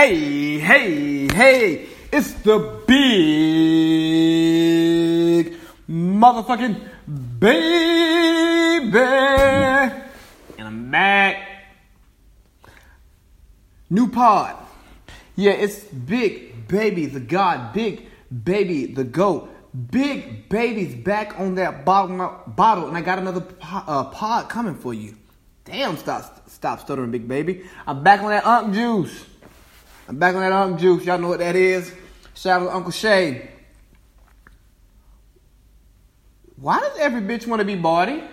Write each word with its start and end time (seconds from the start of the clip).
Hey, 0.00 0.56
hey, 0.58 1.28
hey, 1.28 1.86
it's 2.10 2.32
the 2.32 2.56
big 2.86 3.04
motherfucking 5.86 6.88
baby. 7.38 8.98
And 10.56 10.66
I'm 10.66 10.90
back. 10.90 11.36
New 13.90 14.08
pod. 14.08 14.56
Yeah, 15.36 15.52
it's 15.52 15.84
Big 15.84 16.66
Baby 16.66 17.04
the 17.04 17.20
God, 17.20 17.74
Big 17.74 18.06
Baby 18.30 18.86
the 18.86 19.04
GOAT. 19.04 19.50
Big 19.90 20.48
Baby's 20.48 20.94
back 20.94 21.38
on 21.38 21.56
that 21.56 21.84
bottle, 21.84 22.42
bottle 22.46 22.88
and 22.88 22.96
I 22.96 23.02
got 23.02 23.18
another 23.18 23.42
pod, 23.42 23.84
uh, 23.86 24.04
pod 24.04 24.48
coming 24.48 24.76
for 24.76 24.94
you. 24.94 25.18
Damn, 25.66 25.98
stop, 25.98 26.48
stop 26.48 26.80
stuttering, 26.80 27.10
Big 27.10 27.28
Baby. 27.28 27.64
I'm 27.86 28.02
back 28.02 28.22
on 28.22 28.30
that 28.30 28.46
Unk 28.46 28.72
Juice. 28.72 29.26
I'm 30.10 30.18
back 30.18 30.34
on 30.34 30.40
that 30.40 30.50
Unk 30.50 30.80
Juice. 30.80 31.04
Y'all 31.04 31.20
know 31.20 31.28
what 31.28 31.38
that 31.38 31.54
is. 31.54 31.94
Shout 32.34 32.62
out 32.62 32.64
to 32.64 32.74
Uncle 32.74 32.90
Shay. 32.90 33.48
Why 36.56 36.80
does 36.80 36.98
every 36.98 37.20
bitch 37.20 37.46
want 37.46 37.60
to 37.60 37.64
be 37.64 37.76
body? 37.76 38.24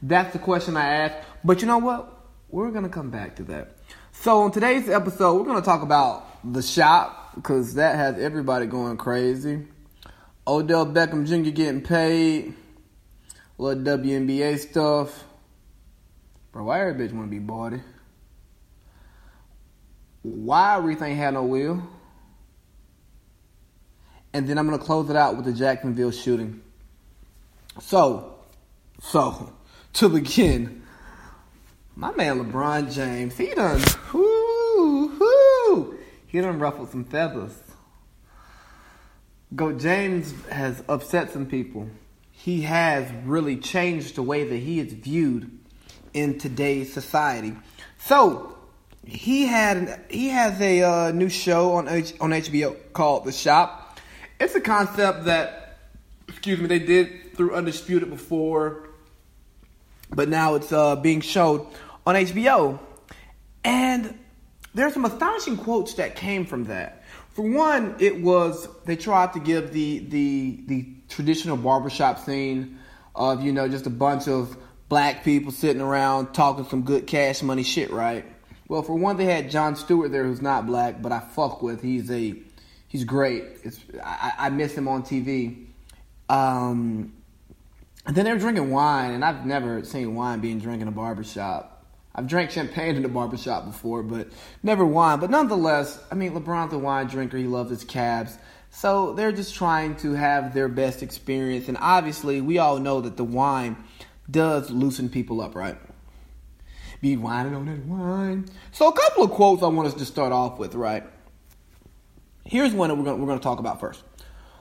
That's 0.00 0.32
the 0.32 0.38
question 0.38 0.78
I 0.78 0.88
asked. 0.88 1.28
But 1.44 1.60
you 1.60 1.66
know 1.66 1.76
what? 1.76 2.18
We're 2.48 2.70
going 2.70 2.84
to 2.84 2.88
come 2.88 3.10
back 3.10 3.36
to 3.36 3.42
that. 3.42 3.76
So, 4.12 4.40
on 4.40 4.52
today's 4.52 4.88
episode, 4.88 5.34
we're 5.34 5.44
going 5.44 5.60
to 5.60 5.66
talk 5.66 5.82
about 5.82 6.50
the 6.54 6.62
shop 6.62 7.34
because 7.34 7.74
that 7.74 7.96
has 7.96 8.18
everybody 8.18 8.64
going 8.64 8.96
crazy. 8.96 9.66
Odell 10.46 10.86
Beckham 10.86 11.26
Jr. 11.26 11.50
getting 11.50 11.82
paid. 11.82 12.54
A 13.58 13.62
little 13.62 13.98
WNBA 13.98 14.60
stuff. 14.60 15.24
Bro, 16.52 16.64
why 16.64 16.80
every 16.80 17.06
bitch 17.06 17.12
want 17.12 17.26
to 17.26 17.30
be 17.30 17.38
body? 17.38 17.82
Why 20.24 20.78
Aretha 20.80 21.02
ain't 21.02 21.18
had 21.18 21.34
no 21.34 21.44
will? 21.44 21.82
And 24.32 24.48
then 24.48 24.56
I'm 24.56 24.64
gonna 24.64 24.82
close 24.82 25.10
it 25.10 25.16
out 25.16 25.36
with 25.36 25.44
the 25.44 25.52
Jacksonville 25.52 26.10
shooting. 26.10 26.62
So, 27.78 28.34
so 29.02 29.52
to 29.92 30.08
begin, 30.08 30.82
my 31.94 32.10
man 32.12 32.42
LeBron 32.42 32.90
James, 32.92 33.36
he 33.36 33.54
done, 33.54 33.82
whoo, 34.14 35.08
whoo, 35.08 35.98
he 36.26 36.40
done 36.40 36.58
ruffled 36.58 36.90
some 36.90 37.04
feathers. 37.04 37.52
Go 39.54 39.72
James 39.72 40.32
has 40.48 40.82
upset 40.88 41.32
some 41.32 41.44
people. 41.44 41.90
He 42.32 42.62
has 42.62 43.12
really 43.26 43.58
changed 43.58 44.14
the 44.14 44.22
way 44.22 44.44
that 44.44 44.56
he 44.56 44.80
is 44.80 44.94
viewed 44.94 45.50
in 46.14 46.38
today's 46.38 46.94
society. 46.94 47.54
So 47.98 48.53
he 49.06 49.46
had 49.46 50.04
he 50.08 50.28
has 50.28 50.60
a 50.60 50.82
uh, 50.82 51.10
new 51.12 51.28
show 51.28 51.72
on 51.72 51.88
H, 51.88 52.14
on 52.20 52.30
HBO 52.30 52.76
called 52.92 53.24
The 53.24 53.32
Shop. 53.32 53.98
It's 54.40 54.54
a 54.54 54.60
concept 54.60 55.24
that 55.24 55.78
excuse 56.28 56.60
me 56.60 56.66
they 56.66 56.78
did 56.78 57.36
through 57.36 57.54
Undisputed 57.54 58.10
before, 58.10 58.88
but 60.10 60.28
now 60.28 60.54
it's 60.54 60.72
uh, 60.72 60.96
being 60.96 61.20
showed 61.20 61.66
on 62.06 62.14
HBO. 62.14 62.78
And 63.64 64.18
there's 64.74 64.92
some 64.92 65.04
astonishing 65.04 65.56
quotes 65.56 65.94
that 65.94 66.16
came 66.16 66.44
from 66.46 66.64
that. 66.64 67.04
For 67.30 67.42
one, 67.42 67.96
it 67.98 68.20
was 68.20 68.68
they 68.84 68.96
tried 68.96 69.32
to 69.34 69.40
give 69.40 69.72
the 69.72 69.98
the 70.00 70.60
the 70.66 70.86
traditional 71.08 71.56
barbershop 71.56 72.18
scene 72.20 72.78
of 73.14 73.42
you 73.42 73.52
know 73.52 73.68
just 73.68 73.86
a 73.86 73.90
bunch 73.90 74.28
of 74.28 74.56
black 74.88 75.24
people 75.24 75.50
sitting 75.50 75.82
around 75.82 76.32
talking 76.32 76.64
some 76.66 76.82
good 76.82 77.06
cash 77.06 77.42
money 77.42 77.62
shit, 77.62 77.90
right? 77.90 78.24
Well, 78.68 78.82
for 78.82 78.94
one, 78.94 79.16
they 79.16 79.26
had 79.26 79.50
Jon 79.50 79.76
Stewart 79.76 80.10
there, 80.10 80.24
who's 80.24 80.40
not 80.40 80.66
black, 80.66 81.02
but 81.02 81.12
I 81.12 81.20
fuck 81.20 81.62
with. 81.62 81.82
He's 81.82 82.10
a 82.10 82.34
he's 82.88 83.04
great. 83.04 83.44
It's, 83.62 83.80
I, 84.02 84.32
I 84.38 84.50
miss 84.50 84.74
him 84.74 84.88
on 84.88 85.02
TV. 85.02 85.66
Um, 86.28 87.12
and 88.06 88.14
then 88.14 88.24
they 88.24 88.32
were 88.32 88.38
drinking 88.38 88.70
wine, 88.70 89.12
and 89.12 89.24
I've 89.24 89.46
never 89.46 89.84
seen 89.84 90.14
wine 90.14 90.40
being 90.40 90.58
drank 90.58 90.82
in 90.82 90.88
a 90.88 90.92
barbershop. 90.92 91.74
I've 92.14 92.26
drank 92.28 92.52
champagne 92.52 92.96
in 92.96 93.04
a 93.04 93.08
barbershop 93.08 93.66
before, 93.66 94.02
but 94.02 94.28
never 94.62 94.86
wine. 94.86 95.18
But 95.18 95.30
nonetheless, 95.30 95.98
I 96.10 96.14
mean, 96.14 96.32
LeBron's 96.32 96.72
a 96.72 96.78
wine 96.78 97.08
drinker. 97.08 97.36
He 97.36 97.46
loves 97.46 97.70
his 97.70 97.82
cabs. 97.82 98.38
So 98.70 99.14
they're 99.14 99.32
just 99.32 99.54
trying 99.54 99.96
to 99.96 100.12
have 100.12 100.54
their 100.54 100.68
best 100.68 101.02
experience. 101.02 101.68
And 101.68 101.76
obviously, 101.80 102.40
we 102.40 102.58
all 102.58 102.78
know 102.78 103.00
that 103.00 103.16
the 103.16 103.24
wine 103.24 103.76
does 104.30 104.70
loosen 104.70 105.08
people 105.08 105.40
up, 105.40 105.54
right? 105.54 105.76
Be 107.04 107.18
whining 107.18 107.54
on 107.54 107.66
that 107.66 107.84
wine. 107.84 108.46
So 108.72 108.88
a 108.88 108.92
couple 108.94 109.24
of 109.24 109.30
quotes 109.32 109.62
I 109.62 109.66
want 109.66 109.88
us 109.88 109.92
to 109.92 110.06
start 110.06 110.32
off 110.32 110.58
with, 110.58 110.74
right? 110.74 111.04
Here's 112.46 112.72
one 112.72 112.88
that 112.88 112.94
we're 112.94 113.04
going 113.04 113.20
we're 113.20 113.34
to 113.34 113.42
talk 113.42 113.58
about 113.58 113.78
first. 113.78 114.02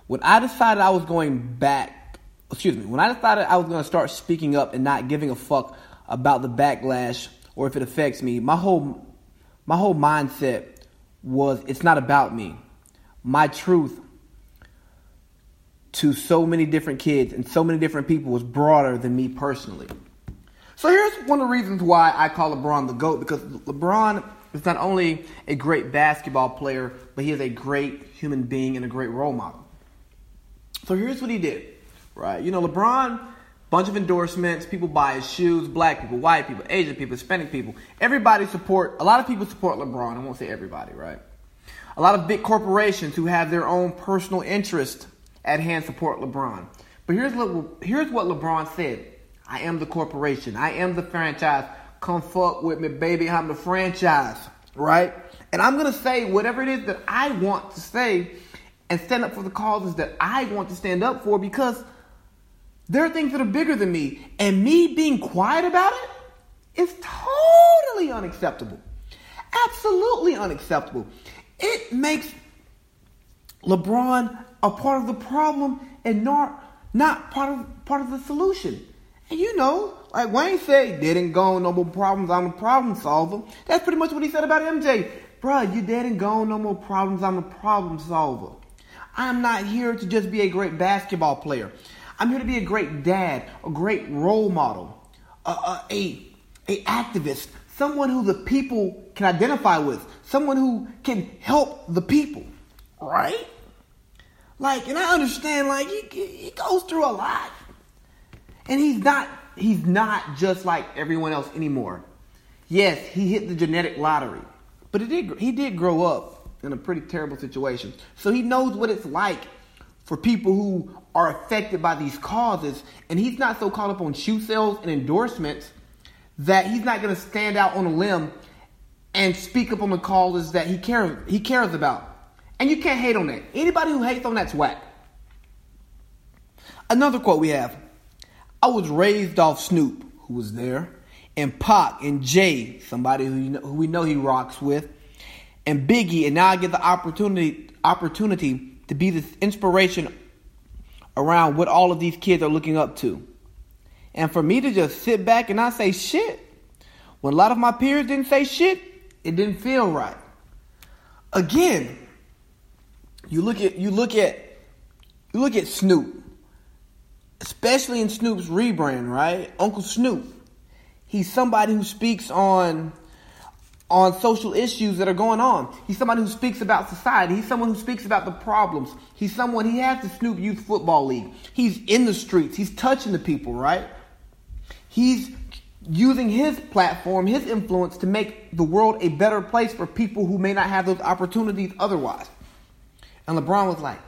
When 0.08 0.22
I 0.24 0.42
decided 0.42 0.82
I 0.82 0.90
was 0.90 1.06
going 1.06 1.56
back, 1.56 2.20
excuse 2.52 2.76
me, 2.76 2.84
when 2.84 3.00
I 3.00 3.14
decided 3.14 3.46
I 3.46 3.56
was 3.56 3.68
going 3.68 3.80
to 3.80 3.86
start 3.86 4.10
speaking 4.10 4.58
up 4.58 4.74
and 4.74 4.84
not 4.84 5.08
giving 5.08 5.30
a 5.30 5.36
fuck 5.36 5.78
about 6.06 6.42
the 6.42 6.50
backlash 6.50 7.30
or 7.56 7.66
if 7.68 7.78
it 7.78 7.82
affects 7.82 8.22
me, 8.22 8.42
my 8.42 8.58
whole 8.58 9.08
my 9.66 9.78
whole 9.78 9.96
mindset 9.96 10.66
was 11.22 11.64
it's 11.66 11.82
not 11.82 11.98
about 11.98 12.36
me. 12.36 12.58
My 13.24 13.48
truth 13.48 14.02
to 15.94 16.12
so 16.12 16.46
many 16.46 16.66
different 16.66 17.00
kids 17.00 17.32
and 17.32 17.48
so 17.48 17.64
many 17.64 17.80
different 17.80 18.10
people 18.10 18.34
was 18.34 18.44
broader 18.44 18.98
than 18.98 19.16
me 19.16 19.30
personally. 19.30 19.88
So 20.76 20.90
here's 20.90 21.28
one 21.28 21.40
of 21.40 21.48
the 21.48 21.52
reasons 21.52 21.82
why 21.82 22.14
I 22.16 22.30
call 22.30 22.56
LeBron 22.56 22.88
the 22.88 22.94
GOAT 22.94 23.20
because 23.20 23.42
LeBron 23.42 24.24
is 24.54 24.66
not 24.66 24.78
only 24.78 25.26
a 25.48 25.56
great 25.56 25.92
basketball 25.92 26.50
player, 26.50 26.94
but 27.16 27.24
he 27.24 27.32
is 27.32 27.40
a 27.40 27.50
great 27.50 28.04
human 28.14 28.44
being 28.44 28.76
and 28.76 28.86
a 28.86 28.90
great 28.90 29.10
role 29.10 29.34
model. 29.34 29.66
So 30.86 30.96
here's 30.96 31.22
what 31.22 31.30
he 31.30 31.38
did, 31.38 31.66
right? 32.16 32.44
You 32.44 32.52
know, 32.52 32.62
LeBron, 32.62 33.20
bunch 33.70 33.88
of 33.88 33.96
endorsements, 33.96 34.66
people 34.66 34.88
buy 34.88 35.14
his 35.14 35.30
shoes, 35.30 35.68
black 35.68 36.02
people, 36.02 36.18
white 36.18 36.48
people, 36.48 36.66
Asian 36.70 36.96
people, 36.96 37.16
Hispanic 37.16 37.52
people. 37.52 37.76
Everybody 38.02 38.46
support, 38.48 38.98
a 39.00 39.04
lot 39.04 39.20
of 39.20 39.28
people 39.28 39.46
support 39.46 39.80
LeBron. 39.80 40.16
I 40.16 40.20
won't 40.20 40.38
say 40.38 40.50
everybody, 40.50 40.94
right? 40.94 41.20
A 41.96 42.02
lot 42.02 42.16
of 42.16 42.28
big 42.28 42.44
corporations 42.44 43.16
who 43.16 43.28
have 43.28 43.52
their 43.52 43.68
own 43.68 43.92
personal 43.92 44.42
interest 44.42 45.08
at 45.46 45.60
hand 45.60 45.86
support 45.86 46.20
LeBron. 46.20 46.66
But 47.06 47.16
here's 47.16 47.34
what, 47.34 47.84
here's 47.84 48.12
what 48.12 48.28
LeBron 48.28 48.76
said 48.76 49.13
I 49.48 49.62
am 49.62 49.80
the 49.80 49.86
corporation. 49.86 50.56
I 50.56 50.72
am 50.74 50.96
the 50.96 51.04
franchise. 51.04 51.66
Come 52.00 52.22
fuck 52.22 52.64
with 52.64 52.80
me, 52.80 52.88
baby. 52.88 53.30
I'm 53.30 53.48
the 53.48 53.56
franchise, 53.56 54.38
right? 54.76 55.14
And 55.52 55.62
I'm 55.62 55.78
going 55.78 55.92
to 55.92 55.98
say 56.00 56.26
whatever 56.26 56.62
it 56.62 56.70
is 56.70 56.86
that 56.86 57.00
I 57.08 57.32
want 57.32 57.72
to 57.76 57.80
say 57.80 58.32
and 58.90 59.00
stand 59.02 59.24
up 59.24 59.34
for 59.34 59.44
the 59.44 59.50
causes 59.50 59.96
that 59.96 60.16
I 60.20 60.46
want 60.46 60.70
to 60.70 60.76
stand 60.76 61.04
up 61.04 61.24
for 61.24 61.40
because 61.40 61.84
there 62.90 63.06
are 63.06 63.10
things 63.10 63.32
that 63.32 63.42
are 63.42 63.46
bigger 63.46 63.76
than 63.76 63.92
me. 63.92 64.28
And 64.40 64.64
me 64.64 64.94
being 64.94 65.20
quiet 65.20 65.66
about 65.66 65.94
it 65.94 66.82
is 66.82 66.94
totally 67.02 68.12
unacceptable. 68.12 68.80
Absolutely 69.68 70.36
unacceptable. 70.36 71.08
It 71.60 71.94
makes 71.94 72.32
LeBron 73.64 74.46
a 74.62 74.72
part 74.72 75.02
of 75.02 75.08
the 75.08 75.14
problem 75.26 75.80
and 76.04 76.24
not, 76.24 76.64
not 76.94 77.32
part 77.32 77.58
of, 77.58 77.86
part 77.86 78.02
of 78.02 78.12
the 78.12 78.20
solution. 78.20 78.86
And 79.30 79.40
you 79.40 79.56
know, 79.56 79.98
like 80.14 80.32
Wayne 80.32 80.60
said, 80.60 81.02
dead 81.02 81.18
and 81.18 81.34
gone, 81.34 81.64
no 81.64 81.72
more 81.72 81.86
problems, 81.86 82.30
I'm 82.30 82.48
a 82.48 82.52
problem 82.52 82.96
solver. 82.96 83.42
That's 83.66 83.84
pretty 83.84 83.98
much 83.98 84.12
what 84.12 84.24
he 84.24 84.30
said 84.30 84.44
about 84.44 84.62
MJ. 84.62 85.10
Bruh, 85.42 85.74
you 85.74 85.82
dead 85.82 86.06
and 86.06 86.20
gone, 86.20 86.50
no 86.50 86.58
more 86.58 86.76
problems, 86.76 87.24
I'm 87.24 87.38
a 87.38 87.42
problem 87.42 88.00
solver. 88.00 88.56
I'm 89.16 89.42
not 89.42 89.66
here 89.66 89.96
to 89.96 90.06
just 90.06 90.32
be 90.32 90.42
a 90.42 90.50
great 90.50 90.78
basketball 90.78 91.36
player. 91.38 91.72
I'm 92.20 92.30
here 92.30 92.40
to 92.40 92.46
be 92.46 92.58
a 92.58 92.62
great 92.62 93.04
dad, 93.04 93.50
a 93.64 93.70
great 93.70 94.10
role 94.10 94.50
model, 94.50 95.08
a, 95.46 95.52
a, 95.52 95.86
a, 95.92 96.26
a 96.68 96.84
activist, 96.84 97.48
someone 97.76 98.10
who 98.10 98.24
the 98.24 98.34
people 98.34 99.04
can 99.16 99.26
identify 99.26 99.78
with, 99.78 100.06
someone 100.24 100.58
who 100.58 100.88
can 101.04 101.30
help 101.40 101.84
the 101.88 102.02
people, 102.02 102.44
right? 103.02 103.48
Like, 104.60 104.88
and 104.88 104.98
I 104.98 105.14
understand, 105.14 105.68
like, 105.68 105.88
he, 105.88 106.26
he 106.26 106.52
goes 106.52 106.84
through 106.84 107.06
a 107.06 107.12
lot. 107.12 107.52
And 108.68 108.80
he's 108.80 109.00
not 109.00 109.30
he's 109.56 109.86
not 109.86 110.38
just 110.38 110.66
like 110.66 110.86
everyone 110.96 111.34
else 111.34 111.50
anymore. 111.56 112.04
Yes, 112.70 112.98
he 113.08 113.28
hit 113.28 113.48
the 113.48 113.56
genetic 113.56 113.98
lottery, 113.98 114.42
but 114.92 115.02
he 115.02 115.08
did 115.08 115.40
he 115.40 115.52
did 115.52 115.78
grow 115.78 116.04
up 116.04 116.50
in 116.64 116.74
a 116.74 116.78
pretty 116.78 117.02
terrible 117.02 117.38
situation. 117.38 117.94
So 118.16 118.32
he 118.32 118.42
knows 118.42 118.76
what 118.76 118.90
it's 118.90 119.06
like 119.06 119.42
for 120.06 120.18
people 120.18 120.54
who 120.54 120.98
are 121.14 121.44
affected 121.44 121.82
by 121.82 121.96
these 121.96 122.18
causes, 122.18 122.84
and 123.10 123.20
he's 123.20 123.38
not 123.38 123.60
so 123.60 123.70
caught 123.70 123.90
up 123.90 124.02
on 124.02 124.14
shoe 124.14 124.40
sales 124.40 124.80
and 124.82 124.90
endorsements 124.90 125.72
that 126.40 126.66
he's 126.66 126.84
not 126.84 127.02
going 127.02 127.14
to 127.14 127.20
stand 127.20 127.58
out 127.58 127.76
on 127.76 127.86
a 127.86 127.92
limb 127.92 128.32
and 129.14 129.36
speak 129.36 129.72
up 129.72 129.84
on 129.84 129.92
the 129.92 129.98
causes 129.98 130.54
that 130.54 130.68
he 130.68 130.78
cares 130.78 131.18
he 131.30 131.40
cares 131.40 131.74
about. 131.74 132.10
And 132.60 132.70
you 132.70 132.78
can't 132.78 133.00
hate 133.00 133.16
on 133.16 133.28
that. 133.28 133.44
Anybody 133.54 133.92
who 133.92 134.04
hates 134.04 134.26
on 134.26 134.36
that's 134.36 134.54
whack. 134.54 134.82
Another 136.90 137.20
quote 137.20 137.40
we 137.40 137.50
have 137.50 137.78
I 138.64 138.68
was 138.68 138.88
raised 138.88 139.40
off 139.40 139.60
Snoop, 139.60 140.10
who 140.20 140.36
was 140.36 140.54
there, 140.54 140.90
and 141.36 141.60
Pac 141.60 142.02
and 142.02 142.24
Jay, 142.24 142.80
somebody 142.80 143.26
who, 143.26 143.36
you 143.36 143.50
know, 143.50 143.60
who 143.60 143.74
we 143.74 143.88
know 143.88 144.04
he 144.04 144.16
rocks 144.16 144.62
with, 144.62 144.88
and 145.66 145.86
Biggie, 145.86 146.28
and 146.28 146.36
now 146.36 146.48
I 146.48 146.56
get 146.56 146.72
the 146.72 146.82
opportunity 146.82 147.72
opportunity 147.84 148.78
to 148.88 148.96
be 148.96 149.10
this 149.10 149.26
inspiration 149.42 150.18
around 151.18 151.58
what 151.58 151.68
all 151.68 151.92
of 151.92 152.00
these 152.00 152.16
kids 152.16 152.42
are 152.42 152.48
looking 152.48 152.78
up 152.78 152.96
to. 153.00 153.28
And 154.16 154.32
for 154.32 154.42
me 154.42 154.62
to 154.62 154.72
just 154.72 155.02
sit 155.02 155.26
back 155.26 155.50
and 155.50 155.58
not 155.58 155.74
say 155.74 155.92
shit, 155.92 156.40
when 157.20 157.34
a 157.34 157.36
lot 157.36 157.52
of 157.52 157.58
my 157.58 157.74
peers 157.74 158.08
didn't 158.08 158.28
say 158.28 158.46
shit, 158.46 158.80
it 159.26 159.36
didn't 159.36 159.58
feel 159.58 159.92
right. 159.92 160.16
Again, 161.34 161.98
you 163.28 163.42
look 163.42 163.60
at 163.60 163.76
you 163.78 163.92
look 163.92 164.16
at 164.16 164.40
you 165.34 165.42
look 165.42 165.58
at 165.58 165.68
Snoop, 165.68 166.23
especially 167.44 168.00
in 168.00 168.08
Snoop's 168.08 168.46
rebrand, 168.46 169.12
right? 169.12 169.52
Uncle 169.60 169.82
Snoop. 169.82 170.26
He's 171.06 171.32
somebody 171.32 171.74
who 171.74 171.84
speaks 171.84 172.32
on 172.32 172.94
on 173.90 174.20
social 174.22 174.54
issues 174.54 174.98
that 174.98 175.08
are 175.08 175.14
going 175.14 175.40
on. 175.40 175.72
He's 175.86 175.98
somebody 175.98 176.22
who 176.22 176.28
speaks 176.28 176.62
about 176.62 176.90
society. 176.90 177.36
He's 177.36 177.48
someone 177.48 177.70
who 177.70 177.76
speaks 177.76 178.06
about 178.06 178.26
the 178.26 178.32
problems. 178.32 178.90
He's 179.14 179.36
someone 179.36 179.70
he 179.70 179.80
has 179.80 180.02
the 180.02 180.10
Snoop 180.10 180.40
Youth 180.40 180.62
Football 180.62 181.06
League. 181.06 181.32
He's 181.54 181.84
in 181.86 182.06
the 182.06 182.14
streets. 182.14 182.56
He's 182.56 182.74
touching 182.74 183.12
the 183.12 183.20
people, 183.20 183.54
right? 183.54 183.88
He's 184.88 185.30
using 185.88 186.30
his 186.30 186.60
platform, 186.72 187.28
his 187.28 187.46
influence 187.46 187.98
to 187.98 188.08
make 188.08 188.56
the 188.56 188.64
world 188.64 188.98
a 189.02 189.10
better 189.10 189.42
place 189.42 189.74
for 189.74 189.86
people 189.86 190.26
who 190.26 190.38
may 190.38 190.54
not 190.54 190.68
have 190.68 190.86
those 190.86 191.02
opportunities 191.02 191.74
otherwise. 191.78 192.28
And 193.28 193.38
LeBron 193.38 193.68
was 193.68 193.80
like, 193.80 194.00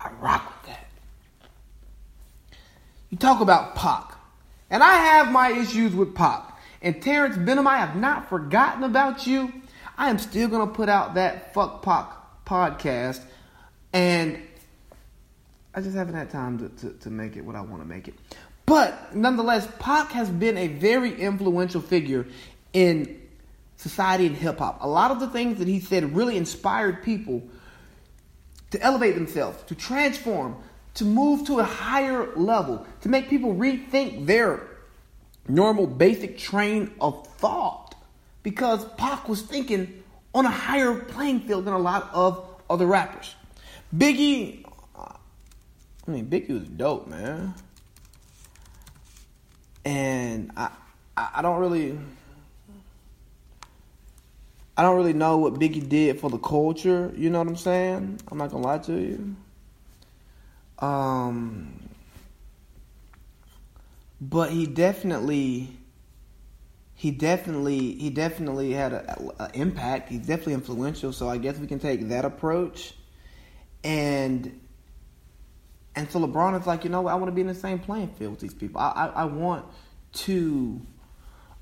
I 0.00 0.12
rock. 0.12 0.59
You 3.10 3.18
talk 3.18 3.40
about 3.40 3.74
Pac. 3.74 4.14
And 4.70 4.82
I 4.82 4.94
have 4.94 5.32
my 5.32 5.50
issues 5.50 5.94
with 5.94 6.14
Pac. 6.14 6.58
And 6.80 7.02
Terrence 7.02 7.36
Benham, 7.36 7.66
I 7.66 7.76
have 7.78 7.96
not 7.96 8.28
forgotten 8.28 8.84
about 8.84 9.26
you. 9.26 9.52
I 9.98 10.08
am 10.08 10.18
still 10.18 10.48
going 10.48 10.66
to 10.66 10.72
put 10.72 10.88
out 10.88 11.14
that 11.14 11.52
Fuck 11.52 11.82
Pac 11.82 12.10
podcast. 12.46 13.20
And 13.92 14.40
I 15.74 15.80
just 15.80 15.96
haven't 15.96 16.14
had 16.14 16.30
time 16.30 16.58
to, 16.58 16.68
to, 16.86 16.98
to 17.00 17.10
make 17.10 17.36
it 17.36 17.42
what 17.42 17.56
I 17.56 17.60
want 17.60 17.82
to 17.82 17.88
make 17.88 18.08
it. 18.08 18.14
But 18.64 19.14
nonetheless, 19.16 19.66
Pac 19.80 20.12
has 20.12 20.30
been 20.30 20.56
a 20.56 20.68
very 20.68 21.12
influential 21.20 21.80
figure 21.80 22.26
in 22.72 23.20
society 23.76 24.26
and 24.26 24.36
hip 24.36 24.58
hop. 24.58 24.78
A 24.82 24.88
lot 24.88 25.10
of 25.10 25.18
the 25.18 25.28
things 25.28 25.58
that 25.58 25.66
he 25.66 25.80
said 25.80 26.14
really 26.14 26.36
inspired 26.36 27.02
people 27.02 27.42
to 28.70 28.80
elevate 28.80 29.16
themselves, 29.16 29.60
to 29.64 29.74
transform, 29.74 30.56
to 30.94 31.04
move 31.04 31.46
to 31.46 31.60
a 31.60 31.64
higher 31.64 32.34
level, 32.36 32.86
to 33.02 33.08
make 33.08 33.28
people 33.28 33.54
rethink 33.54 34.26
their 34.26 34.68
normal 35.48 35.86
basic 35.86 36.38
train 36.38 36.92
of 37.00 37.26
thought. 37.26 37.94
Because 38.42 38.84
Pac 38.96 39.28
was 39.28 39.42
thinking 39.42 40.02
on 40.34 40.46
a 40.46 40.50
higher 40.50 40.94
playing 40.94 41.40
field 41.40 41.64
than 41.64 41.74
a 41.74 41.78
lot 41.78 42.10
of 42.12 42.44
other 42.68 42.86
rappers. 42.86 43.34
Biggie, 43.94 44.64
I 44.96 46.10
mean, 46.10 46.26
Biggie 46.26 46.50
was 46.50 46.68
dope, 46.68 47.08
man. 47.08 47.54
And 49.84 50.52
I, 50.56 50.70
I 51.16 51.42
don't 51.42 51.58
really, 51.58 51.98
I 54.76 54.82
don't 54.82 54.96
really 54.96 55.12
know 55.12 55.38
what 55.38 55.54
Biggie 55.54 55.86
did 55.88 56.20
for 56.20 56.30
the 56.30 56.38
culture. 56.38 57.12
You 57.16 57.30
know 57.30 57.38
what 57.38 57.48
I'm 57.48 57.56
saying? 57.56 58.20
I'm 58.30 58.38
not 58.38 58.50
gonna 58.50 58.64
lie 58.64 58.78
to 58.78 58.92
you. 58.92 59.36
Um, 60.80 61.88
but 64.20 64.50
he 64.50 64.66
definitely, 64.66 65.70
he 66.94 67.10
definitely, 67.10 67.94
he 67.94 68.10
definitely 68.10 68.72
had 68.72 68.92
an 68.92 69.50
impact. 69.54 70.10
He's 70.10 70.26
definitely 70.26 70.54
influential. 70.54 71.12
So 71.12 71.28
I 71.28 71.38
guess 71.38 71.58
we 71.58 71.66
can 71.66 71.78
take 71.78 72.08
that 72.08 72.24
approach. 72.24 72.94
And 73.82 74.60
and 75.96 76.10
so 76.10 76.20
LeBron 76.20 76.58
is 76.60 76.66
like, 76.66 76.84
you 76.84 76.90
know, 76.90 77.06
I 77.08 77.14
want 77.14 77.26
to 77.26 77.32
be 77.32 77.40
in 77.40 77.46
the 77.46 77.54
same 77.54 77.78
playing 77.78 78.08
field 78.10 78.32
with 78.32 78.40
these 78.40 78.54
people. 78.54 78.80
I, 78.80 78.90
I, 78.90 79.06
I 79.06 79.24
want 79.24 79.66
to, 80.12 80.80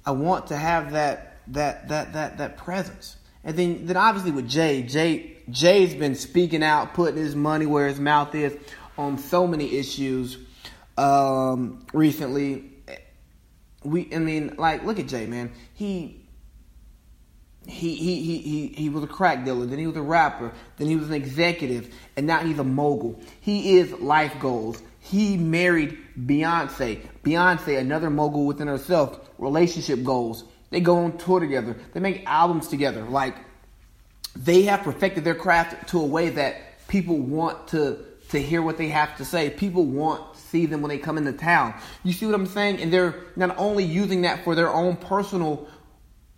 I 0.05 0.11
want 0.11 0.49
to 0.49 0.57
have 0.57 0.93
that 0.93 1.39
that 1.49 1.89
that 1.89 2.13
that 2.13 2.39
that 2.39 2.57
presence. 2.57 3.17
And 3.43 3.57
then 3.57 3.87
then 3.87 3.97
obviously 3.97 4.33
with 4.33 4.49
Jay, 4.49 4.83
Jay 4.83 5.39
Jay's 5.49 5.95
been 5.95 6.15
speaking 6.15 6.63
out, 6.63 6.93
putting 6.95 7.17
his 7.17 7.35
money 7.35 7.65
where 7.65 7.89
his 7.89 7.99
mouth 7.99 8.35
is 8.35 8.57
on 8.99 9.17
so 9.17 9.47
many 9.47 9.77
issues 9.77 10.37
um, 10.99 11.87
recently. 11.95 12.65
We, 13.85 14.13
I 14.13 14.19
mean, 14.19 14.57
like, 14.59 14.85
look 14.85 14.99
at 14.99 15.07
Jay, 15.07 15.27
man. 15.27 15.53
He 15.73 16.29
he, 17.69 17.95
he, 17.95 18.23
he, 18.23 18.39
he, 18.39 18.67
he 18.69 18.89
was 18.89 19.05
a 19.05 19.07
crack 19.07 19.45
dealer, 19.45 19.67
then 19.67 19.79
he 19.79 19.87
was 19.87 19.97
a 19.97 20.03
rapper, 20.03 20.53
then 20.79 20.89
he 20.89 20.97
was 20.97 21.09
an 21.09 21.15
executive, 21.15 21.95
and 22.17 22.27
now 22.27 22.39
he's 22.39 22.59
a 22.59 22.65
mogul. 22.65 23.21
He 23.41 23.77
is 23.77 23.93
life 23.93 24.35
goals. 24.41 24.83
He 25.01 25.37
married 25.37 25.99
Beyonce. 26.19 27.07
Beyonce, 27.23 27.79
another 27.79 28.09
mogul 28.09 28.47
within 28.47 28.69
herself, 28.69 29.21
relationship 29.37 30.03
goals. 30.03 30.45
They 30.71 30.81
go 30.81 30.97
on 31.05 31.19
tour 31.19 31.41
together. 31.41 31.77
They 31.93 32.01
make 32.01 32.25
albums 32.25 32.69
together. 32.69 33.03
Like, 33.03 33.37
they 34.35 34.63
have 34.63 34.81
perfected 34.81 35.25
their 35.25 35.35
craft 35.35 35.89
to 35.91 36.01
a 36.01 36.07
way 36.07 36.31
that 36.31 36.87
people 36.89 37.19
want 37.19 37.69
to, 37.69 38.03
to 38.31 38.41
hear 38.41 38.63
what 38.63 38.79
they 38.79 38.89
have 38.89 39.17
to 39.17 39.25
say. 39.25 39.51
People 39.51 39.85
want 39.85 40.35
to 40.35 40.41
see 40.41 40.67
them 40.67 40.83
when 40.83 40.91
they 40.91 40.99
come 40.99 41.19
into 41.19 41.33
town. 41.33 41.75
You 42.05 42.13
see 42.13 42.27
what 42.27 42.35
I'm 42.35 42.47
saying? 42.47 42.81
And 42.81 42.93
they're 42.93 43.15
not 43.37 43.57
only 43.59 43.85
using 43.85 44.23
that 44.23 44.45
for 44.45 44.55
their 44.55 44.69
own 44.69 44.97
personal 44.97 45.67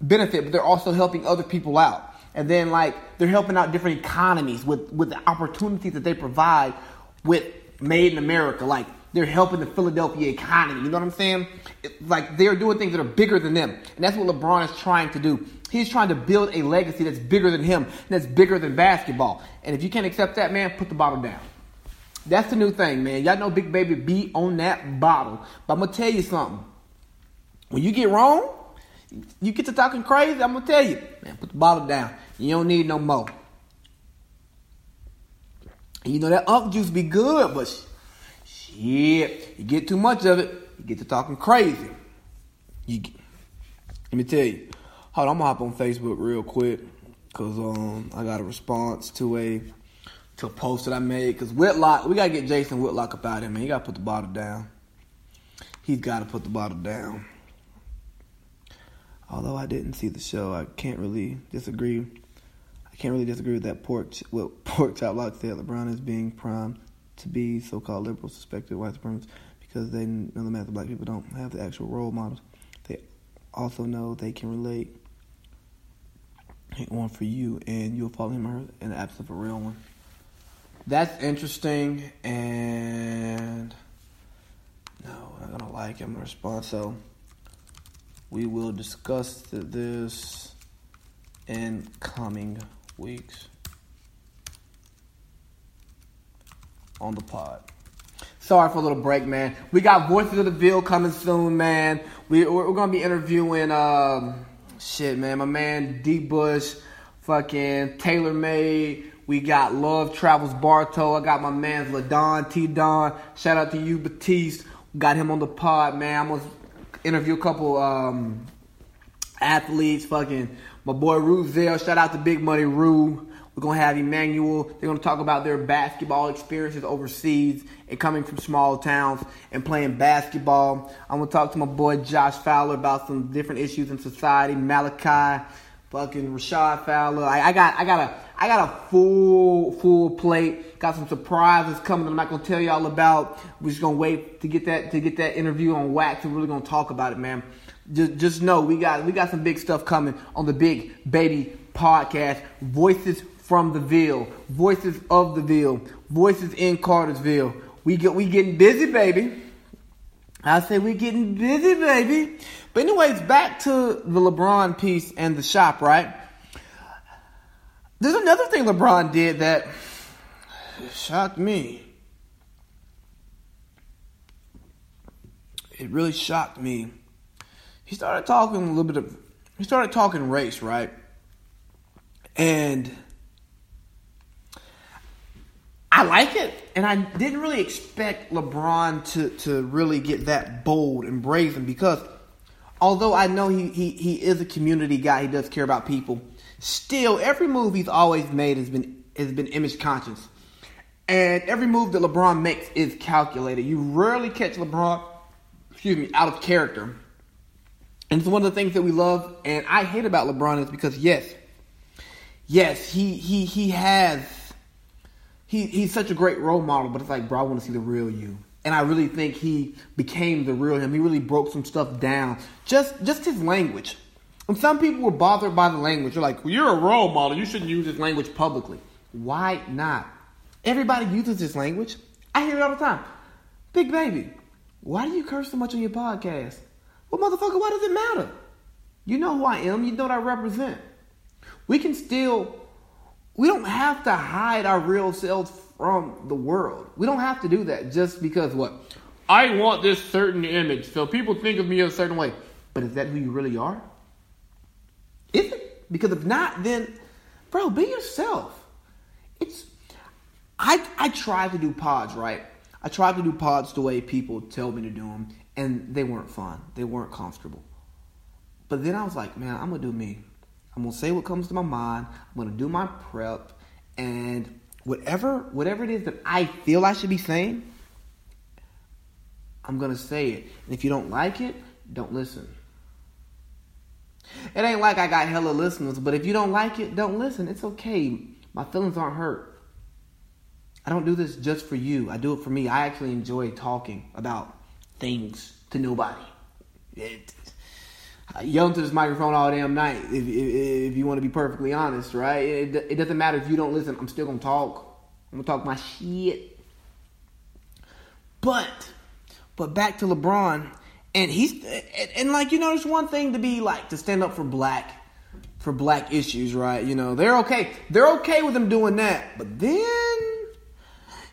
benefit, 0.01 0.45
but 0.45 0.53
they're 0.53 0.63
also 0.63 0.93
helping 0.93 1.27
other 1.27 1.43
people 1.43 1.79
out. 1.79 2.15
And 2.35 2.49
then 2.49 2.71
like 2.71 2.95
they're 3.19 3.29
helping 3.29 3.57
out 3.57 3.73
different 3.73 3.99
economies 3.99 4.65
with, 4.65 4.93
with 4.93 5.11
the 5.11 5.21
opportunities 5.29 5.93
that 5.95 6.05
they 6.05 6.15
provide 6.15 6.75
with 7.25 7.45
Made 7.81 8.13
in 8.13 8.19
America. 8.19 8.65
Like 8.65 8.87
they're 9.13 9.27
helping 9.27 9.61
the 9.61 9.67
Philadelphia 9.67 10.29
economy. 10.31 10.83
You 10.83 10.91
know 10.91 10.99
what 10.99 11.05
I'm 11.05 11.11
saying? 11.11 11.47
It, 11.83 12.07
like 12.07 12.37
they're 12.37 12.55
doing 12.55 12.79
things 12.79 12.93
that 12.93 13.01
are 13.01 13.05
bigger 13.05 13.39
than 13.39 13.55
them. 13.55 13.71
And 13.71 14.05
that's 14.05 14.17
what 14.17 14.27
LeBron 14.29 14.71
is 14.71 14.79
trying 14.79 15.11
to 15.11 15.19
do. 15.19 15.45
He's 15.71 15.89
trying 15.89 16.09
to 16.09 16.15
build 16.15 16.55
a 16.55 16.63
legacy 16.63 17.05
that's 17.05 17.19
bigger 17.19 17.51
than 17.51 17.63
him, 17.63 17.87
that's 18.09 18.27
bigger 18.27 18.59
than 18.59 18.77
basketball. 18.77 19.43
And 19.63 19.75
if 19.75 19.83
you 19.83 19.91
can't 19.91 20.07
accept 20.07 20.37
that, 20.37 20.53
man, 20.53 20.71
put 20.71 20.89
the 20.89 20.95
bottle 20.95 21.21
down. 21.23 21.41
That's 22.27 22.51
the 22.51 22.57
new 22.57 22.71
thing, 22.71 23.03
man. 23.03 23.25
Y'all 23.25 23.39
know 23.39 23.51
Big 23.51 23.73
Baby 23.73 23.95
be 23.95 24.31
on 24.35 24.57
that 24.59 25.01
bottle. 25.01 25.41
But 25.67 25.75
I'm 25.75 25.81
gonna 25.81 25.93
tell 25.93 26.11
you 26.11 26.23
something. 26.23 26.65
When 27.71 27.83
you 27.83 27.93
get 27.93 28.09
wrong, 28.09 28.49
you 29.41 29.53
get 29.53 29.67
to 29.67 29.73
talking 29.73 30.03
crazy, 30.03 30.43
I'm 30.43 30.53
gonna 30.53 30.67
tell 30.67 30.85
you, 30.85 31.01
man, 31.23 31.37
put 31.37 31.51
the 31.51 31.57
bottle 31.57 31.87
down. 31.87 32.13
You 32.39 32.51
don't 32.51 32.69
need 32.69 32.87
no 32.87 32.99
more. 32.99 33.27
You 36.05 36.19
know 36.19 36.31
that 36.31 36.49
unk 36.49 36.73
juice 36.73 36.91
be 36.91 37.03
good, 37.03 37.55
but 37.55 37.69
shit, 38.45 39.59
you 39.59 39.65
get 39.65 39.89
too 39.89 39.97
much 39.97 40.25
of 40.25 40.39
it, 40.39 40.51
you 40.79 40.85
get 40.85 40.99
to 40.99 41.05
talking 41.05 41.37
crazy. 41.37 41.91
You, 42.87 42.99
get, 42.99 43.15
let 44.11 44.17
me 44.17 44.25
tell 44.25 44.45
you. 44.45 44.69
Hold 45.13 45.29
on, 45.29 45.37
I'm 45.37 45.39
gonna 45.39 45.49
hop 45.49 45.61
on 45.61 45.75
Facebook 45.75 46.17
real 46.19 46.43
quick, 46.43 46.81
cause 47.33 47.59
um 47.59 48.11
I 48.15 48.25
got 48.25 48.41
a 48.41 48.45
response 48.45 49.11
to 49.13 49.37
a 49.37 49.63
to 50.41 50.47
a 50.47 50.51
post 50.51 50.85
that 50.85 50.95
I 50.95 50.99
made. 50.99 51.39
Cause 51.39 51.53
Whitlock, 51.53 52.07
we 52.07 52.15
gotta 52.15 52.31
get 52.31 52.47
Jason 52.47 52.83
Whitlock 52.83 53.15
about 53.15 53.43
it, 53.43 53.49
man. 53.49 53.63
He 53.63 53.69
gotta 53.69 53.85
put 53.85 53.95
the 53.95 54.01
bottle 54.01 54.31
down. 54.31 54.69
He's 55.83 55.99
gotta 55.99 56.27
put 56.27 56.45
the 56.45 56.51
bottle 56.51 56.79
down 56.79 57.25
although 59.31 59.57
I 59.57 59.67
didn't 59.67 59.95
see 59.95 60.09
the 60.09 60.21
show, 60.21 60.53
I 60.53 60.65
can't 60.77 60.99
really 60.99 61.39
disagree. 61.51 62.07
I 62.93 62.97
can't 62.97 63.13
really 63.13 63.25
disagree 63.25 63.55
with 63.55 63.63
that 63.63 63.83
pork 63.83 64.15
what 64.31 64.65
pork 64.65 64.97
chop 64.97 65.17
lock 65.17 65.37
said. 65.37 65.57
LeBron 65.57 65.93
is 65.93 66.01
being 66.01 66.31
primed 66.31 66.79
to 67.17 67.29
be 67.29 67.61
so-called 67.61 68.07
liberal, 68.07 68.29
suspected 68.29 68.77
white 68.77 68.95
supremacists 68.95 69.27
because 69.61 69.91
they 69.91 70.05
know 70.05 70.31
the 70.35 70.51
math 70.51 70.69
of 70.69 70.75
black 70.75 70.89
people 70.89 71.05
don't 71.05 71.25
have 71.33 71.53
the 71.53 71.63
actual 71.63 71.87
role 71.87 72.11
models. 72.11 72.41
They 72.89 72.99
also 73.55 73.85
know 73.85 74.15
they 74.15 74.33
can 74.33 74.51
relate 74.51 74.97
one 76.89 77.09
for 77.09 77.25
you, 77.25 77.61
and 77.67 77.97
you'll 77.97 78.11
follow 78.11 78.31
him 78.31 78.47
or 78.47 78.51
her 78.51 78.65
in 78.81 78.91
the 78.91 78.97
absence 78.97 79.21
of 79.21 79.31
a 79.31 79.35
real 79.35 79.61
one. 79.61 79.77
That's 80.91 81.23
interesting, 81.23 82.11
and 82.25 83.73
no, 85.05 85.33
I'm 85.41 85.53
not 85.53 85.61
gonna 85.61 85.73
like 85.73 85.99
him 85.99 86.17
response. 86.19 86.67
So 86.67 86.97
we 88.29 88.45
will 88.45 88.73
discuss 88.73 89.41
this 89.53 90.53
in 91.47 91.87
coming 92.01 92.59
weeks 92.99 93.47
on 97.01 97.15
the 97.15 97.23
pod. 97.23 97.63
Sorry 98.41 98.69
for 98.69 98.79
a 98.79 98.81
little 98.81 99.01
break, 99.01 99.25
man. 99.25 99.55
We 99.71 99.83
got 99.83 100.09
Voices 100.09 100.41
of 100.41 100.45
the 100.45 100.51
Ville 100.51 100.83
coming 100.83 101.13
soon, 101.13 101.57
man. 101.57 102.01
We, 102.29 102.47
we're, 102.47 102.67
we're 102.67 102.75
gonna 102.75 102.91
be 102.91 103.05
interviewing, 103.05 103.71
um, 103.71 104.45
shit, 104.81 105.17
man, 105.17 105.39
my 105.39 105.45
man 105.45 106.03
D 106.03 106.19
Bush, 106.19 106.75
fucking 107.21 107.99
Taylor 107.99 108.35
Made. 108.35 109.10
We 109.31 109.39
got 109.39 109.77
Love 109.77 110.13
Travels 110.13 110.53
Bartow. 110.55 111.15
I 111.15 111.21
got 111.21 111.41
my 111.41 111.51
man 111.51 111.93
LaDon 111.93 112.51
T 112.51 112.67
Don. 112.67 113.17
Shout 113.37 113.57
out 113.57 113.71
to 113.71 113.81
you, 113.81 113.97
Batiste. 113.97 114.67
Got 114.99 115.15
him 115.15 115.31
on 115.31 115.39
the 115.39 115.47
pod, 115.47 115.97
man. 115.97 116.23
I'm 116.23 116.29
gonna 116.31 116.51
interview 117.05 117.35
a 117.35 117.39
couple 117.39 117.77
um, 117.77 118.45
athletes. 119.41 120.05
Fucking 120.05 120.57
my 120.85 120.93
boy 120.93 121.21
Ruzel. 121.21 121.79
Shout 121.79 121.97
out 121.97 122.11
to 122.11 122.19
Big 122.19 122.43
Money 122.43 122.65
Rue. 122.65 123.29
We're 123.55 123.63
gonna 123.63 123.79
have 123.79 123.97
Emmanuel. 123.97 124.65
They're 124.65 124.89
gonna 124.89 124.99
talk 124.99 125.21
about 125.21 125.45
their 125.45 125.59
basketball 125.59 126.27
experiences 126.27 126.83
overseas 126.83 127.63
and 127.89 128.01
coming 128.01 128.25
from 128.25 128.39
small 128.39 128.79
towns 128.79 129.23
and 129.53 129.65
playing 129.65 129.97
basketball. 129.97 130.93
I'm 131.09 131.21
gonna 131.21 131.31
talk 131.31 131.53
to 131.53 131.59
my 131.59 131.67
boy 131.67 131.99
Josh 131.99 132.35
Fowler 132.35 132.75
about 132.75 133.07
some 133.07 133.31
different 133.31 133.61
issues 133.61 133.93
in 133.93 133.99
society. 134.01 134.57
Malachi, 134.57 135.45
fucking 135.91 136.33
Rashad 136.33 136.87
Fowler. 136.87 137.25
I, 137.25 137.49
I 137.49 137.53
got, 137.53 137.75
I 137.79 137.85
got 137.85 138.01
a, 138.01 138.15
I 138.39 138.49
got 138.49 138.69
a 138.69 138.89
full, 138.89 139.73
full 139.73 140.11
plate. 140.11 140.79
Got 140.79 140.95
some 140.95 141.09
surprises 141.09 141.79
coming. 141.81 142.07
I'm 142.07 142.17
not 142.17 142.31
gonna 142.31 142.43
tell 142.43 142.61
y'all 142.61 142.87
about. 142.87 143.39
We're 143.61 143.71
just 143.71 143.83
gonna 143.83 143.97
wait 143.97 144.41
to 144.41 144.49
get 144.49 144.65
that 144.67 144.93
to 144.93 145.01
get 145.01 145.17
that 145.19 145.37
interview 145.37 145.75
on 145.75 145.93
wax. 145.93 146.25
We're 146.25 146.31
really 146.31 146.47
gonna 146.47 146.65
talk 146.65 146.91
about 146.91 147.13
it, 147.13 147.19
man. 147.19 147.43
Just, 147.93 148.17
just 148.17 148.43
know 148.43 148.61
we 148.61 148.79
got 148.79 149.05
we 149.05 149.13
got 149.13 149.31
some 149.31 149.43
big 149.43 149.59
stuff 149.59 149.85
coming 149.85 150.15
on 150.35 150.47
the 150.47 150.53
Big 150.53 151.11
Baby 151.11 151.53
Podcast. 151.75 152.41
Voices 152.63 153.23
from 153.39 153.73
the 153.73 153.81
Ville, 153.81 154.29
voices 154.49 155.01
of 155.11 155.35
the 155.35 155.43
Ville, 155.43 155.83
voices 156.09 156.55
in 156.55 156.79
Cartersville. 156.79 157.53
We 157.85 157.97
get 157.97 158.15
we 158.15 158.27
getting 158.27 158.57
busy, 158.57 158.87
baby. 158.87 159.43
I 160.43 160.61
say 160.61 160.79
we 160.79 160.95
getting 160.95 161.35
busy, 161.35 161.75
baby. 161.75 162.39
But 162.73 162.85
anyways, 162.85 163.21
back 163.23 163.61
to 163.61 164.03
the 164.05 164.21
LeBron 164.21 164.79
piece 164.79 165.13
and 165.17 165.37
the 165.37 165.43
shop, 165.43 165.81
right? 165.81 166.15
There's 168.01 168.15
another 168.15 168.47
thing 168.47 168.65
LeBron 168.65 169.13
did 169.13 169.41
that 169.41 169.67
shocked 170.93 171.37
me. 171.37 171.83
It 175.79 175.91
really 175.91 176.13
shocked 176.13 176.59
me. 176.59 176.93
He 177.85 177.95
started 177.95 178.27
talking 178.27 178.63
a 178.63 178.69
little 178.69 178.85
bit 178.85 178.97
of 178.97 179.17
he 179.59 179.65
started 179.65 179.93
talking 179.93 180.31
race, 180.31 180.63
right? 180.63 180.91
And 182.37 182.91
I 185.93 186.05
like 186.05 186.35
it, 186.37 186.55
and 186.75 186.87
I 186.87 186.97
didn't 186.97 187.41
really 187.41 187.61
expect 187.61 188.33
LeBron 188.33 189.05
to, 189.13 189.29
to 189.45 189.63
really 189.63 190.01
get 190.01 190.27
that 190.27 190.65
bold 190.65 191.05
and 191.05 191.21
brazen 191.21 191.67
because 191.67 192.01
although 192.81 193.15
I 193.15 193.27
know 193.27 193.49
he, 193.49 193.69
he, 193.69 193.91
he 193.91 194.15
is 194.15 194.41
a 194.41 194.45
community 194.45 194.97
guy, 194.97 195.23
he 195.23 195.29
does 195.29 195.49
care 195.49 195.65
about 195.65 195.87
people, 195.87 196.21
still 196.59 197.19
every 197.19 197.47
move 197.47 197.75
he's 197.75 197.89
always 197.89 198.31
made 198.31 198.57
has 198.57 198.71
been 198.71 199.05
has 199.17 199.33
been 199.33 199.49
image 199.49 199.79
conscious. 199.79 200.29
And 201.09 201.43
every 201.43 201.67
move 201.67 201.93
that 201.93 202.03
LeBron 202.03 202.41
makes 202.41 202.71
is 202.75 202.97
calculated. 203.01 203.63
You 203.63 203.81
rarely 203.81 204.31
catch 204.31 204.53
LeBron, 204.53 205.03
excuse 205.73 205.97
me, 205.97 206.09
out 206.15 206.33
of 206.33 206.41
character. 206.41 206.95
And 208.09 208.21
it's 208.21 208.29
one 208.29 208.45
of 208.45 208.53
the 208.53 208.55
things 208.55 208.75
that 208.75 208.83
we 208.83 208.93
love 208.93 209.37
and 209.45 209.67
I 209.69 209.85
hate 209.85 210.05
about 210.05 210.27
LeBron 210.27 210.65
is 210.65 210.71
because 210.71 210.97
yes, 210.99 211.25
yes, 212.47 212.93
he 212.93 213.15
he 213.15 213.45
he 213.45 213.71
has 213.71 214.25
he 215.47 215.67
he's 215.67 215.93
such 215.93 216.11
a 216.11 216.15
great 216.15 216.39
role 216.39 216.63
model, 216.63 216.91
but 216.91 217.01
it's 217.01 217.11
like, 217.11 217.29
bro, 217.29 217.41
I 217.41 217.43
want 217.43 217.61
to 217.61 217.67
see 217.67 217.73
the 217.73 217.81
real 217.81 218.09
you. 218.09 218.39
And 218.65 218.75
I 218.75 218.83
really 218.83 219.09
think 219.09 219.37
he 219.37 219.75
became 219.97 220.45
the 220.45 220.53
real 220.53 220.79
him. 220.79 220.93
He 220.93 220.99
really 220.99 221.19
broke 221.19 221.53
some 221.53 221.65
stuff 221.65 221.99
down. 221.99 222.39
Just 222.65 223.03
just 223.03 223.25
his 223.25 223.43
language. 223.43 223.97
And 224.49 224.59
some 224.59 224.79
people 224.79 225.03
were 225.03 225.11
bothered 225.11 225.55
by 225.55 225.69
the 225.69 225.79
language. 225.79 226.15
They're 226.15 226.23
like, 226.23 226.45
well, 226.45 226.53
you're 226.53 226.69
a 226.69 226.79
role 226.79 227.11
model. 227.13 227.37
You 227.39 227.47
shouldn't 227.47 227.71
use 227.71 227.87
this 227.87 227.99
language 227.99 228.35
publicly. 228.35 228.79
Why 229.13 229.63
not? 229.69 230.07
Everybody 230.65 231.07
uses 231.07 231.39
this 231.39 231.57
language. 231.57 231.97
I 232.35 232.45
hear 232.45 232.57
it 232.57 232.63
all 232.63 232.71
the 232.71 232.77
time. 232.77 233.05
Big 233.73 233.91
baby, 233.91 234.31
why 234.81 235.07
do 235.07 235.13
you 235.13 235.25
curse 235.25 235.51
so 235.51 235.57
much 235.57 235.75
on 235.75 235.81
your 235.81 235.91
podcast? 235.91 236.57
Well, 237.11 237.21
motherfucker, 237.21 237.61
why 237.61 237.71
does 237.71 237.83
it 237.83 237.93
matter? 237.93 238.31
You 239.07 239.19
know 239.19 239.39
who 239.39 239.45
I 239.45 239.59
am. 239.59 239.85
You 239.85 239.93
know 239.93 240.05
what 240.05 240.13
I 240.13 240.17
represent. 240.17 240.79
We 241.67 241.79
can 241.79 241.95
still 241.95 242.61
we 243.37 243.47
don't 243.47 243.65
have 243.65 244.05
to 244.05 244.15
hide 244.15 244.67
our 244.67 244.81
real 244.81 245.13
selves 245.13 245.51
from 245.81 246.15
the 246.29 246.35
world. 246.35 246.91
We 246.99 247.07
don't 247.07 247.21
have 247.21 247.41
to 247.41 247.49
do 247.49 247.65
that 247.65 247.91
just 247.91 248.21
because 248.21 248.55
what? 248.55 248.75
I 249.31 249.55
want 249.55 249.81
this 249.81 249.99
certain 250.05 250.45
image, 250.45 250.93
so 250.93 251.07
people 251.07 251.35
think 251.35 251.59
of 251.59 251.67
me 251.67 251.81
a 251.81 251.91
certain 251.91 252.19
way. 252.19 252.35
But 252.75 252.83
is 252.83 252.93
that 252.97 253.07
who 253.07 253.17
you 253.17 253.31
really 253.31 253.57
are? 253.57 253.81
Is 255.33 255.51
it? 255.51 255.91
Because 255.91 256.13
if 256.13 256.27
not, 256.27 256.63
then, 256.63 256.99
bro, 257.51 257.71
be 257.71 257.85
yourself. 257.85 258.63
It's 259.41 259.65
I 260.59 260.87
I 260.99 261.09
tried 261.09 261.53
to 261.53 261.59
do 261.59 261.73
pods 261.73 262.13
right. 262.13 262.43
I 262.83 262.91
tried 262.91 263.17
to 263.17 263.23
do 263.23 263.33
pods 263.33 263.73
the 263.73 263.81
way 263.81 264.03
people 264.03 264.43
tell 264.43 264.71
me 264.71 264.83
to 264.83 264.91
do 264.91 265.01
them, 265.01 265.29
and 265.57 265.95
they 265.95 266.05
weren't 266.05 266.31
fun. 266.31 266.61
They 266.75 266.85
weren't 266.85 267.11
comfortable. 267.11 267.63
But 268.69 268.85
then 268.85 268.95
I 268.95 269.03
was 269.03 269.17
like, 269.17 269.39
man, 269.39 269.57
I'm 269.57 269.71
gonna 269.71 269.81
do 269.81 269.93
me. 269.93 270.19
I'm 270.77 270.83
gonna 270.83 270.95
say 270.95 271.11
what 271.11 271.25
comes 271.25 271.49
to 271.49 271.55
my 271.55 271.63
mind. 271.63 272.07
I'm 272.11 272.37
gonna 272.37 272.55
do 272.55 272.69
my 272.69 272.87
prep, 272.87 273.53
and 273.97 274.60
whatever 274.85 275.39
whatever 275.53 275.85
it 275.85 275.91
is 275.91 276.05
that 276.05 276.17
I 276.25 276.45
feel 276.47 276.85
I 276.85 276.93
should 276.93 277.11
be 277.11 277.19
saying, 277.19 277.71
I'm 279.65 279.79
gonna 279.79 279.97
say 279.97 280.31
it. 280.31 280.45
And 280.67 280.75
if 280.75 280.85
you 280.85 280.91
don't 280.91 281.11
like 281.11 281.41
it, 281.41 281.55
don't 281.93 282.13
listen. 282.13 282.49
It 284.55 284.61
ain't 284.61 284.81
like 284.81 284.99
I 284.99 285.07
got 285.07 285.29
hella 285.29 285.51
listeners, 285.51 285.99
but 285.99 286.15
if 286.15 286.25
you 286.25 286.33
don't 286.33 286.53
like 286.53 286.79
it, 286.79 286.95
don't 286.95 287.19
listen. 287.19 287.49
It's 287.49 287.65
okay. 287.65 288.21
My 288.55 288.65
feelings 288.65 288.97
aren't 288.97 289.17
hurt. 289.17 289.61
I 290.87 290.91
don't 290.91 291.05
do 291.05 291.15
this 291.15 291.37
just 291.37 291.67
for 291.67 291.77
you. 291.77 292.11
I 292.11 292.17
do 292.17 292.33
it 292.33 292.43
for 292.43 292.51
me. 292.51 292.69
I 292.69 292.87
actually 292.87 293.13
enjoy 293.13 293.51
talking 293.51 294.11
about 294.15 294.57
things 294.99 295.53
to 295.71 295.79
nobody. 295.79 296.23
It, 296.97 297.35
I 298.35 298.43
yell 298.43 298.69
into 298.69 298.81
this 298.81 298.93
microphone 298.93 299.35
all 299.35 299.51
damn 299.51 299.75
night. 299.75 299.97
If, 300.05 300.27
if, 300.27 300.93
if 300.93 300.97
you 300.97 301.07
want 301.07 301.19
to 301.19 301.23
be 301.23 301.29
perfectly 301.29 301.73
honest, 301.73 302.15
right? 302.15 302.45
It, 302.45 302.77
it 302.91 302.95
doesn't 302.95 303.19
matter 303.19 303.39
if 303.39 303.49
you 303.49 303.57
don't 303.57 303.75
listen. 303.75 303.97
I'm 303.99 304.09
still 304.09 304.27
gonna 304.27 304.39
talk. 304.39 304.87
I'm 305.33 305.43
gonna 305.43 305.47
talk 305.47 305.65
my 305.65 305.77
shit. 305.77 306.59
But, 308.41 308.93
but 309.57 309.75
back 309.75 309.99
to 309.99 310.07
LeBron, 310.07 310.71
and 311.15 311.31
he's 311.31 311.65
and, 311.65 312.11
and 312.17 312.33
like 312.33 312.53
you 312.53 312.59
know, 312.59 312.69
there's 312.69 312.87
one 312.87 313.09
thing 313.09 313.33
to 313.33 313.39
be 313.39 313.61
like 313.61 313.89
to 313.91 313.97
stand 313.97 314.23
up 314.23 314.35
for 314.35 314.45
black, 314.45 314.93
for 315.59 315.73
black 315.73 316.13
issues, 316.13 316.55
right? 316.55 316.85
You 316.85 316.95
know, 316.95 317.15
they're 317.15 317.39
okay. 317.39 317.73
They're 317.91 318.13
okay 318.19 318.43
with 318.43 318.55
him 318.55 318.69
doing 318.69 318.97
that. 318.97 319.37
But 319.37 319.59
then 319.59 319.87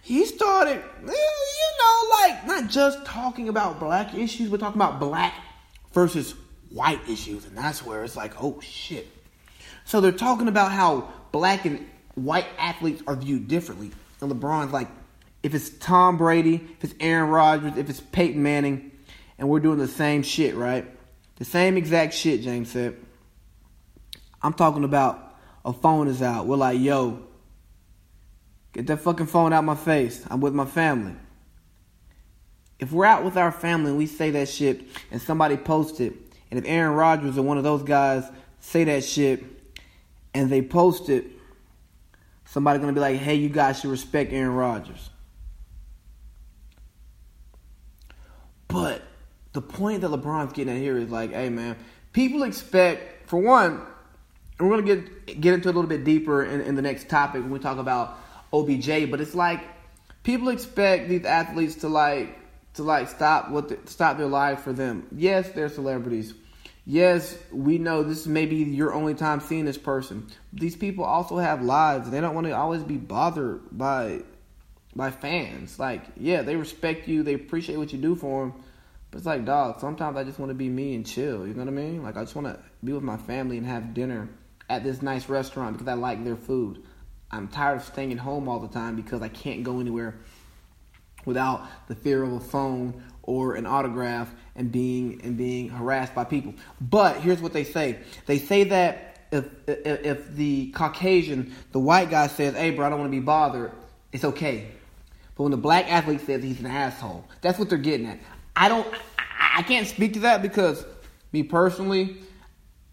he 0.02 0.26
started, 0.26 0.78
eh, 0.78 1.12
you 1.12 1.72
know, 1.80 2.10
like 2.22 2.48
not 2.48 2.70
just 2.70 3.06
talking 3.06 3.50
about 3.50 3.80
black 3.80 4.16
issues, 4.16 4.50
but 4.50 4.60
talking 4.60 4.82
about 4.82 5.00
black 5.00 5.34
versus 5.94 6.34
white 6.70 7.02
issues, 7.10 7.46
and 7.46 7.58
that's 7.58 7.86
where 7.86 8.04
it's 8.04 8.16
like, 8.16 8.42
oh 8.42 8.60
shit. 8.62 9.08
So 9.86 10.02
they're 10.02 10.12
talking 10.12 10.48
about 10.48 10.72
how 10.72 11.10
black 11.32 11.66
and 11.66 11.88
white 12.16 12.48
athletes 12.58 13.02
are 13.08 13.16
viewed 13.16 13.48
differently. 13.48 13.92
And 14.22 14.32
LeBron's 14.32 14.74
like, 14.74 14.90
if 15.44 15.54
it's 15.54 15.70
Tom 15.70 16.18
Brady, 16.18 16.56
if 16.56 16.84
it's 16.84 16.96
Aaron 17.00 17.30
Rodgers, 17.30 17.78
if 17.78 17.90
it's 17.90 18.02
Peyton 18.02 18.42
Manning, 18.42 18.92
and 19.38 19.48
we're 19.48 19.60
doing 19.60 19.78
the 19.78 19.88
same 19.88 20.24
shit, 20.24 20.56
right? 20.56 20.86
The 21.36 21.46
same 21.46 21.78
exact 21.78 22.14
shit, 22.14 22.42
James 22.42 22.72
said. 22.72 22.98
I'm 24.42 24.54
talking 24.54 24.84
about 24.84 25.36
a 25.64 25.74
phone 25.74 26.08
is 26.08 26.22
out. 26.22 26.48
We're 26.48 26.58
like, 26.58 26.80
yo, 26.80 27.22
get 28.74 28.88
that 28.88 29.02
fucking 29.02 29.28
phone 29.28 29.54
out 29.54 29.64
my 29.64 29.76
face. 29.76 30.26
I'm 30.30 30.42
with 30.42 30.54
my 30.54 30.66
family. 30.66 31.14
If 32.80 32.92
we're 32.92 33.06
out 33.06 33.24
with 33.24 33.38
our 33.38 33.52
family 33.52 33.90
and 33.90 33.98
we 33.98 34.06
say 34.06 34.32
that 34.32 34.50
shit 34.50 34.82
and 35.12 35.22
somebody 35.22 35.58
posts 35.58 36.00
it, 36.00 36.14
and 36.50 36.60
if 36.60 36.66
Aaron 36.66 36.96
Rodgers 36.96 37.38
or 37.38 37.42
one 37.42 37.58
of 37.58 37.64
those 37.64 37.84
guys 37.84 38.24
say 38.60 38.84
that 38.86 39.04
shit 39.04 39.44
and 40.34 40.50
they 40.50 40.62
post 40.62 41.10
it, 41.10 41.26
somebody's 42.46 42.82
gonna 42.82 42.94
be 42.94 43.00
like, 43.00 43.18
hey, 43.18 43.36
you 43.36 43.50
guys 43.50 43.80
should 43.80 43.92
respect 43.92 44.32
Aaron 44.32 44.54
Rodgers. 44.54 45.10
But 48.68 49.02
the 49.54 49.62
point 49.62 50.02
that 50.02 50.12
LeBron's 50.12 50.54
getting 50.54 50.76
at 50.76 50.80
here 50.80 50.98
is 50.98 51.10
like, 51.10 51.32
hey 51.32 51.50
man, 51.50 51.78
people 52.14 52.44
expect, 52.44 53.30
for 53.30 53.38
one, 53.38 53.82
we're 54.60 54.70
gonna 54.70 54.82
get 54.82 55.42
get 55.42 55.54
into 55.54 55.68
a 55.68 55.74
little 55.74 55.84
bit 55.84 56.04
deeper 56.04 56.44
in, 56.44 56.62
in 56.62 56.76
the 56.76 56.82
next 56.82 57.10
topic 57.10 57.42
when 57.42 57.52
we 57.52 57.60
talk 57.60 57.78
about 57.78 58.18
OBJ, 58.54 59.10
but 59.12 59.22
it's 59.22 59.36
like 59.36 59.62
people 60.24 60.50
expect 60.50 61.10
these 61.10 61.26
athletes 61.26 61.76
to 61.76 61.88
like 61.88 62.38
to 62.78 62.84
like 62.84 63.10
stop 63.10 63.50
what 63.50 63.70
the, 63.70 63.80
stop 63.86 64.18
their 64.18 64.28
lives 64.28 64.64
for 64.64 64.74
them. 64.74 65.08
Yes, 65.12 65.50
they're 65.50 65.70
celebrities. 65.70 66.34
Yes, 66.86 67.38
we 67.52 67.78
know 67.78 68.02
this 68.04 68.26
may 68.26 68.46
be 68.46 68.58
your 68.58 68.94
only 68.94 69.14
time 69.14 69.42
seeing 69.42 69.66
this 69.66 69.78
person. 69.78 70.28
These 70.54 70.78
people 70.78 71.04
also 71.04 71.38
have 71.38 71.62
lives. 71.62 72.10
They 72.10 72.22
don't 72.22 72.34
want 72.34 72.48
to 72.48 72.56
always 72.56 72.84
be 72.84 72.96
bothered 72.96 73.62
by 73.78 74.22
by 74.96 75.12
fans. 75.12 75.78
Like, 75.78 76.04
yeah, 76.16 76.42
they 76.44 76.56
respect 76.56 77.08
you. 77.08 77.24
They 77.24 77.34
appreciate 77.34 77.78
what 77.78 77.92
you 77.92 78.00
do 78.00 78.16
for 78.16 78.46
them. 78.46 78.64
But 79.12 79.18
it's 79.18 79.26
like, 79.28 79.46
dog, 79.46 79.80
sometimes 79.80 80.18
I 80.18 80.24
just 80.24 80.40
want 80.40 80.50
to 80.50 80.56
be 80.56 80.70
me 80.70 80.96
and 80.96 81.06
chill. 81.06 81.46
You 81.48 81.54
know 81.54 81.64
what 81.64 81.70
I 81.70 81.72
mean? 81.72 82.04
Like, 82.04 82.18
I 82.18 82.22
just 82.22 82.36
want 82.36 82.48
to 82.48 82.60
be 82.84 82.94
with 82.94 83.04
my 83.04 83.18
family 83.18 83.58
and 83.58 83.68
have 83.68 83.94
dinner 83.94 84.30
at 84.70 84.84
this 84.84 85.02
nice 85.02 85.30
restaurant 85.30 85.78
because 85.78 85.88
I 85.88 85.94
like 85.94 86.24
their 86.24 86.36
food. 86.36 86.84
I'm 87.30 87.48
tired 87.48 87.78
of 87.78 87.84
staying 87.84 88.14
at 88.14 88.20
home 88.20 88.48
all 88.48 88.60
the 88.60 88.68
time 88.68 88.96
because 88.96 89.22
I 89.22 89.28
can't 89.28 89.64
go 89.64 89.80
anywhere 89.80 90.16
without 91.28 91.68
the 91.88 91.94
fear 91.94 92.24
of 92.24 92.32
a 92.34 92.40
phone 92.40 93.04
or 93.22 93.56
an 93.56 93.68
autograph 93.68 94.34
and 94.56 94.72
being 94.72 95.22
and 95.24 95.38
being 95.38 95.70
harassed 95.70 96.16
by 96.16 96.24
people. 96.24 96.56
But 96.82 97.18
here's 97.18 97.42
what 97.42 97.54
they 97.54 97.66
say. 97.66 98.00
They 98.26 98.40
say 98.40 98.64
that 98.64 99.20
if 99.32 99.46
if, 99.68 100.06
if 100.06 100.36
the 100.36 100.72
Caucasian, 100.72 101.54
the 101.74 101.80
white 101.80 102.10
guy 102.10 102.28
says, 102.28 102.56
"Hey, 102.56 102.72
bro, 102.72 102.88
I 102.88 102.90
don't 102.90 103.00
want 103.00 103.12
to 103.12 103.18
be 103.18 103.24
bothered," 103.24 103.72
it's 104.12 104.24
okay. 104.24 104.70
But 105.36 105.44
when 105.44 105.52
the 105.52 105.58
black 105.58 105.92
athlete 105.92 106.22
says 106.22 106.42
he's 106.42 106.60
an 106.60 106.66
asshole, 106.66 107.24
that's 107.42 107.60
what 107.60 107.70
they're 107.70 107.78
getting 107.78 108.08
at. 108.08 108.20
I 108.56 108.70
don't, 108.70 108.88
I, 109.20 109.58
I 109.58 109.62
can't 109.62 109.86
speak 109.86 110.14
to 110.14 110.20
that 110.22 110.42
because 110.42 110.84
me 111.32 111.44
personally, 111.44 112.18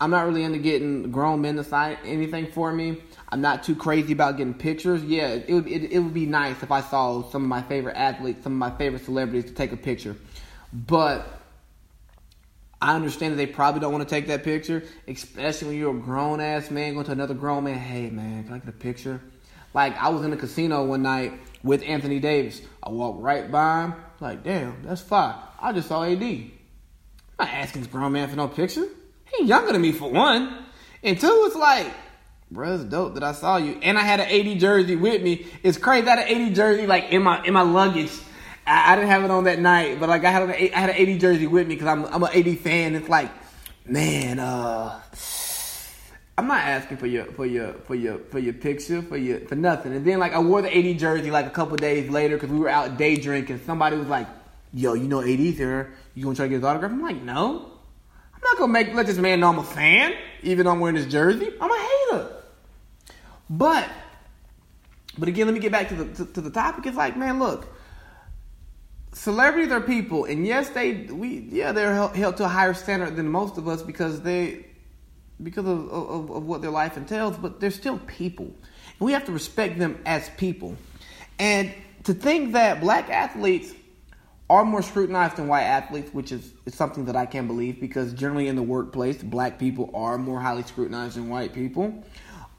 I'm 0.00 0.10
not 0.10 0.26
really 0.26 0.42
into 0.42 0.58
getting 0.58 1.10
grown 1.12 1.40
men 1.40 1.56
to 1.56 1.64
sign 1.64 1.96
anything 2.04 2.50
for 2.50 2.72
me. 2.72 2.98
I'm 3.28 3.40
not 3.40 3.62
too 3.62 3.76
crazy 3.76 4.12
about 4.12 4.36
getting 4.36 4.54
pictures. 4.54 5.02
Yeah, 5.04 5.28
it 5.28 5.52
would 5.52 5.66
it, 5.66 5.92
it, 5.92 5.98
would 6.00 6.14
be 6.14 6.26
nice 6.26 6.62
if 6.62 6.70
I 6.70 6.80
saw 6.80 7.28
some 7.30 7.42
of 7.42 7.48
my 7.48 7.62
favorite 7.62 7.96
athletes, 7.96 8.42
some 8.42 8.52
of 8.52 8.58
my 8.58 8.76
favorite 8.76 9.04
celebrities 9.04 9.44
to 9.46 9.52
take 9.52 9.72
a 9.72 9.76
picture. 9.76 10.16
But 10.72 11.26
I 12.82 12.96
understand 12.96 13.32
that 13.32 13.36
they 13.36 13.46
probably 13.46 13.80
don't 13.80 13.92
want 13.92 14.06
to 14.06 14.12
take 14.12 14.26
that 14.26 14.42
picture, 14.42 14.82
especially 15.06 15.68
when 15.68 15.76
you're 15.78 15.96
a 15.96 15.98
grown 15.98 16.40
ass 16.40 16.70
man 16.70 16.94
going 16.94 17.06
to 17.06 17.12
another 17.12 17.34
grown 17.34 17.64
man. 17.64 17.78
Hey 17.78 18.10
man, 18.10 18.44
can 18.44 18.52
I 18.52 18.58
get 18.58 18.68
a 18.68 18.72
picture? 18.72 19.20
Like 19.74 19.96
I 19.96 20.08
was 20.08 20.22
in 20.24 20.32
a 20.32 20.36
casino 20.36 20.84
one 20.84 21.02
night 21.02 21.32
with 21.62 21.82
Anthony 21.84 22.18
Davis. 22.18 22.60
I 22.82 22.90
walked 22.90 23.22
right 23.22 23.50
by 23.50 23.84
him, 23.84 23.94
like 24.20 24.42
damn, 24.42 24.82
that's 24.82 25.00
fine. 25.00 25.36
I 25.60 25.72
just 25.72 25.88
saw 25.88 26.02
AD. 26.02 26.22
I'm 26.22 26.50
not 27.38 27.48
asking 27.48 27.82
this 27.82 27.90
grown 27.90 28.12
man 28.12 28.28
for 28.28 28.36
no 28.36 28.48
picture. 28.48 28.86
He 29.32 29.44
younger 29.44 29.72
than 29.72 29.82
me 29.82 29.92
for 29.92 30.10
one, 30.10 30.64
and 31.02 31.20
two, 31.20 31.44
it's 31.46 31.56
like, 31.56 31.92
bro, 32.50 32.74
it's 32.74 32.84
dope 32.84 33.14
that 33.14 33.24
I 33.24 33.32
saw 33.32 33.56
you, 33.56 33.78
and 33.82 33.98
I 33.98 34.02
had 34.02 34.20
an 34.20 34.28
AD 34.28 34.58
jersey 34.58 34.96
with 34.96 35.22
me. 35.22 35.46
It's 35.62 35.78
crazy 35.78 36.06
that 36.06 36.18
an 36.18 36.48
AD 36.48 36.54
jersey 36.54 36.86
like 36.86 37.10
in 37.10 37.22
my 37.22 37.44
in 37.44 37.52
my 37.52 37.62
luggage 37.62 38.12
I, 38.66 38.92
I, 38.92 38.96
didn't 38.96 39.10
have 39.10 39.24
it 39.24 39.30
on 39.30 39.44
that 39.44 39.58
night, 39.58 40.00
but 40.00 40.08
like 40.08 40.24
I 40.24 40.30
had 40.30 40.42
an, 40.42 40.50
I 40.50 40.78
had 40.78 40.90
an 40.90 41.08
AD 41.08 41.20
jersey 41.20 41.46
with 41.46 41.66
me 41.68 41.74
because 41.74 41.88
I'm 41.88 42.04
I'm 42.06 42.22
an 42.22 42.30
AD 42.32 42.58
fan. 42.58 42.94
It's 42.94 43.08
like, 43.08 43.30
man, 43.86 44.38
uh, 44.38 45.00
I'm 46.38 46.46
not 46.46 46.60
asking 46.60 46.96
for 46.96 47.06
your 47.06 47.26
for 47.26 47.46
your 47.46 47.74
for 47.84 47.94
your 47.94 48.18
for 48.18 48.38
your 48.38 48.54
picture 48.54 49.02
for 49.02 49.16
your 49.16 49.40
for 49.40 49.54
nothing. 49.54 49.94
And 49.94 50.04
then 50.04 50.18
like 50.18 50.32
I 50.32 50.38
wore 50.38 50.62
the 50.62 50.74
AD 50.74 50.98
jersey 50.98 51.30
like 51.30 51.46
a 51.46 51.50
couple 51.50 51.76
days 51.76 52.08
later 52.08 52.36
because 52.36 52.50
we 52.50 52.58
were 52.58 52.70
out 52.70 52.96
day 52.96 53.16
drinking. 53.16 53.60
Somebody 53.66 53.96
was 53.96 54.08
like, 54.08 54.28
"Yo, 54.72 54.94
you 54.94 55.08
know 55.08 55.20
AD's 55.20 55.58
here. 55.58 55.92
You 56.14 56.24
gonna 56.24 56.34
try 56.34 56.46
to 56.46 56.48
get 56.48 56.56
his 56.56 56.64
autograph?" 56.64 56.92
I'm 56.92 57.02
like, 57.02 57.22
"No, 57.22 57.70
not 58.44 58.58
gonna 58.58 58.72
make 58.72 58.94
let 58.94 59.06
this 59.06 59.18
man 59.18 59.40
know 59.40 59.48
I'm 59.48 59.58
a 59.58 59.64
fan, 59.64 60.14
even 60.42 60.66
though 60.66 60.72
I'm 60.72 60.80
wearing 60.80 60.96
his 60.96 61.06
jersey. 61.06 61.52
I'm 61.60 61.70
a 61.70 61.78
hater." 61.78 62.30
But 63.50 63.88
but 65.18 65.28
again, 65.28 65.46
let 65.46 65.54
me 65.54 65.60
get 65.60 65.72
back 65.72 65.88
to 65.88 65.94
the 65.94 66.24
to, 66.24 66.32
to 66.32 66.40
the 66.40 66.50
topic. 66.50 66.86
It's 66.86 66.96
like, 66.96 67.16
man, 67.16 67.38
look 67.38 67.66
celebrities 69.14 69.70
are 69.70 69.80
people, 69.80 70.24
and 70.24 70.46
yes, 70.46 70.68
they 70.70 70.92
we 70.92 71.48
yeah 71.50 71.72
they're 71.72 71.94
held 72.08 72.36
to 72.36 72.44
a 72.44 72.48
higher 72.48 72.74
standard 72.74 73.16
than 73.16 73.28
most 73.28 73.56
of 73.56 73.66
us 73.68 73.82
because 73.82 74.20
they 74.20 74.66
because 75.42 75.66
of, 75.66 75.90
of, 75.90 76.30
of 76.30 76.44
what 76.44 76.62
their 76.62 76.70
life 76.70 76.96
entails, 76.96 77.36
but 77.36 77.60
they're 77.60 77.70
still 77.70 77.98
people, 78.06 78.46
and 78.46 79.00
we 79.00 79.12
have 79.12 79.24
to 79.24 79.32
respect 79.32 79.78
them 79.78 80.00
as 80.04 80.28
people. 80.36 80.76
And 81.38 81.72
to 82.04 82.14
think 82.14 82.52
that 82.52 82.80
black 82.80 83.08
athletes 83.08 83.72
are 84.50 84.64
more 84.64 84.82
scrutinized 84.82 85.36
than 85.36 85.48
white 85.48 85.62
athletes, 85.62 86.12
which 86.12 86.30
is, 86.30 86.52
is 86.66 86.74
something 86.74 87.06
that 87.06 87.16
I 87.16 87.26
can't 87.26 87.46
believe 87.46 87.80
because 87.80 88.12
generally 88.12 88.48
in 88.48 88.56
the 88.56 88.62
workplace, 88.62 89.22
black 89.22 89.58
people 89.58 89.90
are 89.94 90.18
more 90.18 90.40
highly 90.40 90.62
scrutinized 90.62 91.16
than 91.16 91.28
white 91.28 91.54
people 91.54 92.04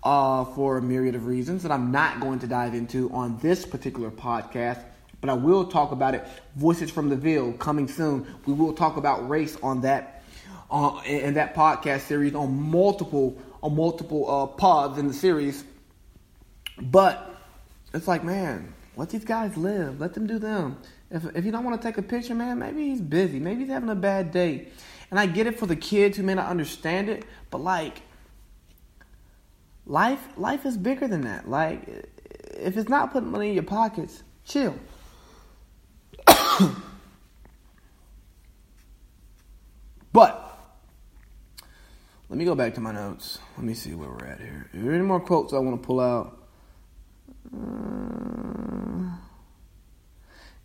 uh, 0.03 0.45
for 0.45 0.77
a 0.77 0.81
myriad 0.81 1.15
of 1.15 1.25
reasons 1.27 1.63
that 1.63 1.71
I'm 1.71 1.91
not 1.91 2.19
going 2.19 2.39
to 2.39 2.47
dive 2.47 2.73
into 2.73 3.11
on 3.11 3.37
this 3.37 3.65
particular 3.65 4.09
podcast 4.09 4.83
but 5.25 5.31
I 5.31 5.33
will 5.33 5.65
talk 5.65 5.91
about 5.91 6.13
it. 6.13 6.23
Voices 6.55 6.91
from 6.91 7.09
the 7.09 7.15
Ville 7.15 7.53
coming 7.53 7.87
soon. 7.87 8.27
We 8.45 8.53
will 8.53 8.73
talk 8.73 8.97
about 8.97 9.27
race 9.27 9.57
on 9.63 9.81
that 9.81 10.23
uh, 10.69 11.01
in 11.05 11.33
that 11.33 11.55
podcast 11.55 12.01
series 12.01 12.35
on 12.35 12.53
multiple 12.53 13.35
on 13.63 13.75
multiple 13.75 14.29
uh, 14.29 14.45
pods 14.45 14.99
in 14.99 15.07
the 15.07 15.13
series. 15.15 15.63
But 16.79 17.35
it's 17.91 18.07
like, 18.07 18.23
man, 18.23 18.73
let 18.95 19.09
these 19.09 19.25
guys 19.25 19.57
live. 19.57 19.99
Let 19.99 20.13
them 20.13 20.27
do 20.27 20.37
them. 20.37 20.77
If 21.15 21.25
if 21.35 21.45
you 21.45 21.51
don't 21.51 21.63
want 21.63 21.81
to 21.81 21.87
take 21.87 21.97
a 21.97 22.01
picture, 22.01 22.35
man, 22.35 22.59
maybe 22.59 22.89
he's 22.89 23.01
busy. 23.01 23.39
Maybe 23.39 23.61
he's 23.61 23.69
having 23.69 23.89
a 23.89 23.95
bad 23.95 24.31
day. 24.31 24.67
And 25.09 25.19
I 25.19 25.25
get 25.27 25.47
it 25.47 25.57
for 25.57 25.65
the 25.65 25.75
kids 25.75 26.17
who 26.17 26.23
may 26.23 26.33
not 26.33 26.47
understand 26.47 27.09
it, 27.09 27.23
but 27.49 27.59
like 27.59 28.01
life 29.85 30.27
life 30.37 30.65
is 30.65 30.77
bigger 30.77 31.07
than 31.07 31.21
that. 31.21 31.49
Like 31.49 31.87
if 32.57 32.75
it's 32.77 32.89
not 32.89 33.13
putting 33.13 33.31
money 33.31 33.47
in 33.49 33.53
your 33.53 33.63
pockets, 33.63 34.23
chill. 34.43 34.75
but 40.11 40.59
let 42.29 42.37
me 42.37 42.43
go 42.43 42.55
back 42.55 42.73
to 42.73 42.81
my 42.81 42.91
notes. 42.91 43.39
Let 43.55 43.65
me 43.65 43.73
see 43.73 43.93
where 43.93 44.09
we're 44.09 44.25
at 44.25 44.39
here. 44.39 44.69
Are 44.73 44.79
there 44.79 44.93
any 44.93 45.03
more 45.03 45.21
quotes 45.21 45.53
I 45.53 45.59
want 45.59 45.81
to 45.81 45.85
pull 45.85 46.01
out? 46.01 46.39
Uh, 47.55 48.14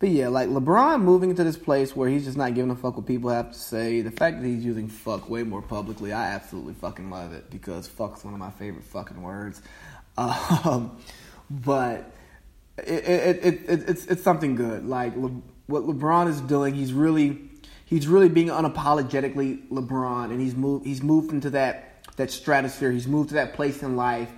but 0.01 0.09
yeah, 0.09 0.29
like 0.29 0.49
LeBron 0.49 1.03
moving 1.03 1.29
into 1.29 1.43
this 1.43 1.57
place 1.57 1.95
where 1.95 2.09
he's 2.09 2.25
just 2.25 2.35
not 2.35 2.55
giving 2.55 2.71
a 2.71 2.75
fuck 2.75 2.97
what 2.97 3.05
people 3.05 3.29
have 3.29 3.51
to 3.51 3.57
say. 3.57 4.01
The 4.01 4.09
fact 4.09 4.41
that 4.41 4.47
he's 4.47 4.65
using 4.65 4.87
fuck 4.87 5.29
way 5.29 5.43
more 5.43 5.61
publicly, 5.61 6.11
I 6.11 6.31
absolutely 6.31 6.73
fucking 6.73 7.11
love 7.11 7.33
it 7.33 7.51
because 7.51 7.87
fuck's 7.87 8.25
one 8.25 8.33
of 8.33 8.39
my 8.39 8.49
favorite 8.49 8.83
fucking 8.83 9.21
words. 9.21 9.61
Um, 10.17 10.97
but 11.49 12.11
it, 12.77 12.85
it, 12.85 13.45
it, 13.45 13.61
it, 13.67 13.89
it's 13.89 14.05
it's 14.07 14.21
something 14.23 14.55
good. 14.55 14.85
Like 14.85 15.15
Le, 15.15 15.29
what 15.67 15.83
LeBron 15.83 16.27
is 16.27 16.41
doing, 16.41 16.75
he's 16.75 16.91
really 16.91 17.49
he's 17.85 18.07
really 18.07 18.27
being 18.27 18.49
unapologetically 18.49 19.69
LeBron, 19.69 20.25
and 20.25 20.41
he's 20.41 20.53
moved 20.53 20.85
he's 20.85 21.01
moved 21.01 21.31
into 21.31 21.51
that 21.51 22.03
that 22.17 22.29
stratosphere. 22.29 22.91
He's 22.91 23.07
moved 23.07 23.29
to 23.29 23.35
that 23.35 23.53
place 23.53 23.81
in 23.81 23.95
life. 23.95 24.29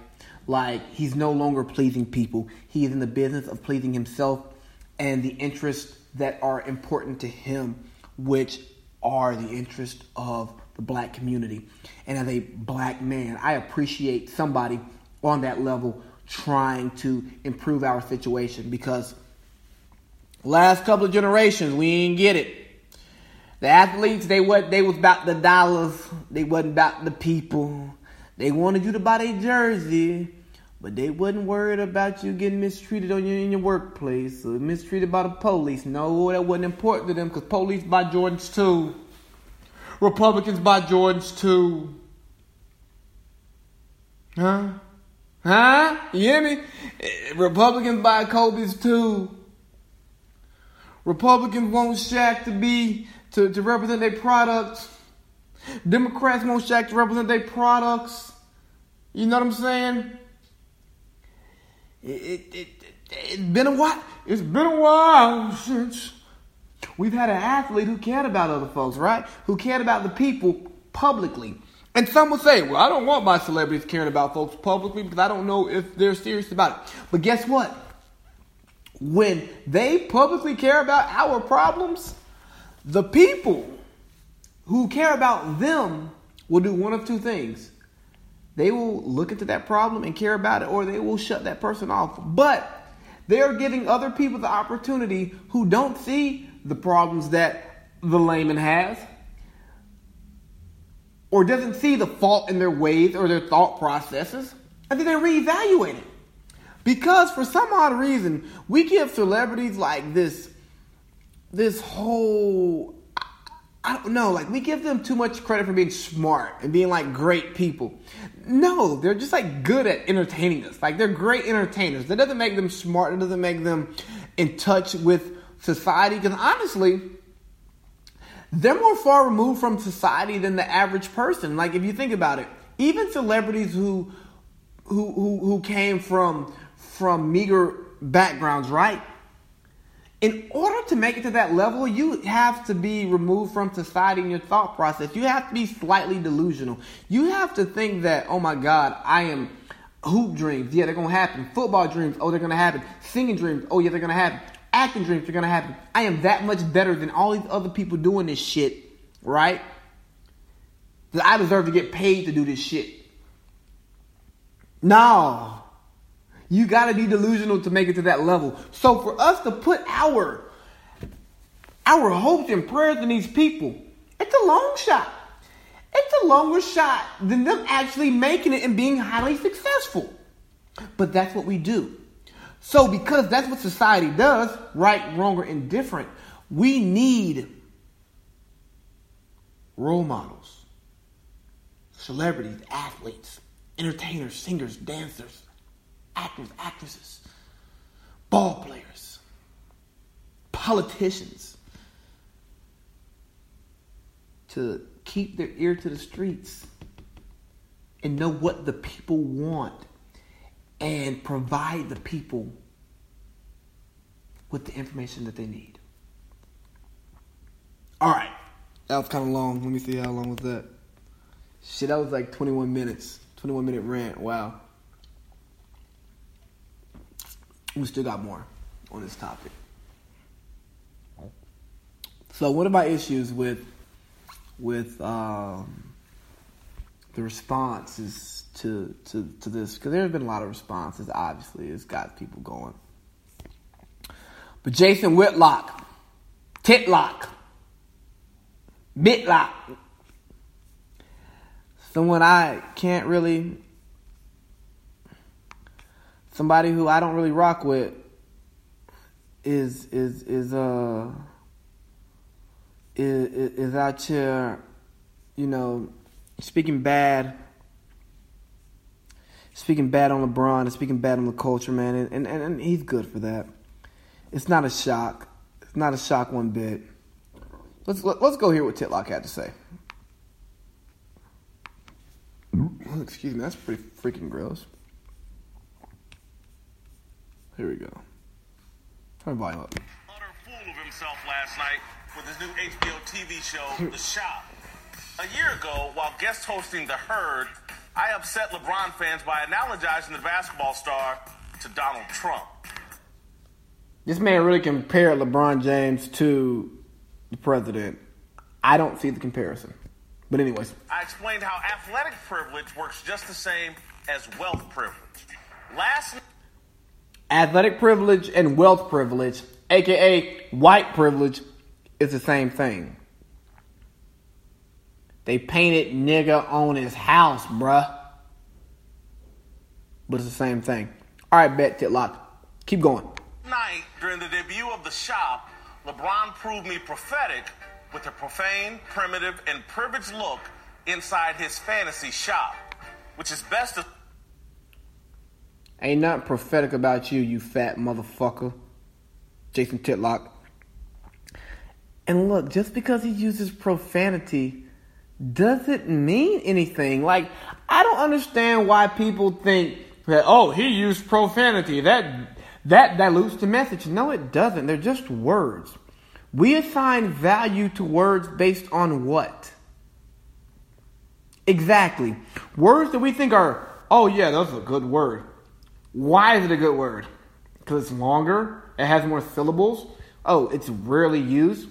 Like 0.45 0.87
he's 0.91 1.15
no 1.15 1.31
longer 1.31 1.63
pleasing 1.63 2.05
people. 2.05 2.47
He 2.67 2.85
is 2.85 2.91
in 2.91 2.99
the 2.99 3.07
business 3.07 3.47
of 3.47 3.63
pleasing 3.63 3.93
himself 3.93 4.52
and 4.99 5.23
the 5.23 5.29
interests 5.29 5.97
that 6.15 6.39
are 6.41 6.61
important 6.61 7.21
to 7.21 7.27
him, 7.27 7.83
which 8.17 8.59
are 9.01 9.35
the 9.35 9.49
interests 9.49 10.03
of 10.15 10.53
the 10.75 10.81
black 10.81 11.13
community. 11.13 11.67
And 12.07 12.17
as 12.17 12.27
a 12.27 12.39
black 12.39 13.01
man, 13.01 13.37
I 13.41 13.53
appreciate 13.53 14.29
somebody 14.29 14.79
on 15.23 15.41
that 15.41 15.61
level 15.61 16.01
trying 16.27 16.91
to 16.91 17.23
improve 17.43 17.83
our 17.83 18.01
situation 18.01 18.69
because 18.69 19.13
last 20.43 20.85
couple 20.85 21.05
of 21.05 21.11
generations 21.11 21.73
we 21.73 22.07
didn't 22.07 22.17
get 22.17 22.35
it. 22.35 22.57
The 23.59 23.67
athletes 23.67 24.25
they 24.25 24.41
what 24.41 24.71
they 24.71 24.81
was 24.81 24.97
about 24.97 25.25
the 25.25 25.35
dollars, 25.35 26.07
they 26.29 26.43
wasn't 26.43 26.73
about 26.73 27.05
the 27.05 27.11
people. 27.11 27.93
They 28.37 28.51
wanted 28.51 28.83
you 28.83 28.91
to 28.93 28.99
buy 28.99 29.19
their 29.19 29.39
jersey, 29.39 30.33
but 30.83 30.97
they 30.97 31.09
wasn't 31.09 31.45
worried 31.45 31.79
about 31.79 32.25
you 32.25 32.33
getting 32.33 32.59
mistreated 32.59 33.09
on 33.09 33.25
your 33.25 33.37
in 33.37 33.51
your 33.51 33.61
workplace 33.61 34.45
or 34.45 34.59
mistreated 34.59 35.09
by 35.09 35.23
the 35.23 35.29
police. 35.29 35.85
No, 35.85 36.29
that 36.29 36.43
wasn't 36.43 36.65
important 36.65 37.07
to 37.07 37.13
them 37.13 37.29
because 37.29 37.43
police 37.43 37.81
buy 37.83 38.03
Jordans 38.03 38.53
too. 38.53 38.93
Republicans 40.01 40.59
buy 40.59 40.81
Jordans 40.81 41.39
too. 41.39 41.95
Huh? 44.35 44.73
Huh? 45.41 45.97
You 46.11 46.19
hear 46.19 46.41
me? 46.41 46.63
Eh, 46.99 47.31
Republicans 47.37 48.03
buy 48.03 48.25
Kobe's 48.25 48.75
too. 48.75 49.33
Republicans 51.05 51.71
want 51.71 51.95
Shaq 51.97 52.43
to 52.43 52.51
be 52.51 53.07
to, 53.31 53.47
to 53.53 53.61
represent 53.61 54.01
their 54.01 54.11
products. 54.11 54.89
Democrats 55.87 56.43
want 56.43 56.61
Shaq 56.65 56.89
to 56.89 56.95
represent 56.95 57.29
their 57.29 57.39
products. 57.39 58.33
You 59.13 59.27
know 59.27 59.37
what 59.37 59.45
I'm 59.45 59.53
saying? 59.53 60.17
It, 62.03 62.09
it, 62.09 62.55
it, 62.55 62.67
it's 63.11 63.37
been 63.37 63.67
a 63.67 63.71
while. 63.71 64.03
It's 64.25 64.41
been 64.41 64.65
a 64.65 64.79
while 64.79 65.51
since 65.53 66.13
we've 66.97 67.13
had 67.13 67.29
an 67.29 67.37
athlete 67.37 67.87
who 67.87 67.97
cared 67.97 68.25
about 68.25 68.49
other 68.49 68.67
folks, 68.67 68.97
right? 68.97 69.25
Who 69.45 69.55
cared 69.55 69.81
about 69.81 70.03
the 70.03 70.09
people 70.09 70.71
publicly. 70.91 71.55
And 71.95 72.09
some 72.09 72.31
will 72.31 72.39
say, 72.39 72.63
well, 72.63 72.77
I 72.77 72.89
don't 72.89 73.05
want 73.05 73.23
my 73.23 73.37
celebrities 73.37 73.85
caring 73.85 74.07
about 74.07 74.33
folks 74.33 74.55
publicly 74.55 75.03
because 75.03 75.19
I 75.19 75.27
don't 75.27 75.45
know 75.45 75.69
if 75.69 75.95
they're 75.95 76.15
serious 76.15 76.51
about 76.51 76.71
it. 76.71 76.93
But 77.11 77.21
guess 77.21 77.47
what? 77.47 77.75
When 78.99 79.47
they 79.67 79.99
publicly 79.99 80.55
care 80.55 80.81
about 80.81 81.09
our 81.09 81.39
problems, 81.39 82.15
the 82.83 83.03
people 83.03 83.69
who 84.65 84.87
care 84.87 85.13
about 85.13 85.59
them 85.59 86.11
will 86.49 86.61
do 86.61 86.73
one 86.73 86.93
of 86.93 87.05
two 87.05 87.19
things. 87.19 87.69
They 88.55 88.71
will 88.71 89.01
look 89.03 89.31
into 89.31 89.45
that 89.45 89.65
problem 89.65 90.03
and 90.03 90.15
care 90.15 90.33
about 90.33 90.61
it, 90.61 90.69
or 90.69 90.85
they 90.85 90.99
will 90.99 91.17
shut 91.17 91.45
that 91.45 91.59
person 91.59 91.89
off. 91.89 92.19
But 92.19 92.69
they're 93.27 93.53
giving 93.53 93.87
other 93.87 94.11
people 94.11 94.39
the 94.39 94.47
opportunity 94.47 95.33
who 95.49 95.65
don't 95.65 95.97
see 95.97 96.49
the 96.65 96.75
problems 96.75 97.29
that 97.29 97.87
the 98.01 98.19
layman 98.19 98.57
has 98.57 98.97
or 101.31 101.43
doesn't 101.43 101.73
see 101.75 101.95
the 101.95 102.05
fault 102.05 102.49
in 102.49 102.59
their 102.59 102.69
ways 102.69 103.15
or 103.15 103.27
their 103.27 103.39
thought 103.39 103.79
processes, 103.79 104.53
and 104.91 104.99
then 104.99 105.07
they 105.07 105.13
reevaluate 105.13 105.97
it. 105.97 106.03
Because 106.83 107.31
for 107.31 107.43
some 107.43 107.73
odd 107.73 107.93
reason, 107.93 108.47
we 108.67 108.83
give 108.83 109.09
celebrities 109.11 109.75
like 109.75 110.13
this 110.13 110.49
this 111.51 111.81
whole 111.81 112.95
I 113.85 113.97
don't 113.97 114.13
know, 114.13 114.31
like 114.31 114.49
we 114.49 114.61
give 114.61 114.83
them 114.83 115.03
too 115.03 115.15
much 115.15 115.43
credit 115.43 115.65
for 115.65 115.73
being 115.73 115.89
smart 115.89 116.53
and 116.61 116.71
being 116.71 116.87
like 116.87 117.13
great 117.13 117.53
people. 117.53 117.93
No, 118.45 118.95
they're 118.95 119.13
just 119.13 119.33
like 119.33 119.63
good 119.63 119.87
at 119.87 120.07
entertaining 120.07 120.65
us. 120.65 120.81
Like 120.81 120.97
they're 120.97 121.09
great 121.09 121.45
entertainers. 121.45 122.05
That 122.05 122.17
doesn't 122.17 122.37
make 122.37 122.55
them 122.55 122.69
smart. 122.69 123.13
It 123.13 123.19
doesn't 123.19 123.41
make 123.41 123.63
them 123.63 123.93
in 124.37 124.55
touch 124.55 124.95
with 124.95 125.33
society. 125.59 126.15
Because 126.17 126.37
honestly, 126.39 127.01
they're 128.53 128.79
more 128.79 128.95
far 128.95 129.25
removed 129.25 129.59
from 129.59 129.79
society 129.79 130.37
than 130.37 130.55
the 130.55 130.69
average 130.69 131.13
person. 131.13 131.57
Like 131.57 131.75
if 131.75 131.83
you 131.83 131.91
think 131.91 132.13
about 132.13 132.39
it, 132.39 132.47
even 132.77 133.11
celebrities 133.11 133.73
who 133.73 134.13
who 134.85 135.11
who, 135.11 135.39
who 135.39 135.59
came 135.59 135.99
from 135.99 136.53
from 136.77 137.33
meager 137.33 137.73
backgrounds, 138.01 138.69
right? 138.69 139.01
In 140.23 140.47
order 140.51 140.87
to 140.87 140.95
make 140.95 141.17
it 141.17 141.23
to 141.23 141.31
that 141.31 141.53
level, 141.53 141.85
you 141.85 142.21
have 142.21 142.65
to 142.67 142.73
be 142.73 143.05
removed 143.07 143.53
from 143.53 143.73
society 143.73 144.21
in 144.21 144.29
your 144.29 144.39
thought 144.39 144.77
process. 144.77 145.13
You 145.17 145.23
have 145.23 145.49
to 145.49 145.53
be 145.53 145.65
slightly 145.65 146.17
delusional. 146.17 146.79
You 147.09 147.25
have 147.31 147.53
to 147.55 147.65
think 147.65 148.03
that, 148.03 148.27
oh 148.29 148.39
my 148.39 148.55
God, 148.55 148.95
I 149.03 149.23
am 149.23 149.49
hoop 150.01 150.35
dreams. 150.35 150.73
Yeah, 150.73 150.85
they're 150.85 150.95
going 150.95 151.09
to 151.09 151.13
happen. 151.13 151.49
Football 151.53 151.89
dreams. 151.89 152.15
Oh, 152.21 152.31
they're 152.31 152.39
going 152.39 152.51
to 152.51 152.55
happen. 152.55 152.83
Singing 153.01 153.35
dreams. 153.35 153.65
Oh, 153.69 153.79
yeah, 153.79 153.89
they're 153.89 153.99
going 153.99 154.11
to 154.11 154.15
happen. 154.15 154.39
Acting 154.71 155.03
dreams 155.03 155.27
are 155.27 155.33
going 155.33 155.43
to 155.43 155.49
happen. 155.49 155.75
I 155.93 156.03
am 156.03 156.21
that 156.21 156.45
much 156.45 156.71
better 156.71 156.95
than 156.95 157.09
all 157.09 157.31
these 157.31 157.49
other 157.49 157.67
people 157.67 157.97
doing 157.97 158.25
this 158.25 158.39
shit, 158.39 158.77
right? 159.23 159.61
That 161.11 161.25
I 161.25 161.35
deserve 161.35 161.65
to 161.65 161.71
get 161.71 161.91
paid 161.91 162.27
to 162.27 162.31
do 162.31 162.45
this 162.45 162.59
shit. 162.59 162.87
No. 164.81 165.62
You 166.49 166.65
got 166.65 166.87
to 166.87 166.93
be 166.93 167.07
delusional 167.07 167.61
to 167.61 167.69
make 167.69 167.87
it 167.87 167.95
to 167.95 168.03
that 168.03 168.21
level. 168.21 168.59
So 168.71 169.01
for 169.01 169.19
us 169.19 169.41
to 169.41 169.51
put 169.51 169.81
our 169.87 170.43
our 171.85 172.09
hopes 172.11 172.49
and 172.49 172.67
prayers 172.67 172.97
in 172.97 173.09
these 173.09 173.27
people, 173.27 173.75
it's 174.19 174.33
a 174.33 174.45
long 174.45 174.73
shot. 174.77 175.11
It's 175.93 176.13
a 176.23 176.27
longer 176.27 176.61
shot 176.61 177.03
than 177.21 177.43
them 177.43 177.65
actually 177.67 178.09
making 178.09 178.53
it 178.53 178.63
and 178.63 178.75
being 178.75 178.97
highly 178.97 179.37
successful. 179.37 180.11
But 180.97 181.13
that's 181.13 181.35
what 181.35 181.45
we 181.45 181.57
do. 181.57 181.95
So 182.61 182.87
because 182.87 183.27
that's 183.27 183.47
what 183.49 183.59
society 183.59 184.09
does, 184.09 184.57
right, 184.73 185.15
wrong, 185.17 185.37
or 185.37 185.45
indifferent, 185.45 186.07
we 186.49 186.83
need 186.83 187.49
role 189.75 190.03
models, 190.03 190.65
celebrities, 191.97 192.59
athletes, 192.71 193.41
entertainers, 193.77 194.33
singers, 194.35 194.77
dancers, 194.77 195.42
actors, 196.15 196.49
actresses, 196.59 197.21
ball 198.29 198.63
players, 198.65 199.19
politicians 200.51 201.57
to 204.49 204.85
keep 205.03 205.37
their 205.37 205.49
ear 205.57 205.75
to 205.75 205.89
the 205.89 205.97
streets 205.97 206.67
and 208.03 208.17
know 208.17 208.29
what 208.29 208.65
the 208.65 208.73
people 208.73 209.17
want 209.17 209.85
and 210.79 211.23
provide 211.23 211.89
the 211.89 211.99
people 212.01 212.51
with 214.51 214.65
the 214.65 214.73
information 214.73 215.23
that 215.25 215.35
they 215.35 215.45
need. 215.45 215.79
All 217.99 218.11
right. 218.11 218.29
That 218.87 218.97
was 218.97 219.07
kind 219.07 219.25
of 219.25 219.33
long. 219.33 219.63
Let 219.63 219.71
me 219.71 219.79
see 219.79 219.95
how 219.95 220.11
long 220.11 220.29
was 220.29 220.39
that. 220.39 220.65
Shit, 221.63 221.87
that 221.87 221.95
was 221.95 222.11
like 222.11 222.31
21 222.31 222.71
minutes. 222.71 223.19
21 223.37 223.65
minute 223.65 223.81
rant. 223.81 224.17
Wow. 224.19 224.59
We 227.75 227.85
still 227.85 228.03
got 228.03 228.23
more 228.23 228.45
on 228.91 229.01
this 229.01 229.15
topic. 229.15 229.51
So 232.33 232.49
one 232.51 232.65
of 232.65 232.71
my 232.71 232.85
issues 232.85 233.31
with 233.31 233.63
with 234.57 234.99
um, 235.01 235.93
the 237.13 237.21
responses 237.21 238.45
to 238.55 238.95
to 239.05 239.31
to 239.41 239.49
this 239.49 239.75
because 239.75 239.91
there 239.91 240.01
have 240.01 240.11
been 240.11 240.23
a 240.23 240.25
lot 240.25 240.41
of 240.41 240.49
responses. 240.49 241.09
Obviously, 241.13 241.67
it's 241.67 241.83
got 241.83 242.17
people 242.17 242.41
going. 242.41 242.73
But 244.63 244.73
Jason 244.73 245.15
Whitlock, 245.15 245.85
Titlock, 246.63 247.29
Bitlock, 248.97 249.51
someone 251.91 252.21
I 252.21 252.63
can't 252.75 253.05
really 253.07 253.57
somebody 256.33 256.71
who 256.71 256.87
I 256.87 256.99
don't 256.99 257.15
really 257.15 257.31
rock 257.31 257.63
with 257.63 257.93
is 259.43 259.85
is 259.85 260.23
is 260.23 260.53
uh 260.53 261.11
is 262.95 263.51
is 263.57 263.75
out 263.75 264.01
here, 264.01 264.61
you 265.35 265.47
know, 265.47 265.89
speaking 266.39 266.81
bad, 266.81 267.37
speaking 269.53 269.89
bad 269.89 270.11
on 270.11 270.33
LeBron 270.33 270.61
and 270.61 270.73
speaking 270.73 270.97
bad 270.97 271.17
on 271.17 271.25
the 271.25 271.33
culture, 271.33 271.71
man, 271.71 271.95
and, 271.95 272.27
and 272.27 272.27
and 272.27 272.61
he's 272.61 272.83
good 272.83 273.07
for 273.07 273.19
that. 273.19 273.47
It's 274.31 274.49
not 274.49 274.65
a 274.65 274.69
shock. 274.69 275.27
It's 275.61 275.75
not 275.75 275.93
a 275.93 275.97
shock 275.97 276.31
one 276.31 276.49
bit. 276.49 276.81
Let's 277.85 278.03
let, 278.03 278.17
us 278.17 278.21
let 278.21 278.31
us 278.31 278.37
go 278.37 278.49
hear 278.49 278.63
what 278.63 278.75
Titlock 278.75 279.07
had 279.07 279.23
to 279.23 279.29
say. 279.29 279.51
Excuse 283.01 283.33
me, 283.33 283.41
that's 283.41 283.55
pretty 283.55 283.81
freaking 284.01 284.29
gross. 284.29 284.67
Here 287.57 287.69
we 287.69 287.75
go. 287.75 287.89
Turn 289.23 289.37
volume 289.37 289.61
up. 289.61 289.75
Utter 290.09 290.25
fool 290.43 290.55
of 290.55 290.77
himself 290.81 291.17
last 291.27 291.57
night 291.57 291.79
with 292.15 292.25
his 292.27 292.39
new 292.39 292.51
HBO 292.53 292.99
TV 293.05 293.41
show, 293.43 293.85
The 293.91 293.97
Shop. 293.97 294.45
A 295.19 295.35
year 295.35 295.53
ago, 295.59 295.91
while 295.93 296.13
guest 296.19 296.45
hosting 296.45 296.87
The 296.87 296.93
Herd, 296.93 297.47
I 297.95 298.11
upset 298.15 298.49
LeBron 298.51 298.93
fans 298.95 299.21
by 299.21 299.45
analogizing 299.45 300.13
the 300.13 300.23
basketball 300.23 300.73
star 300.73 301.19
to 301.61 301.69
Donald 301.69 302.05
Trump. 302.09 302.43
This 304.05 304.19
man 304.19 304.43
really 304.43 304.59
compared 304.59 305.19
LeBron 305.19 305.61
James 305.63 306.07
to 306.09 306.75
the 307.29 307.37
president. 307.37 307.99
I 308.63 308.77
don't 308.77 308.99
see 308.99 309.11
the 309.11 309.19
comparison. 309.19 309.73
But 310.31 310.39
anyways. 310.39 310.73
I 310.89 311.03
explained 311.03 311.43
how 311.43 311.61
athletic 311.63 312.13
privilege 312.27 312.75
works 312.75 313.03
just 313.03 313.27
the 313.27 313.33
same 313.35 313.73
as 314.09 314.27
wealth 314.39 314.67
privilege. 314.71 314.97
Last 315.77 316.15
Athletic 317.33 317.79
privilege 317.79 318.29
and 318.29 318.55
wealth 318.55 318.89
privilege, 318.89 319.41
aka 319.71 320.47
white 320.51 320.93
privilege, 320.93 321.41
is 321.99 322.11
the 322.11 322.19
same 322.19 322.51
thing. 322.51 322.95
They 325.25 325.39
painted 325.39 325.95
nigga 325.95 326.47
on 326.51 326.75
his 326.75 326.93
house, 326.93 327.43
bruh. 327.47 327.91
But 330.07 330.17
it's 330.17 330.25
the 330.25 330.35
same 330.35 330.61
thing. 330.61 330.89
All 331.31 331.39
right, 331.39 331.47
bet 331.47 331.79
Titlock. 331.79 332.19
Keep 332.67 332.81
going. 332.81 333.07
Night 333.49 333.83
during 333.99 334.19
the 334.19 334.27
debut 334.27 334.69
of 334.69 334.83
the 334.83 334.91
shop, 334.91 335.49
LeBron 335.87 336.35
proved 336.35 336.67
me 336.67 336.77
prophetic 336.77 337.45
with 337.95 338.05
a 338.05 338.11
profane, 338.11 338.79
primitive, 338.91 339.41
and 339.47 339.65
privileged 339.67 340.13
look 340.13 340.39
inside 340.85 341.35
his 341.37 341.57
fantasy 341.57 342.11
shop, 342.11 342.55
which 343.15 343.31
is 343.31 343.41
best. 343.49 343.73
To- 343.73 343.85
Ain't 345.83 345.99
not 345.99 346.25
prophetic 346.25 346.71
about 346.71 347.11
you, 347.11 347.21
you 347.21 347.41
fat 347.41 347.75
motherfucker. 347.75 348.53
Jason 349.51 349.79
Titlock. 349.79 350.29
And 352.07 352.29
look, 352.29 352.49
just 352.49 352.73
because 352.73 353.03
he 353.03 353.09
uses 353.09 353.51
profanity 353.51 354.63
doesn't 355.33 355.89
mean 355.89 356.39
anything. 356.41 357.03
Like, 357.03 357.29
I 357.67 357.83
don't 357.83 357.99
understand 357.99 358.67
why 358.67 358.87
people 358.87 359.31
think 359.31 359.77
that, 360.07 360.23
oh, 360.25 360.51
he 360.51 360.69
used 360.69 361.07
profanity. 361.07 361.81
That 361.81 362.37
that 362.65 362.97
dilutes 362.97 363.35
the 363.35 363.47
message. 363.47 363.85
No, 363.85 364.11
it 364.11 364.31
doesn't. 364.31 364.67
They're 364.67 364.77
just 364.77 365.09
words. 365.09 365.77
We 366.33 366.55
assign 366.55 367.09
value 367.09 367.69
to 367.69 367.83
words 367.83 368.27
based 368.27 368.65
on 368.71 369.05
what? 369.05 369.51
Exactly. 371.45 372.15
Words 372.55 372.91
that 372.93 372.99
we 372.99 373.11
think 373.11 373.33
are, 373.33 373.67
oh 373.91 374.07
yeah, 374.07 374.31
that's 374.31 374.53
a 374.53 374.61
good 374.61 374.85
word. 374.85 375.23
Why 375.93 376.37
is 376.37 376.45
it 376.45 376.51
a 376.51 376.57
good 376.57 376.75
word? 376.75 377.07
Because 377.59 377.83
it's 377.83 377.91
longer, 377.91 378.63
it 378.77 378.85
has 378.85 379.05
more 379.05 379.21
syllables. 379.21 379.87
Oh, 380.25 380.49
it's 380.49 380.67
rarely 380.67 381.19
used. 381.19 381.69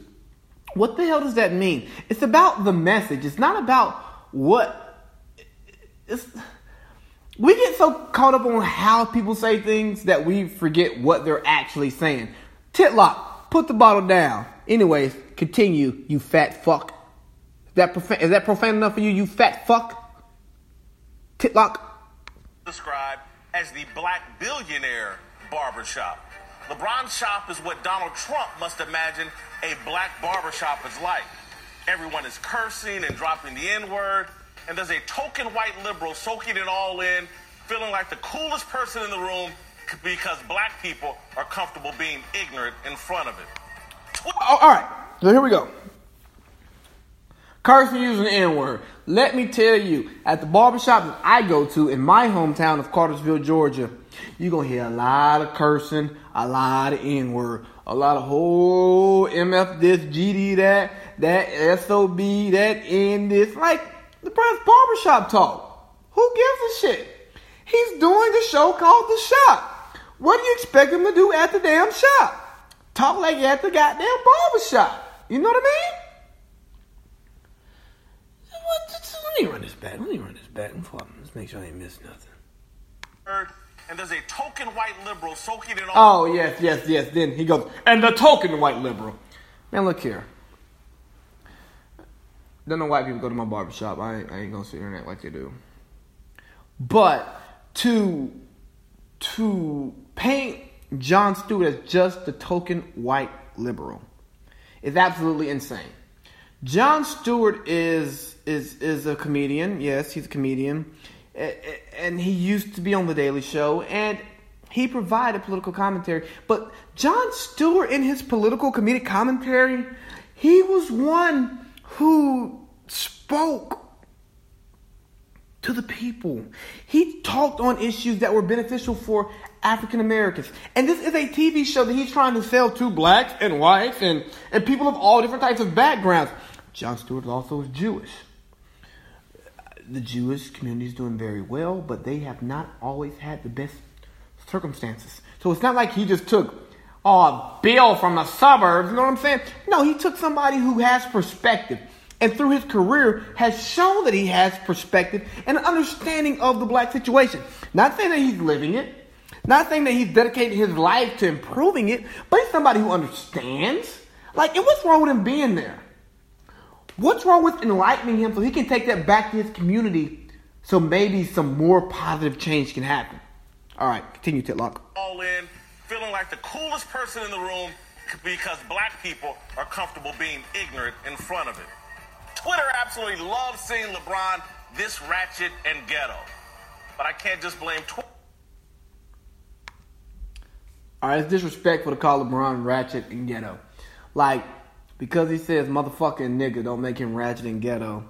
What 0.74 0.96
the 0.96 1.04
hell 1.04 1.20
does 1.20 1.34
that 1.34 1.52
mean? 1.52 1.88
It's 2.08 2.22
about 2.22 2.64
the 2.64 2.72
message. 2.72 3.24
It's 3.24 3.38
not 3.38 3.62
about 3.62 3.94
what. 4.30 4.78
It's, 6.06 6.26
we 7.38 7.54
get 7.54 7.76
so 7.76 7.92
caught 7.92 8.34
up 8.34 8.44
on 8.44 8.62
how 8.62 9.04
people 9.04 9.34
say 9.34 9.60
things 9.60 10.04
that 10.04 10.24
we 10.24 10.48
forget 10.48 11.00
what 11.00 11.24
they're 11.24 11.46
actually 11.46 11.90
saying. 11.90 12.28
Titlock, 12.72 13.50
put 13.50 13.68
the 13.68 13.74
bottle 13.74 14.06
down. 14.06 14.46
Anyways, 14.68 15.14
continue, 15.36 16.04
you 16.08 16.18
fat 16.18 16.64
fuck. 16.64 16.92
Is 17.68 17.74
that 17.74 17.92
profane, 17.92 18.20
is 18.20 18.30
that 18.30 18.44
profane 18.44 18.76
enough 18.76 18.94
for 18.94 19.00
you, 19.00 19.10
you 19.10 19.26
fat 19.26 19.66
fuck? 19.66 19.98
Titlock? 21.38 21.80
Describe 22.64 23.18
as 23.54 23.70
the 23.72 23.84
black 23.94 24.38
billionaire 24.38 25.18
barbershop. 25.50 26.18
LeBron's 26.68 27.16
shop 27.16 27.50
is 27.50 27.58
what 27.58 27.82
Donald 27.84 28.14
Trump 28.14 28.48
must 28.58 28.80
imagine 28.80 29.28
a 29.62 29.74
black 29.84 30.10
barbershop 30.22 30.84
is 30.86 31.00
like. 31.02 31.24
Everyone 31.88 32.24
is 32.24 32.38
cursing 32.38 33.04
and 33.04 33.16
dropping 33.16 33.54
the 33.54 33.68
N 33.68 33.90
word, 33.90 34.28
and 34.68 34.78
there's 34.78 34.90
a 34.90 35.00
token 35.06 35.46
white 35.48 35.74
liberal 35.84 36.14
soaking 36.14 36.56
it 36.56 36.68
all 36.68 37.00
in, 37.00 37.26
feeling 37.66 37.90
like 37.90 38.08
the 38.08 38.16
coolest 38.16 38.68
person 38.68 39.02
in 39.02 39.10
the 39.10 39.18
room 39.18 39.50
because 40.02 40.38
black 40.48 40.80
people 40.80 41.18
are 41.36 41.44
comfortable 41.44 41.92
being 41.98 42.20
ignorant 42.40 42.74
in 42.88 42.96
front 42.96 43.28
of 43.28 43.38
it. 43.38 43.46
Oh, 44.24 44.58
all 44.62 44.68
right, 44.68 44.88
so 45.20 45.28
here 45.28 45.40
we 45.40 45.50
go. 45.50 45.68
Cursing 47.62 48.02
using 48.02 48.24
the 48.24 48.30
N 48.30 48.56
word. 48.56 48.80
Let 49.06 49.36
me 49.36 49.46
tell 49.46 49.76
you, 49.76 50.10
at 50.24 50.40
the 50.40 50.46
barbershop 50.46 51.04
that 51.04 51.20
I 51.22 51.42
go 51.42 51.64
to 51.66 51.88
in 51.90 52.00
my 52.00 52.26
hometown 52.26 52.80
of 52.80 52.90
Cartersville, 52.90 53.38
Georgia, 53.38 53.88
you're 54.38 54.50
going 54.50 54.68
to 54.68 54.74
hear 54.74 54.84
a 54.84 54.90
lot 54.90 55.42
of 55.42 55.54
cursing, 55.54 56.10
a 56.34 56.48
lot 56.48 56.92
of 56.92 57.00
N 57.04 57.32
word, 57.32 57.64
a 57.86 57.94
lot 57.94 58.16
of 58.16 58.24
oh, 58.24 58.26
whole 58.26 59.28
MF 59.28 59.80
this, 59.80 60.00
GD 60.00 60.56
that, 60.56 60.92
that 61.18 61.78
SOB, 61.80 62.18
that 62.52 62.82
N 62.84 63.28
this. 63.28 63.54
Like, 63.54 63.80
the 64.22 64.30
barbershop 64.30 65.30
talk. 65.30 65.94
Who 66.12 66.32
gives 66.34 66.60
a 66.60 66.80
shit? 66.80 67.08
He's 67.64 68.00
doing 68.00 68.32
a 68.34 68.42
show 68.48 68.72
called 68.72 69.04
The 69.08 69.18
Shop. 69.18 69.98
What 70.18 70.38
do 70.40 70.46
you 70.46 70.54
expect 70.54 70.92
him 70.92 71.04
to 71.04 71.14
do 71.14 71.32
at 71.32 71.52
the 71.52 71.60
damn 71.60 71.92
shop? 71.92 72.70
Talk 72.94 73.18
like 73.18 73.38
you 73.38 73.46
at 73.46 73.62
the 73.62 73.70
goddamn 73.70 74.06
barbershop. 74.24 75.26
You 75.28 75.38
know 75.38 75.48
what 75.48 75.62
I 75.62 75.64
mean? 75.64 76.01
Let 79.24 79.40
me 79.40 79.52
run 79.52 79.62
this 79.62 79.74
back. 79.74 79.98
Let 79.98 80.08
me 80.08 80.18
run 80.18 80.34
this 80.34 80.46
back. 80.48 80.72
Let's 81.18 81.34
make 81.34 81.48
sure 81.48 81.60
I 81.60 81.66
ain't 81.66 81.76
miss 81.76 81.98
nothing. 82.02 82.30
And 83.88 83.98
there's 83.98 84.12
a 84.12 84.20
token 84.28 84.68
white 84.68 84.94
liberal 85.04 85.34
soaking 85.34 85.76
it 85.78 85.84
all. 85.92 86.26
Oh, 86.26 86.32
yes, 86.32 86.60
yes, 86.60 86.86
yes. 86.86 87.08
Then 87.12 87.32
he 87.32 87.44
goes, 87.44 87.70
and 87.86 88.02
the 88.02 88.10
token 88.10 88.60
white 88.60 88.78
liberal. 88.78 89.18
Man, 89.70 89.84
look 89.84 90.00
here. 90.00 90.24
Don't 92.68 92.78
know 92.78 92.86
why 92.86 93.02
people 93.02 93.18
go 93.18 93.28
to 93.28 93.34
my 93.34 93.44
barbershop. 93.44 93.98
I 93.98 94.20
ain't, 94.20 94.30
I 94.30 94.38
ain't 94.40 94.52
gonna 94.52 94.64
sit 94.64 94.78
here 94.78 94.86
and 94.86 94.96
act 94.96 95.06
like 95.06 95.22
they 95.22 95.30
do. 95.30 95.52
But 96.78 97.40
to 97.74 98.32
to 99.20 99.94
paint 100.14 100.60
Jon 100.98 101.34
Stewart 101.34 101.66
as 101.74 101.90
just 101.90 102.26
the 102.26 102.32
token 102.32 102.82
white 102.94 103.30
liberal 103.56 104.02
is 104.82 104.96
absolutely 104.96 105.48
insane. 105.48 105.80
Jon 106.64 107.04
Stewart 107.04 107.68
is 107.68 108.36
is 108.46 108.76
is 108.76 109.06
a 109.06 109.16
comedian. 109.16 109.80
Yes, 109.80 110.12
he's 110.12 110.26
a 110.26 110.28
comedian, 110.28 110.92
and 111.34 112.20
he 112.20 112.30
used 112.30 112.76
to 112.76 112.80
be 112.80 112.94
on 112.94 113.06
the 113.08 113.14
Daily 113.14 113.40
Show, 113.40 113.82
and 113.82 114.18
he 114.70 114.86
provided 114.86 115.42
political 115.42 115.72
commentary. 115.72 116.26
But 116.46 116.72
Jon 116.94 117.32
Stewart, 117.32 117.90
in 117.90 118.02
his 118.02 118.22
political 118.22 118.72
comedic 118.72 119.04
commentary, 119.04 119.84
he 120.34 120.62
was 120.62 120.90
one 120.90 121.66
who 121.82 122.66
spoke 122.86 123.82
to 125.62 125.72
the 125.72 125.82
people. 125.82 126.44
He 126.86 127.20
talked 127.22 127.60
on 127.60 127.80
issues 127.80 128.18
that 128.18 128.34
were 128.34 128.42
beneficial 128.42 128.94
for 128.94 129.30
African 129.62 130.00
Americans. 130.00 130.50
And 130.74 130.88
this 130.88 131.00
is 131.00 131.14
a 131.14 131.28
TV 131.28 131.64
show 131.64 131.84
that 131.84 131.92
he's 131.92 132.10
trying 132.10 132.34
to 132.34 132.42
sell 132.42 132.70
to 132.72 132.90
blacks 132.90 133.32
and 133.40 133.60
whites 133.60 134.02
and, 134.02 134.24
and 134.50 134.66
people 134.66 134.88
of 134.88 134.96
all 134.96 135.22
different 135.22 135.42
types 135.42 135.60
of 135.60 135.74
backgrounds. 135.74 136.32
Jon 136.72 136.96
Stewart 136.98 137.26
also 137.26 137.62
is 137.62 137.68
Jewish. 137.68 138.10
The 139.88 140.00
Jewish 140.00 140.50
community 140.50 140.86
is 140.86 140.94
doing 140.94 141.18
very 141.18 141.42
well, 141.42 141.80
but 141.80 142.04
they 142.04 142.20
have 142.20 142.42
not 142.42 142.68
always 142.80 143.16
had 143.18 143.42
the 143.42 143.48
best 143.48 143.74
circumstances. 144.46 145.20
So 145.42 145.50
it's 145.52 145.62
not 145.62 145.74
like 145.74 145.92
he 145.92 146.04
just 146.04 146.28
took 146.28 146.54
oh, 147.04 147.58
Bill 147.62 147.96
from 147.96 148.14
the 148.14 148.24
suburbs, 148.24 148.90
you 148.90 148.96
know 148.96 149.02
what 149.02 149.08
I'm 149.08 149.16
saying? 149.16 149.40
No, 149.68 149.82
he 149.82 149.94
took 149.94 150.16
somebody 150.16 150.56
who 150.56 150.78
has 150.78 151.04
perspective 151.06 151.78
and 152.20 152.32
through 152.36 152.50
his 152.50 152.64
career 152.64 153.24
has 153.34 153.66
shown 153.66 154.04
that 154.04 154.14
he 154.14 154.26
has 154.26 154.56
perspective 154.60 155.28
and 155.44 155.58
an 155.58 155.64
understanding 155.64 156.40
of 156.40 156.60
the 156.60 156.66
black 156.66 156.92
situation. 156.92 157.42
Not 157.74 157.96
saying 157.96 158.10
that 158.10 158.18
he's 158.18 158.38
living 158.38 158.74
it, 158.74 158.94
not 159.44 159.68
saying 159.68 159.84
that 159.84 159.90
he's 159.90 160.14
dedicated 160.14 160.56
his 160.56 160.70
life 160.70 161.18
to 161.18 161.26
improving 161.26 161.88
it, 161.88 162.04
but 162.30 162.38
he's 162.38 162.50
somebody 162.50 162.78
who 162.78 162.92
understands. 162.92 164.00
Like, 164.36 164.54
and 164.54 164.64
what's 164.64 164.84
wrong 164.84 165.02
with 165.02 165.10
him 165.10 165.24
being 165.24 165.56
there? 165.56 165.80
What's 167.02 167.26
wrong 167.26 167.42
with 167.42 167.64
enlightening 167.64 168.18
him 168.18 168.32
so 168.32 168.40
he 168.40 168.52
can 168.52 168.68
take 168.68 168.86
that 168.86 169.08
back 169.08 169.32
to 169.32 169.42
his 169.42 169.50
community 169.50 170.28
so 170.62 170.78
maybe 170.78 171.24
some 171.24 171.58
more 171.58 171.88
positive 171.88 172.38
change 172.38 172.74
can 172.74 172.84
happen? 172.84 173.18
All 173.76 173.88
right, 173.88 174.04
continue, 174.14 174.40
Titlock. 174.40 174.80
All 174.94 175.20
in, 175.20 175.48
feeling 175.88 176.12
like 176.12 176.30
the 176.30 176.36
coolest 176.36 176.88
person 176.90 177.24
in 177.24 177.32
the 177.32 177.40
room 177.40 177.72
because 178.22 178.56
black 178.68 179.02
people 179.02 179.36
are 179.56 179.64
comfortable 179.64 180.12
being 180.16 180.44
ignorant 180.54 180.94
in 181.04 181.16
front 181.16 181.48
of 181.48 181.58
it. 181.58 181.66
Twitter 182.36 182.62
absolutely 182.80 183.26
loves 183.26 183.58
seeing 183.58 183.86
LeBron 183.86 184.40
this 184.76 185.02
ratchet 185.02 185.50
and 185.66 185.84
ghetto. 185.88 186.14
But 186.96 187.06
I 187.06 187.12
can't 187.14 187.42
just 187.42 187.58
blame 187.58 187.80
Twitter. 187.88 188.08
All 191.02 191.08
right, 191.08 191.18
it's 191.18 191.28
disrespectful 191.28 191.90
to 191.90 191.96
call 191.96 192.24
LeBron 192.24 192.64
ratchet 192.64 193.08
and 193.10 193.26
ghetto. 193.26 193.58
Like, 194.14 194.44
because 195.02 195.28
he 195.28 195.36
says 195.36 195.66
motherfucking 195.66 196.36
nigga 196.38 196.62
don't 196.62 196.80
make 196.80 196.96
him 196.96 197.12
ratchet 197.12 197.44
and 197.46 197.60
ghetto, 197.60 198.04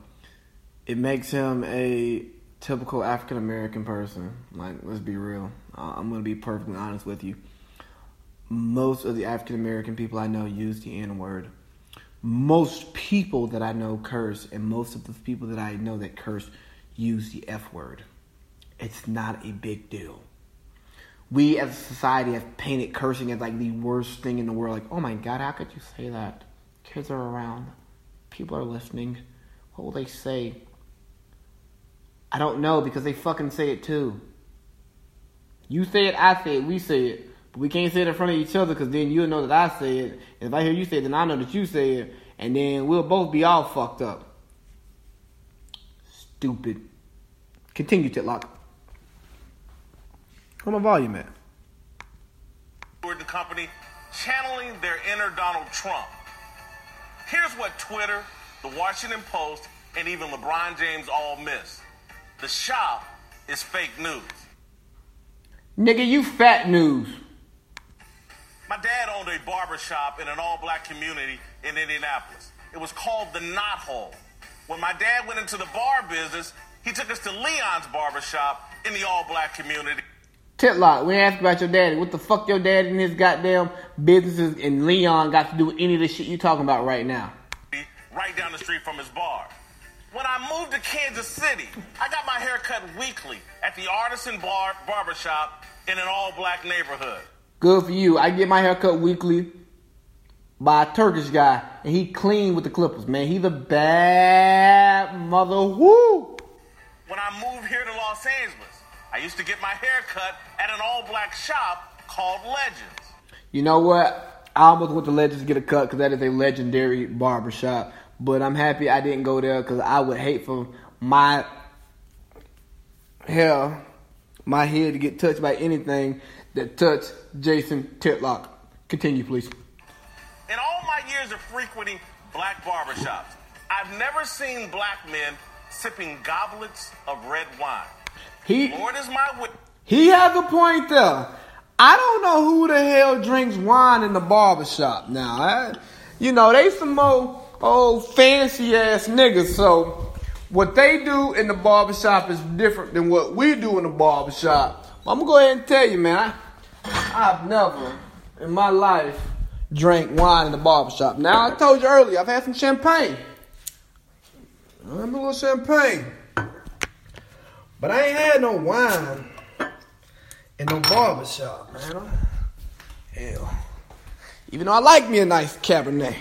it 0.84 0.98
makes 0.98 1.30
him 1.30 1.64
a 1.64 2.26
typical 2.60 3.02
African 3.02 3.38
American 3.38 3.82
person. 3.82 4.36
Like, 4.52 4.74
let's 4.82 5.00
be 5.00 5.16
real. 5.16 5.50
Uh, 5.74 5.94
I'm 5.96 6.10
gonna 6.10 6.20
be 6.20 6.34
perfectly 6.34 6.76
honest 6.76 7.06
with 7.06 7.24
you. 7.24 7.36
Most 8.50 9.06
of 9.06 9.16
the 9.16 9.24
African 9.24 9.54
American 9.54 9.96
people 9.96 10.18
I 10.18 10.26
know 10.26 10.44
use 10.44 10.80
the 10.80 11.00
N 11.00 11.16
word. 11.16 11.48
Most 12.20 12.92
people 12.92 13.46
that 13.46 13.62
I 13.62 13.72
know 13.72 13.98
curse, 14.02 14.46
and 14.52 14.62
most 14.62 14.94
of 14.94 15.04
the 15.04 15.14
people 15.14 15.48
that 15.48 15.58
I 15.58 15.72
know 15.72 15.96
that 15.96 16.14
curse 16.14 16.50
use 16.94 17.32
the 17.32 17.48
F 17.48 17.72
word. 17.72 18.04
It's 18.78 19.08
not 19.08 19.46
a 19.46 19.52
big 19.52 19.88
deal. 19.88 20.20
We 21.30 21.58
as 21.58 21.70
a 21.70 21.72
society 21.72 22.32
have 22.32 22.58
painted 22.58 22.92
cursing 22.92 23.32
as 23.32 23.40
like 23.40 23.58
the 23.58 23.70
worst 23.70 24.22
thing 24.22 24.38
in 24.38 24.44
the 24.44 24.52
world. 24.52 24.74
Like, 24.74 24.92
oh 24.92 25.00
my 25.00 25.14
god, 25.14 25.40
how 25.40 25.52
could 25.52 25.68
you 25.74 25.80
say 25.96 26.10
that? 26.10 26.44
Kids 26.84 27.10
are 27.10 27.20
around. 27.20 27.66
People 28.30 28.56
are 28.56 28.64
listening. 28.64 29.18
What 29.74 29.84
will 29.84 29.92
they 29.92 30.04
say? 30.04 30.62
I 32.30 32.38
don't 32.38 32.60
know 32.60 32.80
because 32.80 33.04
they 33.04 33.12
fucking 33.12 33.50
say 33.50 33.70
it 33.70 33.82
too. 33.82 34.20
You 35.68 35.84
say 35.84 36.06
it, 36.06 36.14
I 36.14 36.42
say 36.42 36.56
it, 36.56 36.64
we 36.64 36.78
say 36.78 37.06
it. 37.06 37.28
But 37.52 37.60
we 37.60 37.68
can't 37.68 37.92
say 37.92 38.02
it 38.02 38.08
in 38.08 38.14
front 38.14 38.32
of 38.32 38.38
each 38.38 38.56
other 38.56 38.74
because 38.74 38.88
then 38.88 39.10
you'll 39.10 39.26
know 39.26 39.46
that 39.46 39.72
I 39.72 39.78
say 39.78 39.98
it. 39.98 40.12
And 40.40 40.48
if 40.48 40.54
I 40.54 40.62
hear 40.62 40.72
you 40.72 40.84
say 40.84 40.98
it, 40.98 41.02
then 41.02 41.14
I 41.14 41.24
know 41.24 41.36
that 41.36 41.52
you 41.52 41.66
say 41.66 41.94
it. 41.94 42.14
And 42.38 42.56
then 42.56 42.86
we'll 42.86 43.02
both 43.02 43.30
be 43.30 43.44
all 43.44 43.64
fucked 43.64 44.02
up. 44.02 44.36
Stupid. 46.10 46.80
Continue, 47.74 48.08
Titlock. 48.08 48.48
Where 50.64 50.72
my 50.72 50.82
volume 50.82 51.16
at? 51.16 51.26
The 53.02 53.24
company 53.24 53.68
channeling 54.12 54.80
their 54.80 54.96
inner 55.12 55.30
Donald 55.36 55.66
Trump. 55.72 56.06
Here's 57.32 57.52
what 57.52 57.78
Twitter, 57.78 58.22
the 58.60 58.68
Washington 58.76 59.20
Post, 59.32 59.66
and 59.96 60.06
even 60.06 60.28
LeBron 60.28 60.78
James 60.78 61.08
all 61.08 61.36
miss. 61.36 61.80
The 62.42 62.48
shop 62.48 63.06
is 63.48 63.62
fake 63.62 63.98
news. 63.98 64.20
Nigga, 65.78 66.06
you 66.06 66.22
fat 66.24 66.68
news. 66.68 67.08
My 68.68 68.76
dad 68.76 69.08
owned 69.16 69.30
a 69.30 69.38
barber 69.46 69.78
shop 69.78 70.20
in 70.20 70.28
an 70.28 70.38
all 70.38 70.58
black 70.60 70.84
community 70.84 71.40
in 71.64 71.78
Indianapolis. 71.78 72.52
It 72.74 72.78
was 72.78 72.92
called 72.92 73.28
the 73.32 73.40
Knot 73.40 73.78
Hole. 73.78 74.12
When 74.66 74.78
my 74.78 74.92
dad 74.92 75.26
went 75.26 75.40
into 75.40 75.56
the 75.56 75.68
bar 75.72 76.04
business, 76.10 76.52
he 76.84 76.92
took 76.92 77.10
us 77.10 77.18
to 77.20 77.30
Leon's 77.30 77.86
barber 77.94 78.20
shop 78.20 78.70
in 78.84 78.92
the 78.92 79.08
all 79.08 79.24
black 79.26 79.54
community. 79.54 80.02
Titlock, 80.62 81.06
we 81.06 81.16
asked 81.16 81.40
about 81.40 81.58
your 81.60 81.68
daddy. 81.68 81.96
What 81.96 82.12
the 82.12 82.18
fuck 82.18 82.46
your 82.46 82.60
daddy 82.60 82.90
and 82.90 83.00
his 83.00 83.14
goddamn 83.14 83.68
businesses 84.04 84.56
in 84.56 84.86
Leon 84.86 85.32
got 85.32 85.50
to 85.50 85.56
do 85.56 85.66
with 85.66 85.74
any 85.80 85.94
of 85.94 86.00
the 86.00 86.06
shit 86.06 86.28
you 86.28 86.38
talking 86.38 86.62
about 86.62 86.84
right 86.84 87.04
now? 87.04 87.32
Right 88.16 88.36
down 88.36 88.52
the 88.52 88.58
street 88.58 88.80
from 88.82 88.96
his 88.96 89.08
bar. 89.08 89.48
When 90.12 90.24
I 90.24 90.38
moved 90.54 90.70
to 90.70 90.78
Kansas 90.78 91.26
City, 91.26 91.68
I 92.00 92.08
got 92.10 92.24
my 92.28 92.38
hair 92.38 92.58
cut 92.58 92.80
weekly 92.96 93.38
at 93.64 93.74
the 93.74 93.90
Artisan 93.90 94.38
Bar 94.38 94.74
Barbershop 94.86 95.64
in 95.88 95.98
an 95.98 96.06
all-black 96.06 96.64
neighborhood. 96.64 97.22
Good 97.58 97.86
for 97.86 97.90
you. 97.90 98.18
I 98.18 98.30
get 98.30 98.46
my 98.46 98.60
hair 98.60 98.76
cut 98.76 99.00
weekly 99.00 99.50
by 100.60 100.84
a 100.84 100.94
Turkish 100.94 101.30
guy, 101.30 101.60
and 101.82 101.92
he 101.92 102.06
clean 102.06 102.54
with 102.54 102.62
the 102.62 102.70
clippers, 102.70 103.08
man. 103.08 103.26
He's 103.26 103.42
a 103.42 103.50
bad 103.50 105.18
mother. 105.18 105.56
Woo! 105.56 106.36
When 107.08 107.18
I 107.18 107.52
moved 107.52 107.66
here 107.66 107.84
to 107.84 107.90
Los 107.90 108.24
Angeles, 108.24 108.71
I 109.12 109.18
used 109.18 109.36
to 109.36 109.44
get 109.44 109.60
my 109.60 109.68
hair 109.68 110.00
cut 110.08 110.36
at 110.58 110.70
an 110.70 110.80
all 110.82 111.06
black 111.06 111.34
shop 111.34 112.02
called 112.08 112.40
Legends. 112.46 113.12
You 113.50 113.62
know 113.62 113.80
what? 113.80 114.48
I 114.56 114.68
almost 114.68 114.92
went 114.92 115.04
to 115.04 115.10
Legends 115.10 115.42
to 115.42 115.46
get 115.46 115.56
a 115.56 115.62
cut 115.62 115.84
because 115.84 115.98
that 115.98 116.12
is 116.12 116.22
a 116.22 116.30
legendary 116.30 117.06
barber 117.06 117.50
shop. 117.50 117.92
But 118.18 118.40
I'm 118.42 118.54
happy 118.54 118.88
I 118.88 119.00
didn't 119.00 119.24
go 119.24 119.40
there 119.40 119.62
because 119.62 119.80
I 119.80 120.00
would 120.00 120.18
hate 120.18 120.46
for 120.46 120.68
my 121.00 121.44
hair 123.26 123.84
my 124.44 124.64
head 124.64 124.94
to 124.94 124.98
get 124.98 125.18
touched 125.18 125.40
by 125.40 125.54
anything 125.54 126.20
that 126.54 126.76
touched 126.76 127.12
Jason 127.38 127.96
Titlock. 128.00 128.48
Continue, 128.88 129.24
please. 129.24 129.46
In 129.46 130.58
all 130.58 130.82
my 130.86 131.00
years 131.10 131.32
of 131.32 131.40
frequenting 131.40 132.00
black 132.32 132.64
barbershops, 132.64 133.34
I've 133.70 133.98
never 133.98 134.24
seen 134.24 134.70
black 134.70 134.98
men 135.10 135.34
sipping 135.70 136.18
goblets 136.22 136.90
of 137.06 137.24
red 137.26 137.46
wine. 137.60 137.86
He 138.44 138.70
Lord 138.72 138.96
is 138.96 139.08
my 139.08 139.30
witness. 139.40 139.58
he 139.84 140.08
has 140.08 140.36
a 140.36 140.42
point 140.42 140.88
there. 140.88 141.28
I 141.78 141.96
don't 141.96 142.22
know 142.22 142.44
who 142.44 142.68
the 142.68 142.80
hell 142.80 143.22
drinks 143.22 143.56
wine 143.56 144.02
in 144.02 144.12
the 144.12 144.20
barbershop 144.20 145.08
now. 145.08 145.42
I, 145.42 145.74
you 146.18 146.32
know, 146.32 146.52
they 146.52 146.70
some 146.70 146.94
more 146.94 147.42
old 147.60 148.14
fancy 148.14 148.76
ass 148.76 149.08
niggas, 149.08 149.54
so 149.54 150.12
what 150.50 150.74
they 150.74 151.04
do 151.04 151.32
in 151.32 151.48
the 151.48 151.54
barbershop 151.54 152.30
is 152.30 152.38
different 152.56 152.94
than 152.94 153.08
what 153.08 153.34
we 153.34 153.54
do 153.54 153.78
in 153.78 153.84
the 153.84 153.90
barbershop. 153.90 154.86
I'm 155.06 155.18
gonna 155.18 155.26
go 155.26 155.38
ahead 155.38 155.58
and 155.58 155.66
tell 155.66 155.88
you, 155.88 155.98
man. 155.98 156.32
I, 156.84 157.32
I've 157.32 157.48
never 157.48 157.98
in 158.40 158.50
my 158.50 158.70
life 158.70 159.20
drank 159.72 160.18
wine 160.18 160.46
in 160.46 160.52
the 160.52 160.58
barbershop. 160.58 161.18
Now 161.18 161.48
I 161.48 161.54
told 161.54 161.80
you 161.80 161.88
earlier, 161.88 162.18
I've 162.18 162.26
had 162.26 162.44
some 162.44 162.54
champagne. 162.54 163.16
I'm 164.84 165.14
a 165.14 165.18
little 165.18 165.32
champagne. 165.32 166.04
But 167.82 167.90
I 167.90 168.06
ain't 168.06 168.16
had 168.16 168.40
no 168.40 168.52
wine 168.52 169.24
in 170.56 170.66
no 170.66 170.78
barbershop, 170.78 171.74
man. 171.74 172.08
Hell. 173.12 173.58
Even 174.52 174.66
though 174.66 174.74
I 174.74 174.78
like 174.78 175.10
me 175.10 175.18
a 175.18 175.24
nice 175.24 175.56
Cabernet. 175.56 176.14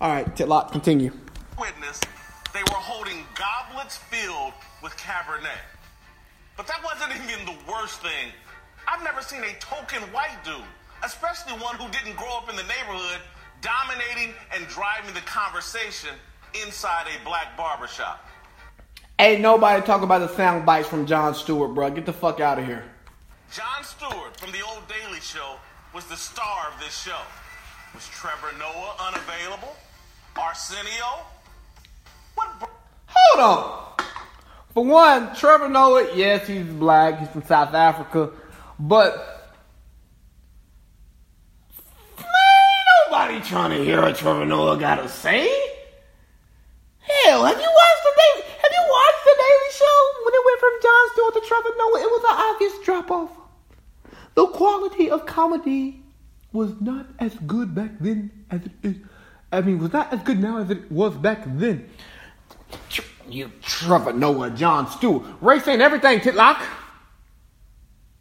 All 0.00 0.10
right, 0.10 0.34
Titlock, 0.34 0.72
continue. 0.72 1.12
witness, 1.60 2.00
they 2.54 2.62
were 2.62 2.80
holding 2.80 3.22
goblets 3.34 3.98
filled 3.98 4.54
with 4.82 4.96
Cabernet. 4.96 5.60
But 6.56 6.66
that 6.68 6.82
wasn't 6.82 7.12
even 7.12 7.44
the 7.44 7.70
worst 7.70 8.00
thing. 8.00 8.32
I've 8.90 9.04
never 9.04 9.20
seen 9.20 9.42
a 9.42 9.52
token 9.60 10.00
white 10.10 10.42
dude, 10.42 10.56
especially 11.04 11.52
one 11.60 11.76
who 11.76 11.86
didn't 11.90 12.16
grow 12.16 12.38
up 12.38 12.48
in 12.48 12.56
the 12.56 12.64
neighborhood, 12.64 13.20
dominating 13.60 14.32
and 14.56 14.66
driving 14.68 15.12
the 15.12 15.20
conversation 15.28 16.16
inside 16.54 17.08
a 17.08 17.24
black 17.26 17.58
barbershop. 17.58 18.24
Ain't 19.18 19.40
nobody 19.40 19.84
talk 19.84 20.02
about 20.02 20.20
the 20.20 20.28
sound 20.36 20.64
bites 20.64 20.88
from 20.88 21.06
Jon 21.06 21.34
Stewart, 21.34 21.74
bro. 21.74 21.90
Get 21.90 22.06
the 22.06 22.12
fuck 22.12 22.38
out 22.40 22.58
of 22.58 22.66
here. 22.66 22.84
Jon 23.52 23.82
Stewart 23.82 24.36
from 24.36 24.52
the 24.52 24.60
old 24.62 24.82
Daily 24.88 25.20
Show 25.20 25.56
was 25.92 26.04
the 26.06 26.16
star 26.16 26.68
of 26.72 26.80
this 26.80 26.96
show. 26.96 27.18
Was 27.94 28.06
Trevor 28.08 28.56
Noah 28.58 28.94
unavailable? 29.00 29.74
Arsenio? 30.36 31.24
What? 32.34 32.60
br- 32.60 32.66
Hold 33.06 33.40
on. 33.40 33.84
For 34.74 34.84
one, 34.84 35.34
Trevor 35.34 35.68
Noah, 35.68 36.14
yes, 36.14 36.46
he's 36.46 36.66
black. 36.66 37.18
He's 37.18 37.28
from 37.30 37.42
South 37.42 37.74
Africa. 37.74 38.30
But, 38.78 39.16
man, 42.18 42.26
ain't 42.28 43.10
nobody 43.10 43.40
trying 43.40 43.70
to 43.76 43.84
hear 43.84 44.02
what 44.02 44.14
Trevor 44.14 44.44
Noah 44.44 44.76
got 44.78 44.96
to 44.96 45.08
say. 45.08 45.48
Hell, 47.00 47.44
have 47.44 47.56
you 47.58 47.70
watched 47.74 48.02
the 48.04 48.12
Daily, 48.14 48.46
have 48.62 48.70
you 48.70 48.84
watched 48.88 49.24
the 49.24 49.34
Daily 49.34 49.70
Show? 49.72 49.96
When 50.24 50.34
it 50.34 50.42
went 50.44 50.57
from 50.80 51.08
Stewart 51.12 51.34
to 51.34 51.40
Trevor 51.48 51.70
Noah, 51.76 52.00
it 52.00 52.10
was 52.10 52.24
an 52.24 52.36
obvious 52.36 52.84
drop 52.84 53.10
off. 53.10 53.30
The 54.34 54.46
quality 54.46 55.10
of 55.10 55.26
comedy 55.26 56.02
was 56.52 56.80
not 56.80 57.06
as 57.18 57.34
good 57.46 57.74
back 57.74 57.90
then 58.00 58.30
as 58.50 58.62
it 58.62 58.72
is. 58.82 58.96
I 59.50 59.60
mean, 59.62 59.78
was 59.78 59.92
not 59.92 60.12
as 60.12 60.22
good 60.22 60.38
now 60.38 60.58
as 60.58 60.70
it 60.70 60.90
was 60.90 61.14
back 61.14 61.42
then. 61.44 61.88
You 63.28 63.50
Trevor 63.62 64.12
Noah, 64.12 64.50
Jon 64.50 64.90
Stewart. 64.90 65.22
Race 65.40 65.66
ain't 65.68 65.82
everything, 65.82 66.20
Titlock. 66.20 66.62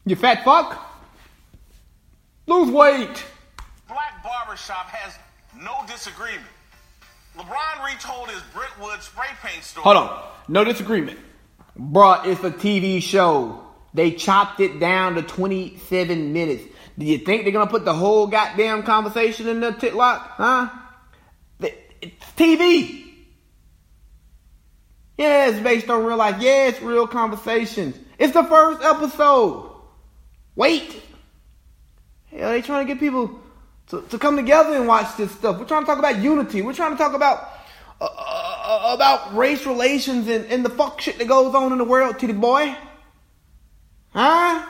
You 0.06 0.16
fat 0.16 0.44
fuck. 0.44 0.84
Lose 2.46 2.72
weight. 2.72 3.24
Black 3.88 4.24
Barbershop 4.24 4.88
has 4.88 5.18
no 5.62 5.76
disagreement. 5.86 6.48
LeBron 7.38 7.86
retold 7.86 8.30
his 8.30 8.42
Brentwood 8.54 9.02
spray 9.02 9.28
paint 9.44 9.64
story. 9.64 9.84
Hold 9.84 9.98
on. 9.98 10.30
No 10.48 10.64
disagreement. 10.64 11.20
Bruh, 11.78 12.26
it's 12.26 12.44
a 12.44 12.52
TV 12.52 13.02
show. 13.02 13.64
They 13.94 14.12
chopped 14.12 14.60
it 14.60 14.80
down 14.80 15.16
to 15.16 15.22
27 15.22 16.34
minutes. 16.34 16.64
Do 16.98 17.06
you 17.06 17.20
think 17.20 17.44
they're 17.44 17.52
gonna 17.52 17.70
put 17.70 17.86
the 17.86 17.94
whole 17.94 18.28
goddamn 18.28 18.84
conversation 18.84 19.48
in 19.48 19.60
the 19.60 19.72
Titlock? 19.72 20.32
Huh? 20.32 20.70
It's 22.02 22.26
TV. 22.36 23.06
Yeah, 25.18 25.48
it's 25.48 25.60
based 25.60 25.90
on 25.90 26.06
real 26.06 26.18
life. 26.18 26.42
Yeah, 26.42 26.68
it's 26.68 26.82
real 26.82 27.08
conversations. 27.08 27.98
It's 28.20 28.34
the 28.34 28.44
first 28.44 28.84
episode. 28.84 29.72
Wait. 30.56 31.02
Hell, 32.26 32.52
they 32.52 32.62
trying 32.62 32.86
to 32.86 32.94
get 32.94 33.00
people 33.00 33.40
to, 33.88 34.02
to 34.10 34.20
come 34.20 34.36
together 34.36 34.76
and 34.76 34.88
watch 34.88 35.18
this 35.18 35.32
stuff. 35.32 35.58
We're 35.58 35.66
trying 35.66 35.84
to 35.84 35.88
talk 35.88 36.00
about 36.00 36.20
unity. 36.20 36.62
We're 36.62 36.74
trying 36.74 36.92
to 36.92 36.98
talk 36.98 37.14
about 37.14 37.50
uh, 38.00 38.08
uh, 38.68 38.94
about 38.94 39.34
race 39.36 39.66
relations 39.66 40.28
and, 40.28 40.46
and 40.48 40.66
the 40.66 40.70
fuck 40.70 41.00
shit 41.00 41.18
that 41.18 41.28
goes 41.28 41.56
on 41.56 41.72
in 41.72 41.78
the 41.78 41.86
world, 41.86 42.20
titty 42.20 42.34
boy. 42.34 42.76
Huh? 44.10 44.66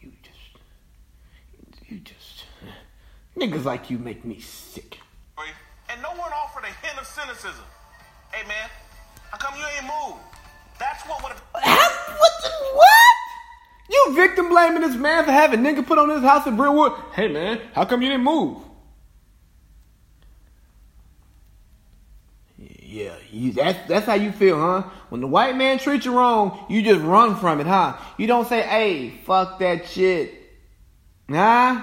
You 0.00 0.12
just, 0.22 1.90
you 1.90 1.98
just, 1.98 2.44
niggas 3.36 3.64
like 3.64 3.90
you 3.90 3.98
make 3.98 4.24
me 4.24 4.40
sick. 4.40 4.98
And 5.88 6.02
no 6.02 6.10
one 6.10 6.32
offered 6.32 6.64
a 6.64 6.86
hint 6.86 6.98
of 6.98 7.06
cynicism. 7.06 7.64
Hey 8.32 8.46
man, 8.48 8.68
how 9.30 9.36
come 9.36 9.54
you 9.58 9.64
ain't 9.76 9.84
moved? 9.84 10.20
That's 10.78 11.02
what 11.04 11.22
would 11.22 11.32
have. 11.32 11.42
What 11.52 12.32
the, 12.42 12.48
what? 12.74 12.90
You 13.88 14.14
victim 14.14 14.48
blaming 14.48 14.82
this 14.82 14.96
man 14.96 15.24
for 15.24 15.30
having 15.30 15.60
nigga 15.60 15.86
put 15.86 15.98
on 15.98 16.10
his 16.10 16.22
house 16.22 16.46
in 16.46 16.56
Brentwood? 16.56 16.92
Hey 17.12 17.28
man, 17.28 17.60
how 17.72 17.84
come 17.84 18.02
you 18.02 18.08
didn't 18.08 18.24
move? 18.24 18.62
Yeah, 22.58 23.14
you, 23.30 23.52
that's 23.96 24.06
how 24.06 24.14
you 24.14 24.30
feel, 24.30 24.60
huh? 24.60 24.82
When 25.08 25.22
the 25.22 25.26
white 25.26 25.56
man 25.56 25.78
treats 25.78 26.04
you 26.04 26.14
wrong, 26.14 26.66
you 26.68 26.82
just 26.82 27.00
run 27.00 27.34
from 27.36 27.60
it, 27.60 27.66
huh? 27.66 27.96
You 28.18 28.26
don't 28.26 28.46
say, 28.46 28.60
"Hey, 28.60 29.08
fuck 29.24 29.58
that 29.60 29.86
shit," 29.86 30.34
nah. 31.28 31.80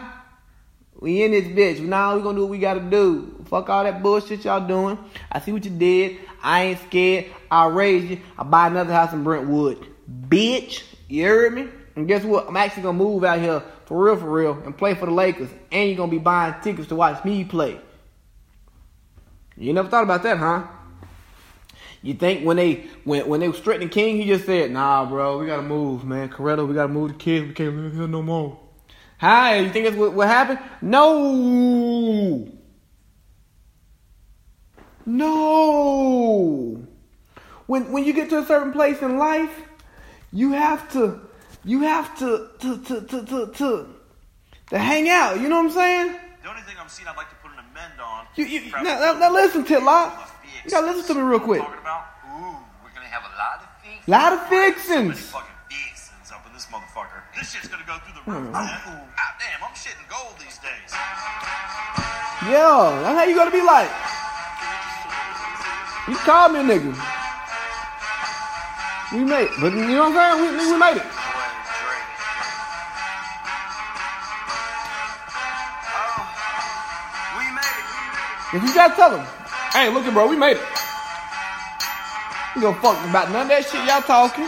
We 0.99 1.23
in 1.23 1.31
this 1.31 1.45
bitch. 1.45 1.79
Now 1.81 2.15
we 2.15 2.21
gonna 2.21 2.37
do 2.37 2.41
what 2.43 2.51
we 2.51 2.59
gotta 2.59 2.79
do. 2.79 3.43
Fuck 3.45 3.69
all 3.69 3.83
that 3.83 4.03
bullshit 4.03 4.45
y'all 4.45 4.65
doing. 4.65 4.97
I 5.31 5.39
see 5.39 5.51
what 5.51 5.65
you 5.65 5.71
did. 5.71 6.19
I 6.41 6.63
ain't 6.63 6.81
scared. 6.81 7.25
I'll 7.49 7.71
raise 7.71 8.09
you. 8.09 8.19
I'll 8.37 8.45
buy 8.45 8.67
another 8.67 8.93
house 8.93 9.11
in 9.11 9.23
Brentwood. 9.23 9.85
Bitch, 10.29 10.83
you 11.09 11.25
heard 11.25 11.53
me? 11.53 11.67
And 11.95 12.07
guess 12.07 12.23
what? 12.23 12.47
I'm 12.47 12.55
actually 12.55 12.83
gonna 12.83 12.97
move 12.97 13.23
out 13.23 13.39
here 13.39 13.63
for 13.85 14.05
real, 14.05 14.17
for 14.17 14.31
real, 14.31 14.61
and 14.65 14.77
play 14.77 14.93
for 14.93 15.07
the 15.07 15.11
Lakers. 15.11 15.49
And 15.71 15.89
you're 15.89 15.97
gonna 15.97 16.11
be 16.11 16.19
buying 16.19 16.53
tickets 16.61 16.89
to 16.89 16.95
watch 16.95 17.25
me 17.25 17.43
play. 17.43 17.81
You 19.57 19.73
never 19.73 19.89
thought 19.89 20.03
about 20.03 20.21
that, 20.23 20.37
huh? 20.37 20.63
You 22.03 22.13
think 22.13 22.45
when 22.45 22.57
they 22.57 22.85
when 23.05 23.27
when 23.29 23.39
they 23.39 23.47
was 23.47 23.59
threatening 23.59 23.87
King, 23.87 24.17
he 24.17 24.27
just 24.27 24.45
said, 24.45 24.69
"Nah, 24.71 25.05
bro, 25.05 25.39
we 25.39 25.47
gotta 25.47 25.61
move, 25.61 26.03
man. 26.03 26.27
Coretta, 26.27 26.67
we 26.67 26.73
gotta 26.73 26.89
move 26.89 27.13
the 27.13 27.17
kids. 27.17 27.47
We 27.47 27.53
can't 27.53 27.75
live 27.75 27.93
here 27.93 28.07
no 28.07 28.21
more." 28.21 28.59
Hi, 29.19 29.59
you 29.59 29.69
think 29.69 29.85
that's 29.85 29.95
what, 29.95 30.11
what 30.11 30.27
happened? 30.27 30.59
No, 30.81 32.45
no. 35.05 36.85
When 37.67 37.91
when 37.93 38.03
you 38.03 38.11
get 38.11 38.29
to 38.31 38.39
a 38.39 38.45
certain 38.45 38.73
place 38.73 39.01
in 39.01 39.17
life, 39.17 39.61
you 40.33 40.51
have 40.51 40.91
to 40.91 41.21
you 41.63 41.83
have 41.83 42.19
to 42.19 42.49
to 42.59 42.77
to 42.83 43.01
to 43.01 43.25
to, 43.25 43.51
to, 43.53 43.87
to 44.71 44.77
hang 44.77 45.07
out. 45.07 45.39
You 45.39 45.47
know 45.47 45.55
what 45.55 45.67
I'm 45.67 45.71
saying? 45.71 46.15
The 46.43 46.49
only 46.49 46.63
thing 46.63 46.75
I'm 46.77 46.89
seeing 46.89 47.07
I'd 47.07 47.15
like 47.15 47.29
to 47.29 47.35
put 47.37 47.51
an 47.53 47.59
amend 47.59 48.01
on. 48.01 48.25
You, 48.35 48.43
you, 48.43 48.71
now, 48.71 48.83
now, 48.83 49.13
now 49.13 49.31
listen, 49.31 49.63
Titlock. 49.63 50.31
You 50.63 50.71
gotta 50.71 50.87
listen 50.87 51.15
to 51.15 51.21
me 51.21 51.27
real 51.27 51.39
quick. 51.41 51.59
Talking 51.59 51.79
about? 51.81 52.05
Ooh, 52.23 52.55
we're 52.83 52.95
gonna 52.95 53.11
have 53.11 53.27
a 53.27 53.33
lot 53.35 53.59
of 53.59 53.67
things. 53.83 54.07
Lot 54.07 54.31
of 54.31 54.39
So 54.79 54.95
many 55.03 55.11
fucking 55.11 55.59
fixins 55.67 56.31
up 56.31 56.47
in 56.47 56.53
this 56.53 56.67
motherfucker. 56.71 57.19
This 57.35 57.51
shit's 57.51 57.67
gonna 57.67 57.83
go 57.83 57.99
through 57.99 58.15
the 58.15 58.23
roof. 58.31 58.47
man. 58.47 58.55
Ah, 58.55 59.35
damn, 59.43 59.59
I'm 59.59 59.75
shitting 59.75 60.07
gold 60.07 60.39
these 60.39 60.55
days. 60.63 60.91
Yeah, 62.47 62.95
that's 63.03 63.17
how 63.19 63.23
you 63.27 63.35
gotta 63.35 63.51
be 63.51 63.59
like. 63.61 63.91
You 66.07 66.15
called 66.23 66.53
me 66.53 66.59
a 66.59 66.63
nigga. 66.63 66.95
We 69.11 69.19
made, 69.27 69.49
but 69.59 69.73
you 69.73 69.87
know 69.99 70.09
what 70.09 70.15
I'm 70.15 70.39
saying? 70.39 70.57
We, 70.57 70.71
we 70.71 70.77
made 70.79 70.97
it. 70.97 71.07
Oh, 75.91 76.23
we 77.37 77.45
made 77.51 77.83
it. 77.83 78.55
If 78.55 78.63
you 78.63 78.73
gotta 78.73 78.95
tell 78.95 79.11
them, 79.11 79.27
hey, 79.73 79.89
look 79.89 80.05
at 80.05 80.13
bro, 80.13 80.27
we 80.27 80.37
made 80.37 80.57
it. 80.57 80.63
You 82.55 82.61
gonna 82.61 82.79
fuck 82.79 83.03
about 83.09 83.31
none 83.31 83.43
of 83.43 83.47
that 83.49 83.65
shit 83.65 83.83
y'all 83.85 84.01
talking. 84.01 84.47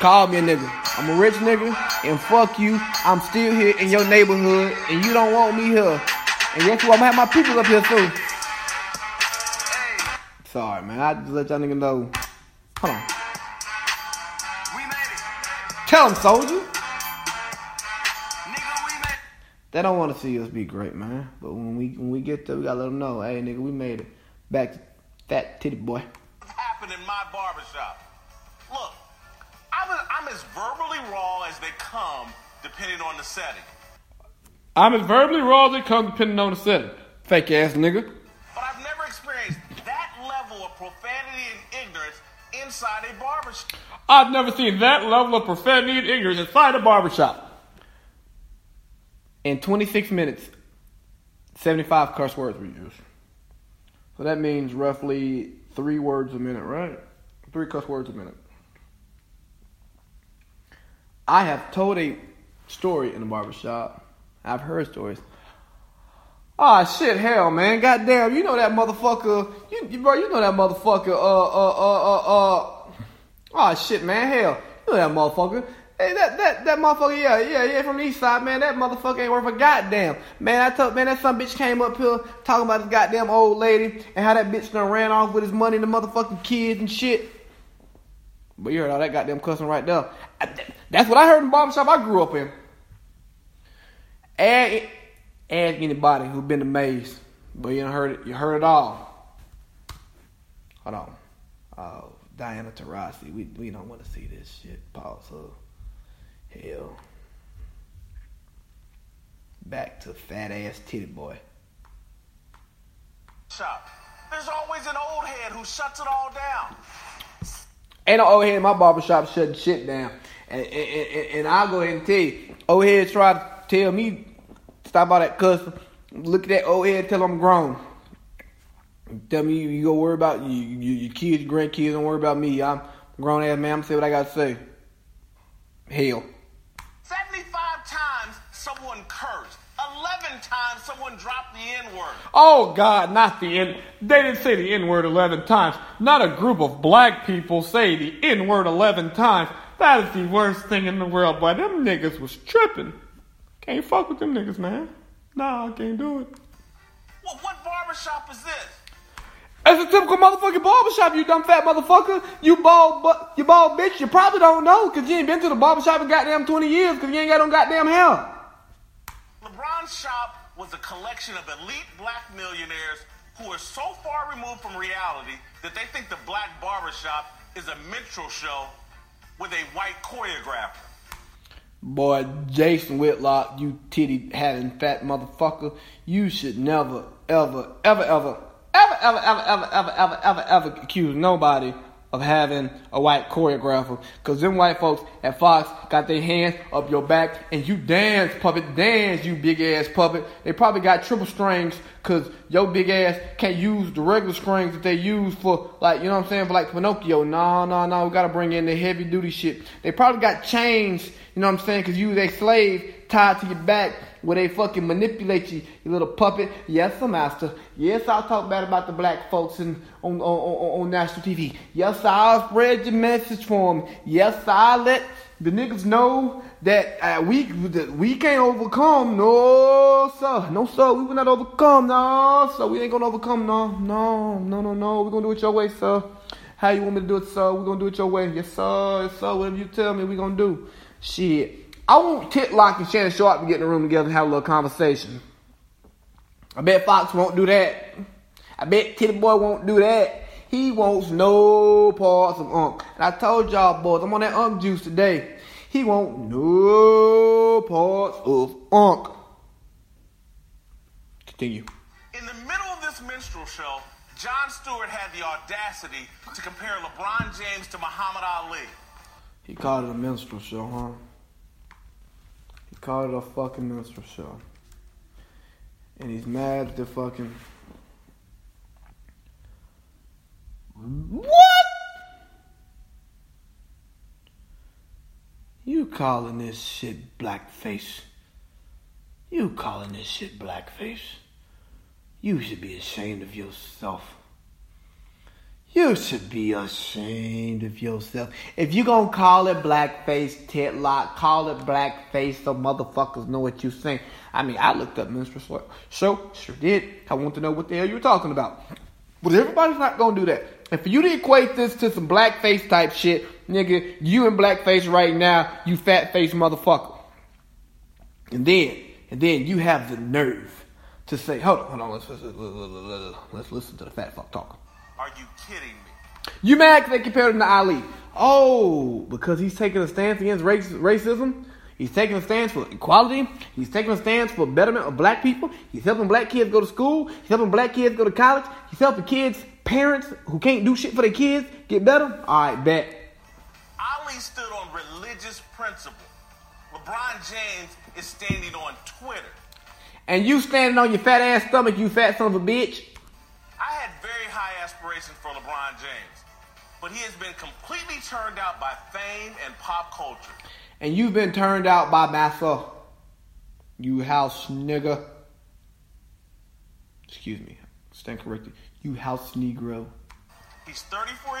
Call 0.00 0.26
me 0.28 0.36
a 0.38 0.42
nigga. 0.42 0.68
I'm 0.98 1.10
a 1.10 1.20
rich 1.20 1.34
nigga, 1.34 1.74
and 2.04 2.20
fuck 2.20 2.58
you. 2.58 2.78
I'm 3.04 3.20
still 3.20 3.54
here 3.54 3.74
in 3.78 3.88
your 3.88 4.06
neighborhood, 4.06 4.76
and 4.90 5.04
you 5.04 5.12
don't 5.12 5.32
want 5.32 5.56
me 5.56 5.64
here. 5.64 6.00
And 6.54 6.62
guess 6.64 6.84
what? 6.84 7.00
I'm 7.00 7.00
gonna 7.00 7.12
have 7.12 7.16
my 7.16 7.26
people 7.26 7.58
up 7.58 7.66
here 7.66 7.80
too. 7.82 8.10
Sorry, 10.50 10.82
man. 10.82 11.00
I 11.00 11.14
just 11.14 11.30
let 11.32 11.48
y'all 11.48 11.58
nigga 11.58 11.76
know. 11.76 12.10
Hold 12.78 12.94
on. 12.94 13.02
We 14.74 14.82
made 14.84 15.12
it. 15.12 15.86
Tell 15.86 16.08
them, 16.08 16.16
soldier. 16.16 16.65
They 19.72 19.82
don't 19.82 19.98
want 19.98 20.14
to 20.14 20.20
see 20.20 20.40
us 20.40 20.48
be 20.48 20.64
great, 20.64 20.94
man. 20.94 21.28
But 21.40 21.52
when 21.52 21.76
we 21.76 21.88
when 21.88 22.10
we 22.10 22.20
get 22.20 22.46
there, 22.46 22.56
we 22.56 22.64
gotta 22.64 22.80
let 22.80 22.84
them 22.86 22.98
know, 22.98 23.20
hey, 23.20 23.42
nigga, 23.42 23.58
we 23.58 23.72
made 23.72 24.00
it. 24.00 24.06
Back 24.50 24.72
to 24.72 24.80
fat 25.28 25.60
titty 25.60 25.76
boy. 25.76 26.02
happened 26.46 26.92
in 26.92 27.06
my 27.06 27.22
barbershop. 27.32 28.00
Look, 28.70 28.92
I'm, 29.72 29.90
a, 29.90 30.06
I'm 30.10 30.28
as 30.28 30.42
verbally 30.54 30.98
raw 31.12 31.42
as 31.48 31.58
they 31.58 31.68
come, 31.78 32.28
depending 32.62 33.00
on 33.00 33.16
the 33.16 33.24
setting. 33.24 33.62
I'm 34.76 34.94
as 34.94 35.06
verbally 35.06 35.40
raw 35.40 35.66
as 35.66 35.72
they 35.72 35.80
come, 35.82 36.06
depending 36.06 36.38
on 36.38 36.50
the 36.50 36.56
setting. 36.56 36.90
Fake 37.24 37.50
ass 37.50 37.72
nigga. 37.72 38.02
But 38.54 38.64
I've 38.64 38.82
never 38.82 39.04
experienced 39.04 39.58
that 39.84 40.12
level 40.22 40.64
of 40.64 40.76
profanity 40.76 41.44
and 41.52 41.88
ignorance 41.88 42.16
inside 42.64 43.04
a 43.10 43.20
barbershop. 43.20 43.72
I've 44.08 44.30
never 44.32 44.52
seen 44.52 44.78
that 44.78 45.04
level 45.04 45.34
of 45.36 45.44
profanity 45.44 45.98
and 45.98 46.06
ignorance 46.06 46.38
inside 46.40 46.74
a 46.74 46.80
barbershop. 46.80 47.55
In 49.46 49.60
26 49.60 50.10
minutes, 50.10 50.44
75 51.54 52.16
curse 52.16 52.36
words 52.36 52.58
were 52.58 52.64
used. 52.64 52.96
So 54.16 54.24
that 54.24 54.40
means 54.40 54.74
roughly 54.74 55.52
three 55.76 56.00
words 56.00 56.34
a 56.34 56.38
minute, 56.40 56.64
right? 56.64 56.98
Three 57.52 57.68
cuss 57.68 57.86
words 57.86 58.08
a 58.08 58.12
minute. 58.12 58.34
I 61.28 61.44
have 61.44 61.70
told 61.70 61.96
a 61.96 62.16
story 62.66 63.14
in 63.14 63.20
the 63.20 63.26
barbershop. 63.26 64.04
I've 64.44 64.62
heard 64.62 64.90
stories. 64.90 65.20
Ah 66.58 66.84
shit, 66.84 67.16
hell 67.16 67.52
man, 67.52 67.78
goddamn, 67.78 68.34
you 68.34 68.42
know 68.42 68.56
that 68.56 68.72
motherfucker, 68.72 69.54
you, 69.70 69.98
bro, 69.98 70.14
you 70.14 70.28
know 70.28 70.40
that 70.40 70.54
motherfucker, 70.54 71.10
uh, 71.10 71.44
uh, 71.44 71.70
uh, 71.70 72.02
uh, 72.02 72.56
uh, 72.56 72.92
oh 73.54 73.74
shit, 73.76 74.02
man, 74.02 74.26
hell, 74.26 74.60
you 74.88 74.92
know 74.92 74.98
that 74.98 75.14
motherfucker. 75.14 75.64
Hey, 75.98 76.12
that, 76.12 76.36
that, 76.36 76.64
that 76.66 76.78
motherfucker, 76.78 77.18
yeah, 77.20 77.40
yeah, 77.40 77.64
yeah, 77.64 77.82
from 77.82 77.96
the 77.96 78.04
east 78.04 78.20
side, 78.20 78.42
man, 78.44 78.60
that 78.60 78.74
motherfucker 78.76 79.20
ain't 79.20 79.32
worth 79.32 79.46
a 79.46 79.52
goddamn. 79.58 80.16
Man, 80.40 80.60
I 80.60 80.74
told, 80.74 80.94
man, 80.94 81.06
that 81.06 81.20
some 81.22 81.38
bitch 81.38 81.56
came 81.56 81.80
up 81.80 81.96
here 81.96 82.18
talking 82.44 82.66
about 82.66 82.82
this 82.82 82.90
goddamn 82.90 83.30
old 83.30 83.56
lady 83.58 84.04
and 84.14 84.24
how 84.24 84.34
that 84.34 84.52
bitch 84.52 84.70
done 84.72 84.90
ran 84.90 85.10
off 85.10 85.32
with 85.32 85.42
his 85.42 85.52
money 85.52 85.76
and 85.78 85.82
the 85.82 85.88
motherfucking 85.88 86.42
kids 86.44 86.80
and 86.80 86.90
shit. 86.90 87.30
But 88.58 88.72
you 88.74 88.80
heard 88.80 88.90
all 88.90 88.98
that 88.98 89.12
goddamn 89.12 89.40
cussing 89.40 89.66
right 89.66 89.84
there. 89.86 90.10
I- 90.40 90.54
That's 90.90 91.08
what 91.08 91.18
I 91.18 91.26
heard 91.28 91.38
in 91.38 91.44
the 91.46 91.50
barbershop 91.50 91.88
I 91.88 92.02
grew 92.04 92.22
up 92.22 92.34
in. 92.34 92.50
Ask, 94.38 94.84
ask 95.50 95.76
anybody 95.80 96.28
who 96.28 96.42
been 96.42 96.58
to 96.60 96.66
Maze, 96.66 97.18
but 97.54 97.70
you 97.70 97.84
heard 97.86 98.12
it. 98.20 98.26
You 98.26 98.34
heard 98.34 98.56
it 98.56 98.64
all. 98.64 99.34
Hold 100.84 100.94
on. 100.94 101.16
Oh, 101.78 102.12
Diana 102.36 102.70
Taurasi. 102.70 103.32
We 103.32 103.44
we 103.56 103.70
don't 103.70 103.88
want 103.88 104.04
to 104.04 104.10
see 104.10 104.26
this 104.26 104.60
shit. 104.62 104.80
Pause. 104.92 105.24
So, 105.28 105.54
hell. 106.56 106.96
Back 109.64 110.00
to 110.00 110.14
fat 110.14 110.50
ass 110.50 110.80
titty 110.86 111.06
boy. 111.06 111.38
Shop. 113.50 113.88
There's 114.30 114.48
always 114.48 114.86
an 114.86 114.96
old 114.96 115.24
head 115.24 115.52
who 115.52 115.64
shuts 115.64 116.00
it 116.00 116.06
all 116.06 116.32
down. 116.32 116.76
Ain't 118.06 118.18
no 118.18 118.26
old 118.26 118.44
head 118.44 118.54
in 118.54 118.62
my 118.62 118.74
barbershop 118.74 119.28
shutting 119.28 119.54
shit 119.54 119.86
down. 119.86 120.12
And, 120.48 120.64
and, 120.64 120.72
and, 120.72 121.26
and 121.38 121.48
I'll 121.48 121.68
go 121.68 121.80
ahead 121.80 121.96
and 121.96 122.06
tell 122.06 122.16
you, 122.16 122.54
old 122.68 122.84
head 122.84 123.10
try 123.10 123.32
to 123.32 123.64
tell 123.68 123.90
me, 123.90 124.26
stop 124.84 125.10
all 125.10 125.18
that 125.18 125.38
cussing. 125.38 125.72
Look 126.12 126.44
at 126.44 126.48
that 126.50 126.64
old 126.64 126.86
head, 126.86 127.08
till 127.08 127.22
I'm 127.22 127.38
grown. 127.38 127.78
Tell 129.28 129.42
me 129.42 129.54
you, 129.54 129.68
you 129.68 129.84
go 129.84 129.94
worry 129.94 130.14
about 130.14 130.42
you, 130.42 130.50
you, 130.50 130.92
your 130.92 131.12
kids, 131.12 131.42
your 131.42 131.52
grandkids, 131.52 131.92
don't 131.92 132.04
worry 132.04 132.18
about 132.18 132.38
me. 132.38 132.62
I'm 132.62 132.80
grown 133.20 133.42
ass 133.42 133.58
man, 133.58 133.72
I'm 133.72 133.78
gonna 133.78 133.88
say 133.88 133.94
what 133.94 134.04
I 134.04 134.10
gotta 134.10 134.30
say. 134.30 134.56
Hell. 135.90 136.24
75 137.08 137.86
times 137.86 138.36
someone 138.52 139.04
cursed. 139.06 139.58
11 139.78 140.40
times 140.40 140.82
someone 140.82 141.16
dropped 141.16 141.54
the 141.54 141.60
N 141.60 141.96
word. 141.96 142.14
Oh 142.34 142.72
God, 142.72 143.12
not 143.12 143.40
the 143.40 143.58
N. 143.58 143.76
They 144.02 144.22
didn't 144.22 144.42
say 144.42 144.56
the 144.56 144.72
N 144.74 144.88
word 144.88 145.04
11 145.04 145.46
times. 145.46 145.76
Not 146.00 146.22
a 146.22 146.34
group 146.34 146.60
of 146.60 146.82
black 146.82 147.26
people 147.26 147.62
say 147.62 147.94
the 147.94 148.14
N 148.22 148.48
word 148.48 148.66
11 148.66 149.12
times. 149.12 149.50
That 149.78 150.04
is 150.04 150.14
the 150.14 150.26
worst 150.26 150.66
thing 150.66 150.86
in 150.86 150.98
the 150.98 151.04
world, 151.04 151.38
boy. 151.38 151.54
Them 151.54 151.84
niggas 151.84 152.18
was 152.18 152.36
tripping. 152.36 152.92
Can't 153.60 153.84
fuck 153.84 154.08
with 154.08 154.18
them 154.18 154.34
niggas, 154.34 154.58
man. 154.58 154.88
Nah, 155.34 155.66
I 155.66 155.72
can't 155.72 155.98
do 155.98 156.20
it. 156.20 156.28
What, 157.22 157.42
what 157.44 157.62
barbershop 157.62 158.30
is 158.30 158.42
this? 158.42 158.75
It's 159.68 159.82
a 159.82 159.90
typical 159.90 160.16
motherfucking 160.16 160.62
barbershop, 160.62 161.16
you 161.16 161.24
dumb 161.24 161.42
fat 161.42 161.64
motherfucker. 161.64 162.22
You 162.40 162.56
bald, 162.62 163.02
but 163.02 163.32
you 163.36 163.42
bald 163.42 163.76
bitch. 163.76 163.98
You 163.98 164.06
probably 164.06 164.38
don't 164.38 164.62
know, 164.62 164.90
cause 164.90 165.08
you 165.08 165.16
ain't 165.16 165.26
been 165.26 165.40
to 165.40 165.48
the 165.48 165.56
barbershop 165.56 166.00
in 166.02 166.08
goddamn 166.08 166.46
20 166.46 166.68
years, 166.68 166.98
cause 167.00 167.10
you 167.10 167.18
ain't 167.18 167.28
got 167.28 167.38
no 167.38 167.50
goddamn 167.50 167.88
hair. 167.88 168.32
LeBron's 169.42 169.92
shop 169.92 170.52
was 170.56 170.72
a 170.72 170.76
collection 170.76 171.34
of 171.36 171.48
elite 171.60 171.84
black 171.98 172.32
millionaires 172.36 173.04
who 173.38 173.50
are 173.50 173.58
so 173.58 173.82
far 174.04 174.30
removed 174.30 174.60
from 174.60 174.76
reality 174.76 175.34
that 175.64 175.74
they 175.74 175.84
think 175.92 176.08
the 176.10 176.18
black 176.26 176.60
barbershop 176.60 177.36
is 177.56 177.66
a 177.66 177.76
minstrel 177.90 178.28
show 178.28 178.66
with 179.40 179.50
a 179.52 179.76
white 179.76 180.00
choreographer. 180.04 180.76
Boy, 181.82 182.24
Jason 182.48 182.98
Whitlock, 182.98 183.58
you 183.58 183.80
titty 183.90 184.30
having 184.32 184.70
fat 184.78 185.02
motherfucker, 185.02 185.76
you 186.04 186.28
should 186.30 186.56
never, 186.56 187.04
ever, 187.28 187.72
ever, 187.84 188.04
ever, 188.04 188.36
ever, 188.76 188.98
ever, 189.02 189.18
ever, 189.18 189.42
ever, 189.46 189.70
ever, 189.72 189.92
ever, 189.96 190.20
ever, 190.22 190.44
ever 190.48 190.80
accuse 190.82 191.14
nobody 191.14 191.74
of 192.12 192.22
having 192.22 192.70
a 192.92 193.00
white 193.00 193.28
choreographer. 193.28 194.00
Cause 194.24 194.40
them 194.40 194.56
white 194.56 194.78
folks 194.78 195.02
at 195.22 195.38
Fox 195.38 195.68
got 195.90 196.06
their 196.08 196.20
hands 196.22 196.54
up 196.72 196.90
your 196.90 197.02
back 197.02 197.46
and 197.52 197.66
you 197.66 197.76
dance, 197.76 198.32
puppet, 198.40 198.74
dance, 198.74 199.24
you 199.24 199.34
big 199.36 199.60
ass 199.60 199.88
puppet. 199.92 200.24
They 200.44 200.52
probably 200.52 200.80
got 200.80 201.02
triple 201.04 201.26
strings 201.26 201.74
cause 202.06 202.30
your 202.48 202.68
big 202.68 202.88
ass 202.88 203.18
can't 203.36 203.56
use 203.56 203.92
the 203.92 204.00
regular 204.00 204.32
strings 204.32 204.72
that 204.72 204.82
they 204.82 204.94
use 204.94 205.34
for 205.34 205.70
like, 205.80 205.98
you 206.00 206.06
know 206.06 206.14
what 206.14 206.24
I'm 206.24 206.28
saying, 206.28 206.46
for 206.46 206.52
like 206.52 206.70
Pinocchio. 206.70 207.24
No, 207.24 207.64
no, 207.66 207.84
no, 207.86 208.04
we 208.06 208.12
gotta 208.12 208.28
bring 208.28 208.52
in 208.52 208.64
the 208.64 208.76
heavy 208.76 209.04
duty 209.04 209.30
shit. 209.30 209.62
They 209.82 209.92
probably 209.92 210.20
got 210.20 210.44
chains, 210.44 211.04
you 211.06 211.42
know 211.42 211.50
what 211.50 211.60
I'm 211.60 211.66
saying, 211.66 211.84
cause 211.84 211.96
you 211.96 212.14
they 212.14 212.28
slave 212.28 212.94
tied 213.08 213.40
to 213.40 213.46
your 213.46 213.56
back 213.56 213.94
where 214.22 214.36
they 214.36 214.48
fucking 214.48 214.86
manipulate 214.86 215.52
you, 215.52 215.62
you 215.84 215.90
little 215.90 216.08
puppet. 216.08 216.50
Yes, 216.66 216.98
sir, 216.98 217.08
master. 217.08 217.52
Yes, 217.76 218.08
I'll 218.08 218.26
talk 218.26 218.48
bad 218.48 218.64
about 218.64 218.86
the 218.86 218.92
black 218.92 219.30
folks 219.30 219.60
in, 219.60 219.80
on, 220.02 220.20
on, 220.20 220.20
on, 220.20 220.80
on 220.80 220.90
national 220.90 221.26
TV. 221.26 221.54
Yes, 221.74 222.04
I'll 222.04 222.48
spread 222.48 222.84
your 222.84 222.94
message 222.94 223.44
for 223.44 223.74
them. 223.74 223.94
Yes, 224.04 224.36
I'll 224.46 224.82
let 224.82 225.02
the 225.40 225.50
niggas 225.50 225.84
know 225.84 226.42
that 226.62 226.98
uh, 227.00 227.22
we 227.22 227.44
that 227.44 227.92
we 227.92 228.16
can't 228.16 228.40
overcome. 228.40 229.16
No, 229.16 230.12
sir. 230.18 230.50
No, 230.50 230.66
sir. 230.66 230.92
We 230.92 231.04
will 231.04 231.14
not 231.14 231.28
overcome. 231.28 231.88
No, 231.88 232.52
sir. 232.56 232.66
We 232.66 232.80
ain't 232.80 232.90
gonna 232.90 233.06
overcome. 233.06 233.46
No, 233.46 233.68
no, 233.78 234.38
no, 234.38 234.60
no, 234.60 234.74
no. 234.74 235.02
We're 235.02 235.10
gonna 235.10 235.26
do 235.26 235.32
it 235.32 235.42
your 235.42 235.52
way, 235.52 235.68
sir. 235.68 236.02
How 236.56 236.70
you 236.70 236.82
want 236.82 236.94
me 236.94 237.00
to 237.02 237.06
do 237.06 237.16
it, 237.16 237.28
sir? 237.28 237.52
We're 237.52 237.64
gonna 237.64 237.80
do 237.80 237.86
it 237.88 237.98
your 237.98 238.06
way. 238.06 238.32
Yes, 238.32 238.52
sir. 238.52 239.02
Yes, 239.02 239.20
sir. 239.20 239.34
Whatever 239.34 239.56
you 239.56 239.66
tell 239.66 239.94
me, 239.94 240.04
we're 240.04 240.16
gonna 240.16 240.36
do. 240.36 240.68
Shit. 241.00 241.76
I 241.88 241.98
want 241.98 242.32
Titlock 242.32 242.78
and 242.78 242.88
Shannon 242.88 243.12
Sharpe 243.12 243.42
to 243.42 243.46
get 243.46 243.56
in 243.56 243.60
the 243.60 243.66
room 243.66 243.82
together 243.82 244.06
and 244.06 244.12
have 244.12 244.26
a 244.26 244.28
little 244.28 244.42
conversation. 244.42 245.20
I 246.56 246.62
bet 246.62 246.84
Fox 246.84 247.14
won't 247.14 247.36
do 247.36 247.46
that. 247.46 247.94
I 248.58 248.64
bet 248.64 248.96
Titty 248.96 249.18
Boy 249.18 249.36
won't 249.36 249.66
do 249.66 249.78
that. 249.80 250.24
He 250.48 250.72
wants 250.72 251.10
no 251.10 251.92
parts 251.92 252.40
of 252.40 252.52
Unk. 252.52 252.82
And 252.94 253.04
I 253.04 253.10
told 253.16 253.52
y'all 253.52 253.82
boys, 253.82 254.02
I'm 254.02 254.14
on 254.14 254.20
that 254.20 254.32
Unk 254.32 254.62
juice 254.62 254.82
today. 254.82 255.35
He 255.70 255.84
want 255.84 256.30
no 256.30 257.62
parts 257.62 258.18
of 258.24 258.56
Unk. 258.72 259.08
Continue. 261.26 261.64
In 262.14 262.24
the 262.24 262.34
middle 262.34 262.66
of 262.72 262.80
this 262.80 263.02
minstrel 263.06 263.44
show, 263.44 263.80
Jon 264.18 264.48
Stewart 264.48 264.88
had 264.88 265.12
the 265.12 265.24
audacity 265.24 266.08
to 266.34 266.40
compare 266.40 266.72
LeBron 266.82 267.38
James 267.38 267.66
to 267.68 267.78
Muhammad 267.78 268.22
Ali. 268.24 268.60
He 269.42 269.54
called 269.54 269.84
it 269.84 269.90
a 269.90 269.94
minstrel 269.94 270.40
show, 270.40 270.66
huh? 270.66 271.76
He 272.70 272.76
called 272.76 273.10
it 273.10 273.16
a 273.16 273.20
fucking 273.20 273.76
minstrel 273.76 274.06
show. 274.06 274.38
And 276.00 276.10
he's 276.10 276.26
mad 276.26 276.68
at 276.68 276.76
the 276.76 276.86
fucking. 276.86 277.34
What? 280.74 281.45
You 285.68 285.86
calling 285.86 286.38
this 286.38 286.60
shit 286.62 287.18
blackface? 287.18 288.02
You 289.30 289.50
calling 289.50 289.94
this 289.94 290.06
shit 290.06 290.38
blackface? 290.38 291.00
You 292.20 292.40
should 292.40 292.60
be 292.60 292.76
ashamed 292.76 293.22
of 293.22 293.34
yourself. 293.34 294.14
You 295.72 295.96
should 295.96 296.30
be 296.30 296.52
ashamed 296.52 297.64
of 297.64 297.82
yourself. 297.82 298.30
If 298.56 298.74
you 298.74 298.84
gonna 298.84 299.10
call 299.10 299.48
it 299.48 299.56
blackface, 299.64 300.46
titlock, 300.46 301.16
call 301.16 301.48
it 301.48 301.58
blackface 301.66 302.44
so 302.44 302.54
motherfuckers 302.54 303.26
know 303.26 303.40
what 303.40 303.64
you 303.64 303.72
saying. 303.72 303.98
I 304.32 304.44
mean, 304.44 304.58
I 304.60 304.72
looked 304.72 305.00
up 305.00 305.10
minstrel 305.10 305.68
show, 305.90 306.30
sure 306.32 306.54
did. 306.60 306.84
I 307.10 307.14
want 307.14 307.34
to 307.34 307.40
know 307.40 307.50
what 307.50 307.68
the 307.68 307.74
hell 307.74 307.88
you 307.88 307.94
were 307.94 308.00
talking 308.00 308.30
about. 308.30 308.62
But 309.20 309.34
everybody's 309.34 309.80
not 309.80 309.98
gonna 309.98 310.14
do 310.14 310.26
that. 310.26 310.44
And 310.70 310.80
for 310.80 310.88
you 310.88 311.02
to 311.02 311.12
equate 311.12 311.56
this 311.56 311.74
to 311.76 311.90
some 311.90 312.06
blackface 312.06 312.68
type 312.68 312.92
shit, 312.92 313.26
nigga, 313.48 313.96
you 314.00 314.26
in 314.26 314.36
blackface 314.36 314.90
right 314.90 315.14
now, 315.14 315.50
you 315.64 315.76
fat 315.76 316.12
face 316.12 316.32
motherfucker. 316.32 316.98
And 318.32 318.44
then, 318.44 318.76
and 319.10 319.20
then 319.20 319.46
you 319.46 319.58
have 319.58 319.90
the 319.90 319.96
nerve 319.96 320.64
to 321.06 321.16
say, 321.16 321.38
hold 321.38 321.60
on, 321.60 321.66
hold 321.66 321.80
on, 321.80 321.90
let's, 321.90 322.08
let's, 322.08 322.22
let's, 322.22 323.16
let's 323.32 323.52
listen 323.52 323.76
to 323.78 323.84
the 323.84 323.90
fat 323.90 324.14
fuck 324.14 324.30
talk. 324.32 324.58
Are 324.98 325.08
you 325.16 325.24
kidding 325.46 325.68
me? 325.68 326.32
You 326.42 326.56
mad 326.56 326.80
because 326.80 326.98
they 326.98 327.04
compared 327.04 327.34
him 327.34 327.40
to 327.40 327.46
Ali? 327.46 327.82
Oh, 328.16 329.00
because 329.02 329.38
he's 329.38 329.54
taking 329.54 329.80
a 329.80 329.88
stance 329.88 330.20
against 330.20 330.42
race, 330.42 330.68
racism? 330.68 331.44
He's 331.78 331.92
taking 331.92 332.16
a 332.16 332.22
stance 332.22 332.52
for 332.52 332.66
equality. 332.70 333.28
He's 333.54 333.68
taking 333.68 333.92
a 333.92 333.96
stance 333.98 334.32
for 334.32 334.46
betterment 334.46 334.86
of 334.86 334.96
black 334.96 335.22
people. 335.22 335.50
He's 335.70 335.84
helping 335.84 336.08
black 336.08 336.30
kids 336.30 336.50
go 336.50 336.60
to 336.60 336.66
school. 336.66 337.08
He's 337.08 337.28
helping 337.28 337.50
black 337.50 337.74
kids 337.74 337.94
go 337.96 338.04
to 338.04 338.10
college. 338.10 338.46
He's 338.70 338.78
helping 338.78 339.04
kids, 339.04 339.44
parents 339.64 340.06
who 340.24 340.38
can't 340.38 340.64
do 340.64 340.74
shit 340.74 340.94
for 340.94 341.02
their 341.02 341.12
kids 341.12 341.46
get 341.68 341.84
better. 341.84 342.24
All 342.26 342.54
right, 342.54 342.64
bet. 342.64 342.95
Ali 344.06 344.18
stood 344.20 344.52
on 344.52 344.68
religious 344.72 345.42
principle. 345.56 345.96
LeBron 346.72 347.30
James 347.30 347.76
is 347.96 348.04
standing 348.04 348.54
on 348.54 348.74
Twitter. 348.84 349.22
And 350.06 350.24
you 350.24 350.40
standing 350.40 350.78
on 350.78 350.90
your 350.90 351.00
fat 351.00 351.20
ass 351.20 351.48
stomach, 351.48 351.76
you 351.76 351.88
fat 351.88 352.18
son 352.18 352.28
of 352.28 352.34
a 352.34 352.40
bitch. 352.40 352.84
I 353.58 353.72
had 353.72 353.90
very 354.02 354.30
high 354.30 354.62
aspirations 354.62 355.16
for 355.20 355.28
LeBron 355.28 355.72
James, 355.80 356.24
but 356.80 356.92
he 356.92 356.98
has 357.02 357.14
been 357.14 357.32
completely 357.34 357.96
turned 358.08 358.38
out 358.38 358.60
by 358.60 358.74
fame 358.92 359.32
and 359.44 359.56
pop 359.58 359.92
culture. 359.92 360.32
And 360.80 360.94
you've 360.94 361.14
been 361.14 361.32
turned 361.32 361.66
out 361.66 361.90
by 361.90 362.10
Massa. 362.10 362.64
You 363.78 364.02
house 364.02 364.46
nigga. 364.46 365.04
Excuse 367.08 367.40
me. 367.40 367.58
Stand 367.92 368.20
corrected. 368.20 368.52
You 368.82 368.94
house 368.94 369.32
negro. 369.32 369.86
He's 370.66 370.82
34 370.82 371.38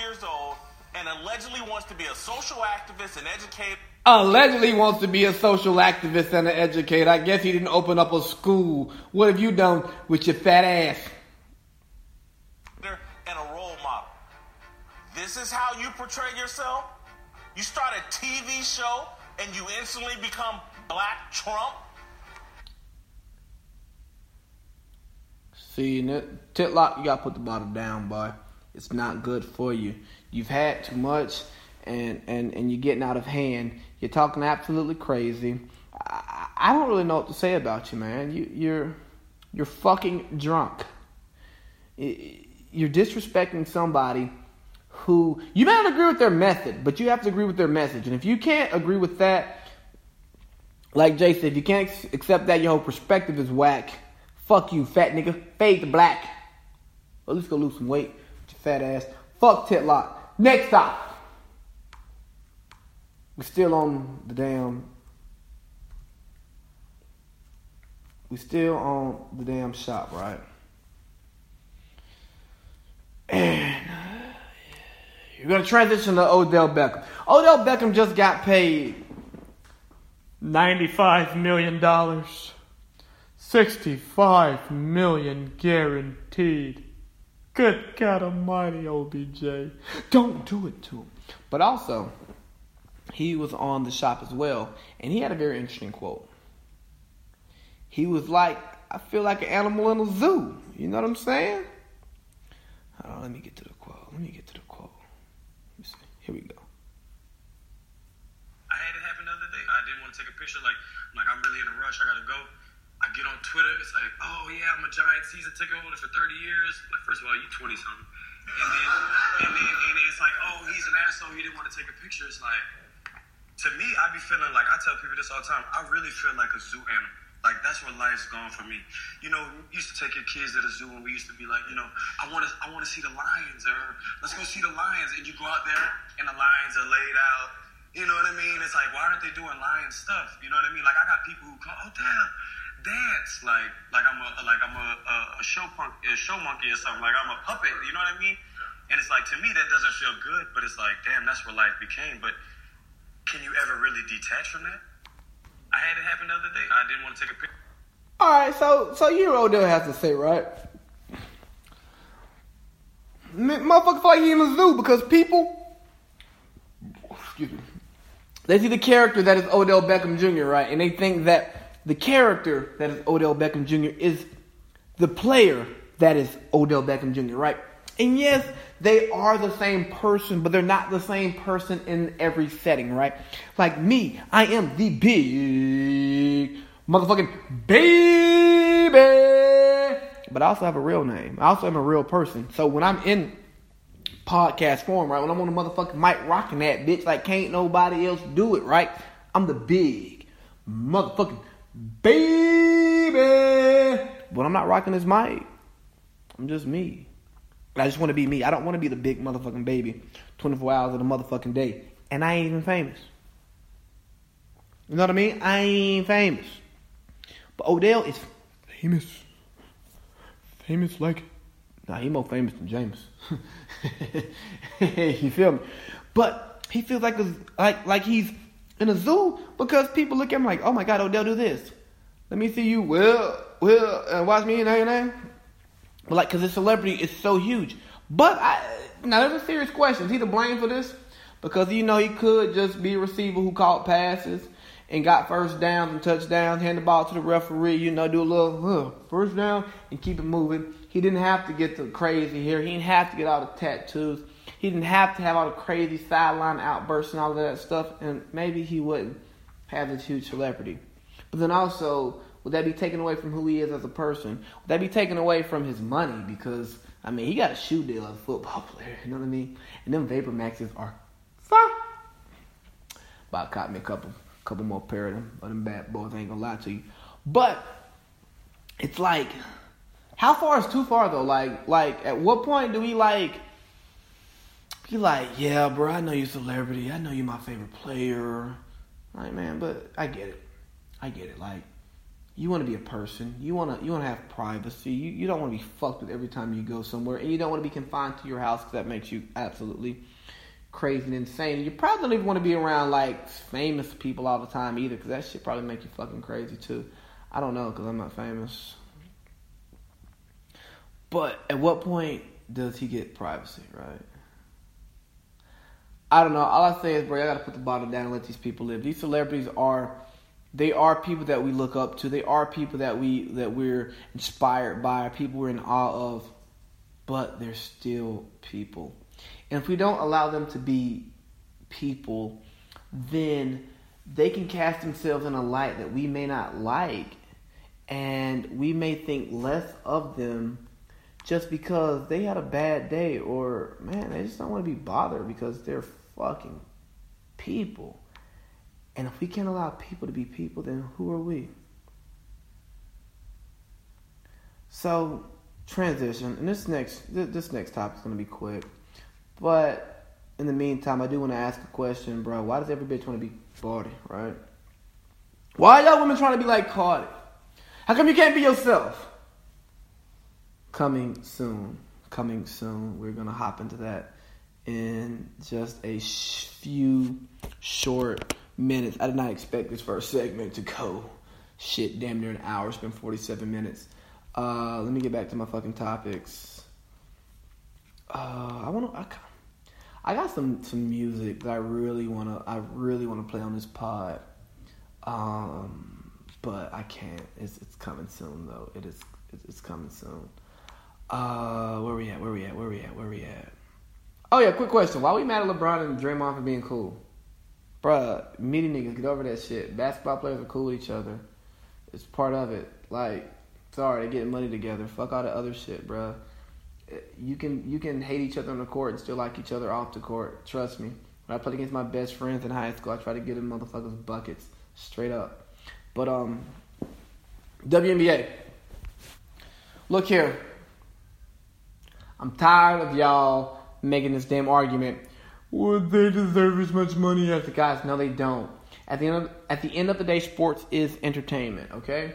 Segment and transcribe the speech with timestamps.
[0.00, 0.56] years old
[0.98, 3.78] and allegedly wants to be a social activist and educator.
[4.06, 7.10] Allegedly wants to be a social activist and an educator.
[7.10, 8.92] I guess he didn't open up a school.
[9.12, 10.98] What have you done with your fat ass?
[12.82, 14.08] And a role model.
[15.14, 16.84] This is how you portray yourself?
[17.54, 19.06] You start a TV show
[19.38, 21.74] and you instantly become Black Trump?
[25.74, 26.02] See,
[26.54, 28.32] Titlock, you gotta put the bottle down, boy.
[28.74, 29.94] It's not good for you.
[30.30, 31.42] You've had too much,
[31.84, 33.72] and and and you're getting out of hand.
[34.00, 35.60] You're talking absolutely crazy.
[35.92, 38.32] I, I don't really know what to say about you, man.
[38.34, 38.96] You you're
[39.52, 40.84] you're fucking drunk.
[41.96, 44.30] You're disrespecting somebody
[44.88, 47.68] who you may not agree with their method, but you have to agree with their
[47.68, 48.06] message.
[48.06, 49.68] And if you can't agree with that,
[50.94, 53.90] like Jay said, if you can't accept that, your whole perspective is whack.
[54.46, 55.42] Fuck you, fat nigga.
[55.58, 56.24] Fade to black.
[57.26, 58.14] At least go lose some weight,
[58.46, 59.06] fat ass.
[59.40, 60.17] Fuck Titlock.
[60.38, 61.16] Next stop.
[63.36, 64.84] We're still on the damn.
[68.30, 70.40] We're still on the damn shop, right?
[73.28, 74.32] And uh,
[75.38, 77.04] you're gonna transition to Odell Beckham.
[77.26, 78.94] Odell Beckham just got paid
[80.40, 82.52] ninety-five million dollars.
[83.36, 86.84] Sixty-five million guaranteed.
[87.58, 89.72] Good God Almighty, OBJ.
[90.10, 91.10] Don't do it to him.
[91.50, 92.12] But also,
[93.12, 96.28] he was on the shop as well, and he had a very interesting quote.
[97.88, 100.56] He was like, I feel like an animal in a zoo.
[100.76, 101.64] You know what I'm saying?
[103.02, 104.06] Hold on, let me get to the quote.
[104.12, 104.94] Let me get to the quote.
[104.94, 106.06] Let me see.
[106.20, 106.62] Here we go.
[108.70, 109.64] I had it happen the other day.
[109.66, 110.60] I didn't want to take a picture.
[110.62, 110.78] Like,
[111.16, 111.98] like I'm really in a rush.
[111.98, 112.38] I gotta go.
[113.18, 113.74] Get on Twitter.
[113.82, 116.70] It's like, oh yeah, I'm a Giant season ticket holder for 30 years.
[116.94, 118.06] Like, first of all, you 20 something.
[118.06, 118.88] And then,
[119.42, 121.34] and then, and it's like, oh, he's an asshole.
[121.34, 122.30] He didn't want to take a picture.
[122.30, 122.62] It's like,
[123.66, 125.66] to me, I be feeling like I tell people this all the time.
[125.74, 127.18] I really feel like a zoo animal.
[127.42, 128.78] Like that's where life's gone for me.
[129.22, 131.34] You know, we used to take your kids to the zoo, and we used to
[131.38, 131.86] be like, you know,
[132.22, 133.82] I want to, I want to see the lions, or
[134.22, 135.14] let's go see the lions.
[135.18, 135.86] And you go out there,
[136.18, 137.50] and the lions are laid out.
[137.94, 138.58] You know what I mean?
[138.62, 140.38] It's like, why aren't they doing lion stuff?
[140.42, 140.86] You know what I mean?
[140.86, 142.28] Like I got people who call, oh damn,
[142.88, 146.72] dance, like like I'm a like I'm a, a, a show punk, a show monkey
[146.72, 147.04] or something.
[147.04, 147.70] Like I'm a puppet.
[147.84, 148.36] You know what I mean?
[148.90, 151.54] And it's like to me that doesn't feel good, but it's like, damn, that's what
[151.54, 152.18] life became.
[152.24, 152.32] But
[153.28, 154.80] can you ever really detach from that?
[155.72, 156.64] I had it happen the other day.
[156.64, 157.60] I didn't want to take a picture.
[158.20, 160.46] All right, so so you Odell has to say right.
[163.36, 165.76] Motherfucker like he in a zoo because people,
[167.10, 167.58] excuse me,
[168.46, 170.44] they see the character that is Odell Beckham Jr.
[170.44, 173.96] right, and they think that the character that is Odell Beckham Jr.
[173.98, 174.24] is
[174.96, 175.66] the player
[175.98, 177.36] that is Odell Beckham Jr.
[177.36, 177.56] Right,
[177.98, 178.46] and yes,
[178.80, 183.14] they are the same person, but they're not the same person in every setting, right?
[183.56, 186.58] Like me, I am the big
[186.88, 188.92] motherfucking baby.
[190.30, 191.38] But I also have a real name.
[191.40, 192.48] I also am a real person.
[192.54, 193.36] So when I'm in
[194.26, 195.20] podcast form, right?
[195.20, 198.62] When I'm on the motherfucking mic rocking that bitch like can't nobody else do it,
[198.62, 198.90] right?
[199.34, 200.26] I'm the big
[200.68, 201.40] motherfucking
[202.02, 203.12] baby.
[204.32, 205.44] But I'm not rocking this mic.
[206.38, 207.06] I'm just me.
[207.76, 208.42] I just want to be me.
[208.42, 210.02] I don't want to be the big motherfucking baby
[210.38, 211.84] 24 hours of the motherfucking day.
[212.10, 212.98] And I ain't even famous.
[214.88, 215.42] You know what I mean?
[215.42, 216.46] I ain't famous.
[217.56, 218.18] But Odell is
[218.80, 219.04] famous.
[220.60, 221.22] Famous like.
[221.86, 223.06] Nah, he more famous than James.
[224.80, 225.58] you feel me?
[226.14, 228.30] But he feels like a, like like he's
[228.80, 231.72] in a zoo because people look at him like, oh my god, Odell do this.
[232.30, 232.82] Let me see you.
[232.82, 235.14] Well, well, uh, watch me and that.
[236.08, 237.76] But like, cause the celebrity is so huge.
[238.10, 238.62] But I,
[239.04, 240.06] now there's a serious question.
[240.06, 240.94] Is he to blame for this?
[241.40, 244.46] Because you know he could just be a receiver who caught passes
[244.90, 248.22] and got first downs and touchdowns, hand the ball to the referee, you know, do
[248.22, 250.74] a little uh, first down and keep it moving.
[250.88, 252.60] He didn't have to get the crazy here.
[252.60, 254.20] He didn't have to get all the tattoos.
[254.58, 258.00] He didn't have to have all the crazy sideline outbursts and all of that stuff.
[258.00, 259.18] And maybe he wouldn't
[259.68, 260.78] have this huge celebrity.
[261.30, 264.30] But then also, would that be taken away from who he is as a person?
[264.38, 266.24] Would that be taken away from his money?
[266.26, 268.96] Because I mean, he got a shoe deal as a football player.
[269.04, 269.56] You know what I mean?
[269.84, 270.94] And them Vapor Maxes are
[271.40, 271.70] fine.
[273.30, 274.10] But I caught me a couple,
[274.44, 275.38] couple more pair of them.
[275.40, 276.82] But them bad boys I ain't gonna lie to you.
[277.24, 277.64] But
[278.80, 279.28] it's like,
[280.16, 281.22] how far is too far though?
[281.22, 283.34] Like, like at what point do we like?
[284.90, 286.90] Be like, yeah, bro, I know you're a celebrity.
[286.90, 288.54] I know you're my favorite player.
[289.14, 290.42] Like, man, but I get it.
[291.02, 291.38] I get it.
[291.38, 291.62] Like,
[292.36, 293.34] you want to be a person.
[293.40, 294.90] You want to you want to have privacy.
[294.90, 297.36] You you don't want to be fucked with every time you go somewhere, and you
[297.36, 300.04] don't want to be confined to your house because that makes you absolutely
[300.72, 301.64] crazy and insane.
[301.64, 304.96] You probably don't even want to be around like famous people all the time either,
[304.96, 306.86] because that shit probably make you fucking crazy too.
[307.30, 308.74] I don't know because I'm not famous.
[311.10, 312.22] But at what point
[312.52, 314.00] does he get privacy, right?
[316.10, 316.40] I don't know.
[316.40, 318.66] All I say is, bro, I gotta put the bottom down and let these people
[318.66, 318.82] live.
[318.82, 319.94] These celebrities are
[320.54, 322.08] they are people that we look up to.
[322.08, 326.30] They are people that we that we're inspired by, people we're in awe of,
[327.06, 328.96] but they're still people.
[329.50, 331.12] And if we don't allow them to be
[331.68, 332.42] people,
[332.92, 333.68] then
[334.14, 337.16] they can cast themselves in a light that we may not like,
[337.88, 340.67] and we may think less of them
[341.28, 344.74] just because they had a bad day or man, they just don't want to be
[344.74, 345.84] bothered because they're
[346.16, 346.58] fucking
[347.36, 348.02] people.
[348.96, 351.50] And if we can't allow people to be people, then who are we?
[354.70, 355.26] So
[355.66, 358.64] transition, and this next this next topic is gonna be quick,
[359.38, 360.06] but
[360.38, 362.42] in the meantime, I do want to ask a question, bro.
[362.42, 364.34] Why does every bitch want to be Cardi, right?
[365.56, 367.06] Why y'all women trying to be like Cardi?
[367.84, 369.08] How come you can't be yourself?
[370.78, 371.76] Coming soon,
[372.08, 373.00] coming soon.
[373.00, 374.12] We're gonna hop into that
[374.64, 377.18] in just a few
[377.58, 378.96] short minutes.
[379.00, 381.10] I did not expect this first segment to go
[381.56, 382.68] shit damn near an hour.
[382.68, 383.88] It's been 47 minutes.
[384.36, 386.62] Uh, let me get back to my fucking topics.
[388.08, 389.00] Uh, I want to.
[389.00, 389.06] I,
[390.04, 392.48] I got some some music that I really want to.
[392.48, 394.20] I really want to play on this pod.
[395.02, 397.26] Um, but I can't.
[397.36, 398.70] It's it's coming soon though.
[398.76, 399.00] It is.
[399.48, 400.28] It's coming soon.
[401.10, 402.20] Uh, where we at?
[402.20, 402.54] Where we at?
[402.54, 402.94] Where we at?
[402.94, 403.48] Where we at?
[404.30, 405.00] Oh yeah, quick question.
[405.00, 407.00] Why we mad at LeBron and Draymond for being cool?
[407.82, 409.76] Bruh, meeting niggas, get over that shit.
[409.76, 411.18] Basketball players are cool with each other.
[411.92, 412.70] It's part of it.
[412.90, 413.32] Like,
[413.72, 414.86] sorry, they're getting money together.
[414.86, 416.14] Fuck all the other shit, bruh.
[417.18, 419.70] You can you can hate each other on the court and still like each other
[419.70, 420.44] off the court.
[420.46, 420.90] Trust me.
[421.26, 423.50] When I played against my best friends in high school, I tried to get them
[423.50, 424.46] motherfuckers buckets.
[424.74, 425.46] Straight up.
[425.94, 426.40] But um
[427.66, 428.26] WNBA.
[429.90, 430.38] Look here.
[432.20, 434.98] I'm tired of y'all making this damn argument
[435.50, 437.84] would they deserve as much money as the guys?
[437.84, 438.50] No, they don't.
[438.86, 441.70] At the end of at the end of the day, sports is entertainment.
[441.72, 442.12] Okay,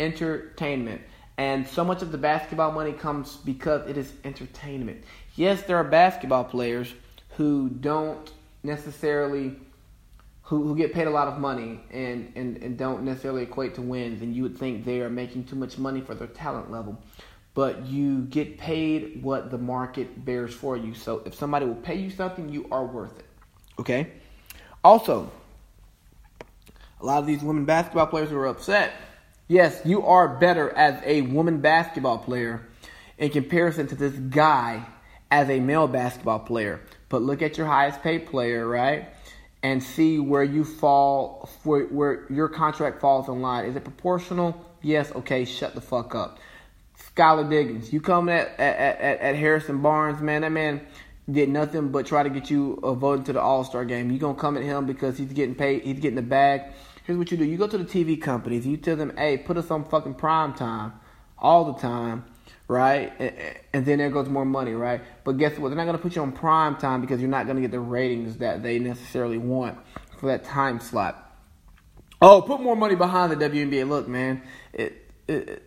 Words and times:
entertainment, 0.00 1.00
and 1.36 1.66
so 1.66 1.84
much 1.84 2.02
of 2.02 2.10
the 2.10 2.18
basketball 2.18 2.72
money 2.72 2.92
comes 2.92 3.36
because 3.36 3.88
it 3.88 3.96
is 3.96 4.12
entertainment. 4.24 5.04
Yes, 5.36 5.62
there 5.62 5.76
are 5.76 5.84
basketball 5.84 6.44
players 6.44 6.92
who 7.36 7.68
don't 7.68 8.32
necessarily 8.62 9.56
who, 10.42 10.64
who 10.64 10.76
get 10.76 10.92
paid 10.92 11.06
a 11.06 11.10
lot 11.10 11.28
of 11.28 11.38
money 11.38 11.80
and, 11.90 12.32
and, 12.34 12.56
and 12.58 12.76
don't 12.76 13.04
necessarily 13.04 13.44
equate 13.44 13.76
to 13.76 13.82
wins, 13.82 14.22
and 14.22 14.34
you 14.34 14.42
would 14.42 14.58
think 14.58 14.84
they 14.84 15.00
are 15.00 15.08
making 15.08 15.44
too 15.44 15.56
much 15.56 15.78
money 15.78 16.00
for 16.00 16.14
their 16.14 16.26
talent 16.26 16.70
level 16.70 17.00
but 17.54 17.86
you 17.86 18.22
get 18.22 18.58
paid 18.58 19.22
what 19.22 19.50
the 19.50 19.58
market 19.58 20.24
bears 20.24 20.54
for 20.54 20.76
you. 20.76 20.94
So 20.94 21.22
if 21.26 21.34
somebody 21.34 21.66
will 21.66 21.74
pay 21.74 21.96
you 21.96 22.10
something, 22.10 22.48
you 22.48 22.66
are 22.70 22.84
worth 22.84 23.18
it. 23.18 23.26
Okay? 23.78 24.08
Also, 24.82 25.30
a 27.00 27.04
lot 27.04 27.18
of 27.18 27.26
these 27.26 27.42
women 27.42 27.64
basketball 27.64 28.06
players 28.06 28.32
are 28.32 28.46
upset. 28.46 28.92
Yes, 29.48 29.80
you 29.84 30.06
are 30.06 30.28
better 30.38 30.70
as 30.70 31.02
a 31.04 31.22
woman 31.22 31.60
basketball 31.60 32.18
player 32.18 32.66
in 33.18 33.30
comparison 33.30 33.86
to 33.88 33.94
this 33.94 34.14
guy 34.14 34.86
as 35.30 35.50
a 35.50 35.60
male 35.60 35.88
basketball 35.88 36.38
player. 36.38 36.80
But 37.08 37.22
look 37.22 37.42
at 37.42 37.58
your 37.58 37.66
highest 37.66 38.02
paid 38.02 38.26
player, 38.26 38.66
right? 38.66 39.08
And 39.62 39.82
see 39.82 40.18
where 40.18 40.42
you 40.42 40.64
fall, 40.64 41.48
where, 41.64 41.84
where 41.84 42.26
your 42.30 42.48
contract 42.48 43.00
falls 43.00 43.28
in 43.28 43.42
line. 43.42 43.66
Is 43.66 43.76
it 43.76 43.84
proportional? 43.84 44.64
Yes, 44.80 45.12
okay, 45.12 45.44
shut 45.44 45.74
the 45.74 45.80
fuck 45.80 46.14
up. 46.14 46.38
Skylar 47.16 47.48
Diggins. 47.48 47.92
You 47.92 48.00
come 48.00 48.28
at, 48.28 48.48
at, 48.58 48.98
at, 48.98 49.20
at 49.20 49.36
Harrison 49.36 49.82
Barnes, 49.82 50.20
man, 50.20 50.42
that 50.42 50.52
man 50.52 50.80
did 51.30 51.48
nothing 51.48 51.90
but 51.90 52.06
try 52.06 52.22
to 52.22 52.30
get 52.30 52.50
you 52.50 52.74
a 52.82 52.94
vote 52.94 53.20
into 53.20 53.32
the 53.32 53.40
All 53.40 53.64
Star 53.64 53.84
game. 53.84 54.10
You 54.10 54.18
gonna 54.18 54.34
come 54.34 54.56
at 54.56 54.62
him 54.62 54.86
because 54.86 55.18
he's 55.18 55.32
getting 55.32 55.54
paid, 55.54 55.82
he's 55.82 56.00
getting 56.00 56.16
the 56.16 56.22
bag. 56.22 56.62
Here's 57.04 57.18
what 57.18 57.30
you 57.30 57.36
do: 57.36 57.44
you 57.44 57.56
go 57.56 57.66
to 57.66 57.78
the 57.78 57.84
TV 57.84 58.20
companies, 58.20 58.66
you 58.66 58.76
tell 58.76 58.96
them, 58.96 59.12
"Hey, 59.16 59.38
put 59.38 59.56
us 59.56 59.70
on 59.70 59.84
fucking 59.84 60.14
prime 60.14 60.54
time, 60.54 60.94
all 61.38 61.72
the 61.72 61.78
time." 61.80 62.24
Right, 62.68 63.12
and 63.74 63.84
then 63.84 63.98
there 63.98 64.08
goes 64.08 64.28
more 64.28 64.46
money, 64.46 64.72
right? 64.72 65.02
But 65.24 65.36
guess 65.36 65.58
what? 65.58 65.68
They're 65.68 65.76
not 65.76 65.84
gonna 65.84 65.98
put 65.98 66.16
you 66.16 66.22
on 66.22 66.32
prime 66.32 66.76
time 66.76 67.02
because 67.02 67.20
you're 67.20 67.28
not 67.28 67.46
gonna 67.46 67.60
get 67.60 67.70
the 67.70 67.80
ratings 67.80 68.38
that 68.38 68.62
they 68.62 68.78
necessarily 68.78 69.36
want 69.36 69.76
for 70.18 70.26
that 70.26 70.44
time 70.44 70.80
slot. 70.80 71.36
Oh, 72.22 72.40
put 72.40 72.62
more 72.62 72.76
money 72.76 72.94
behind 72.94 73.32
the 73.32 73.36
WNBA. 73.36 73.86
Look, 73.86 74.08
man, 74.08 74.42
it, 74.72 75.10
it 75.28 75.62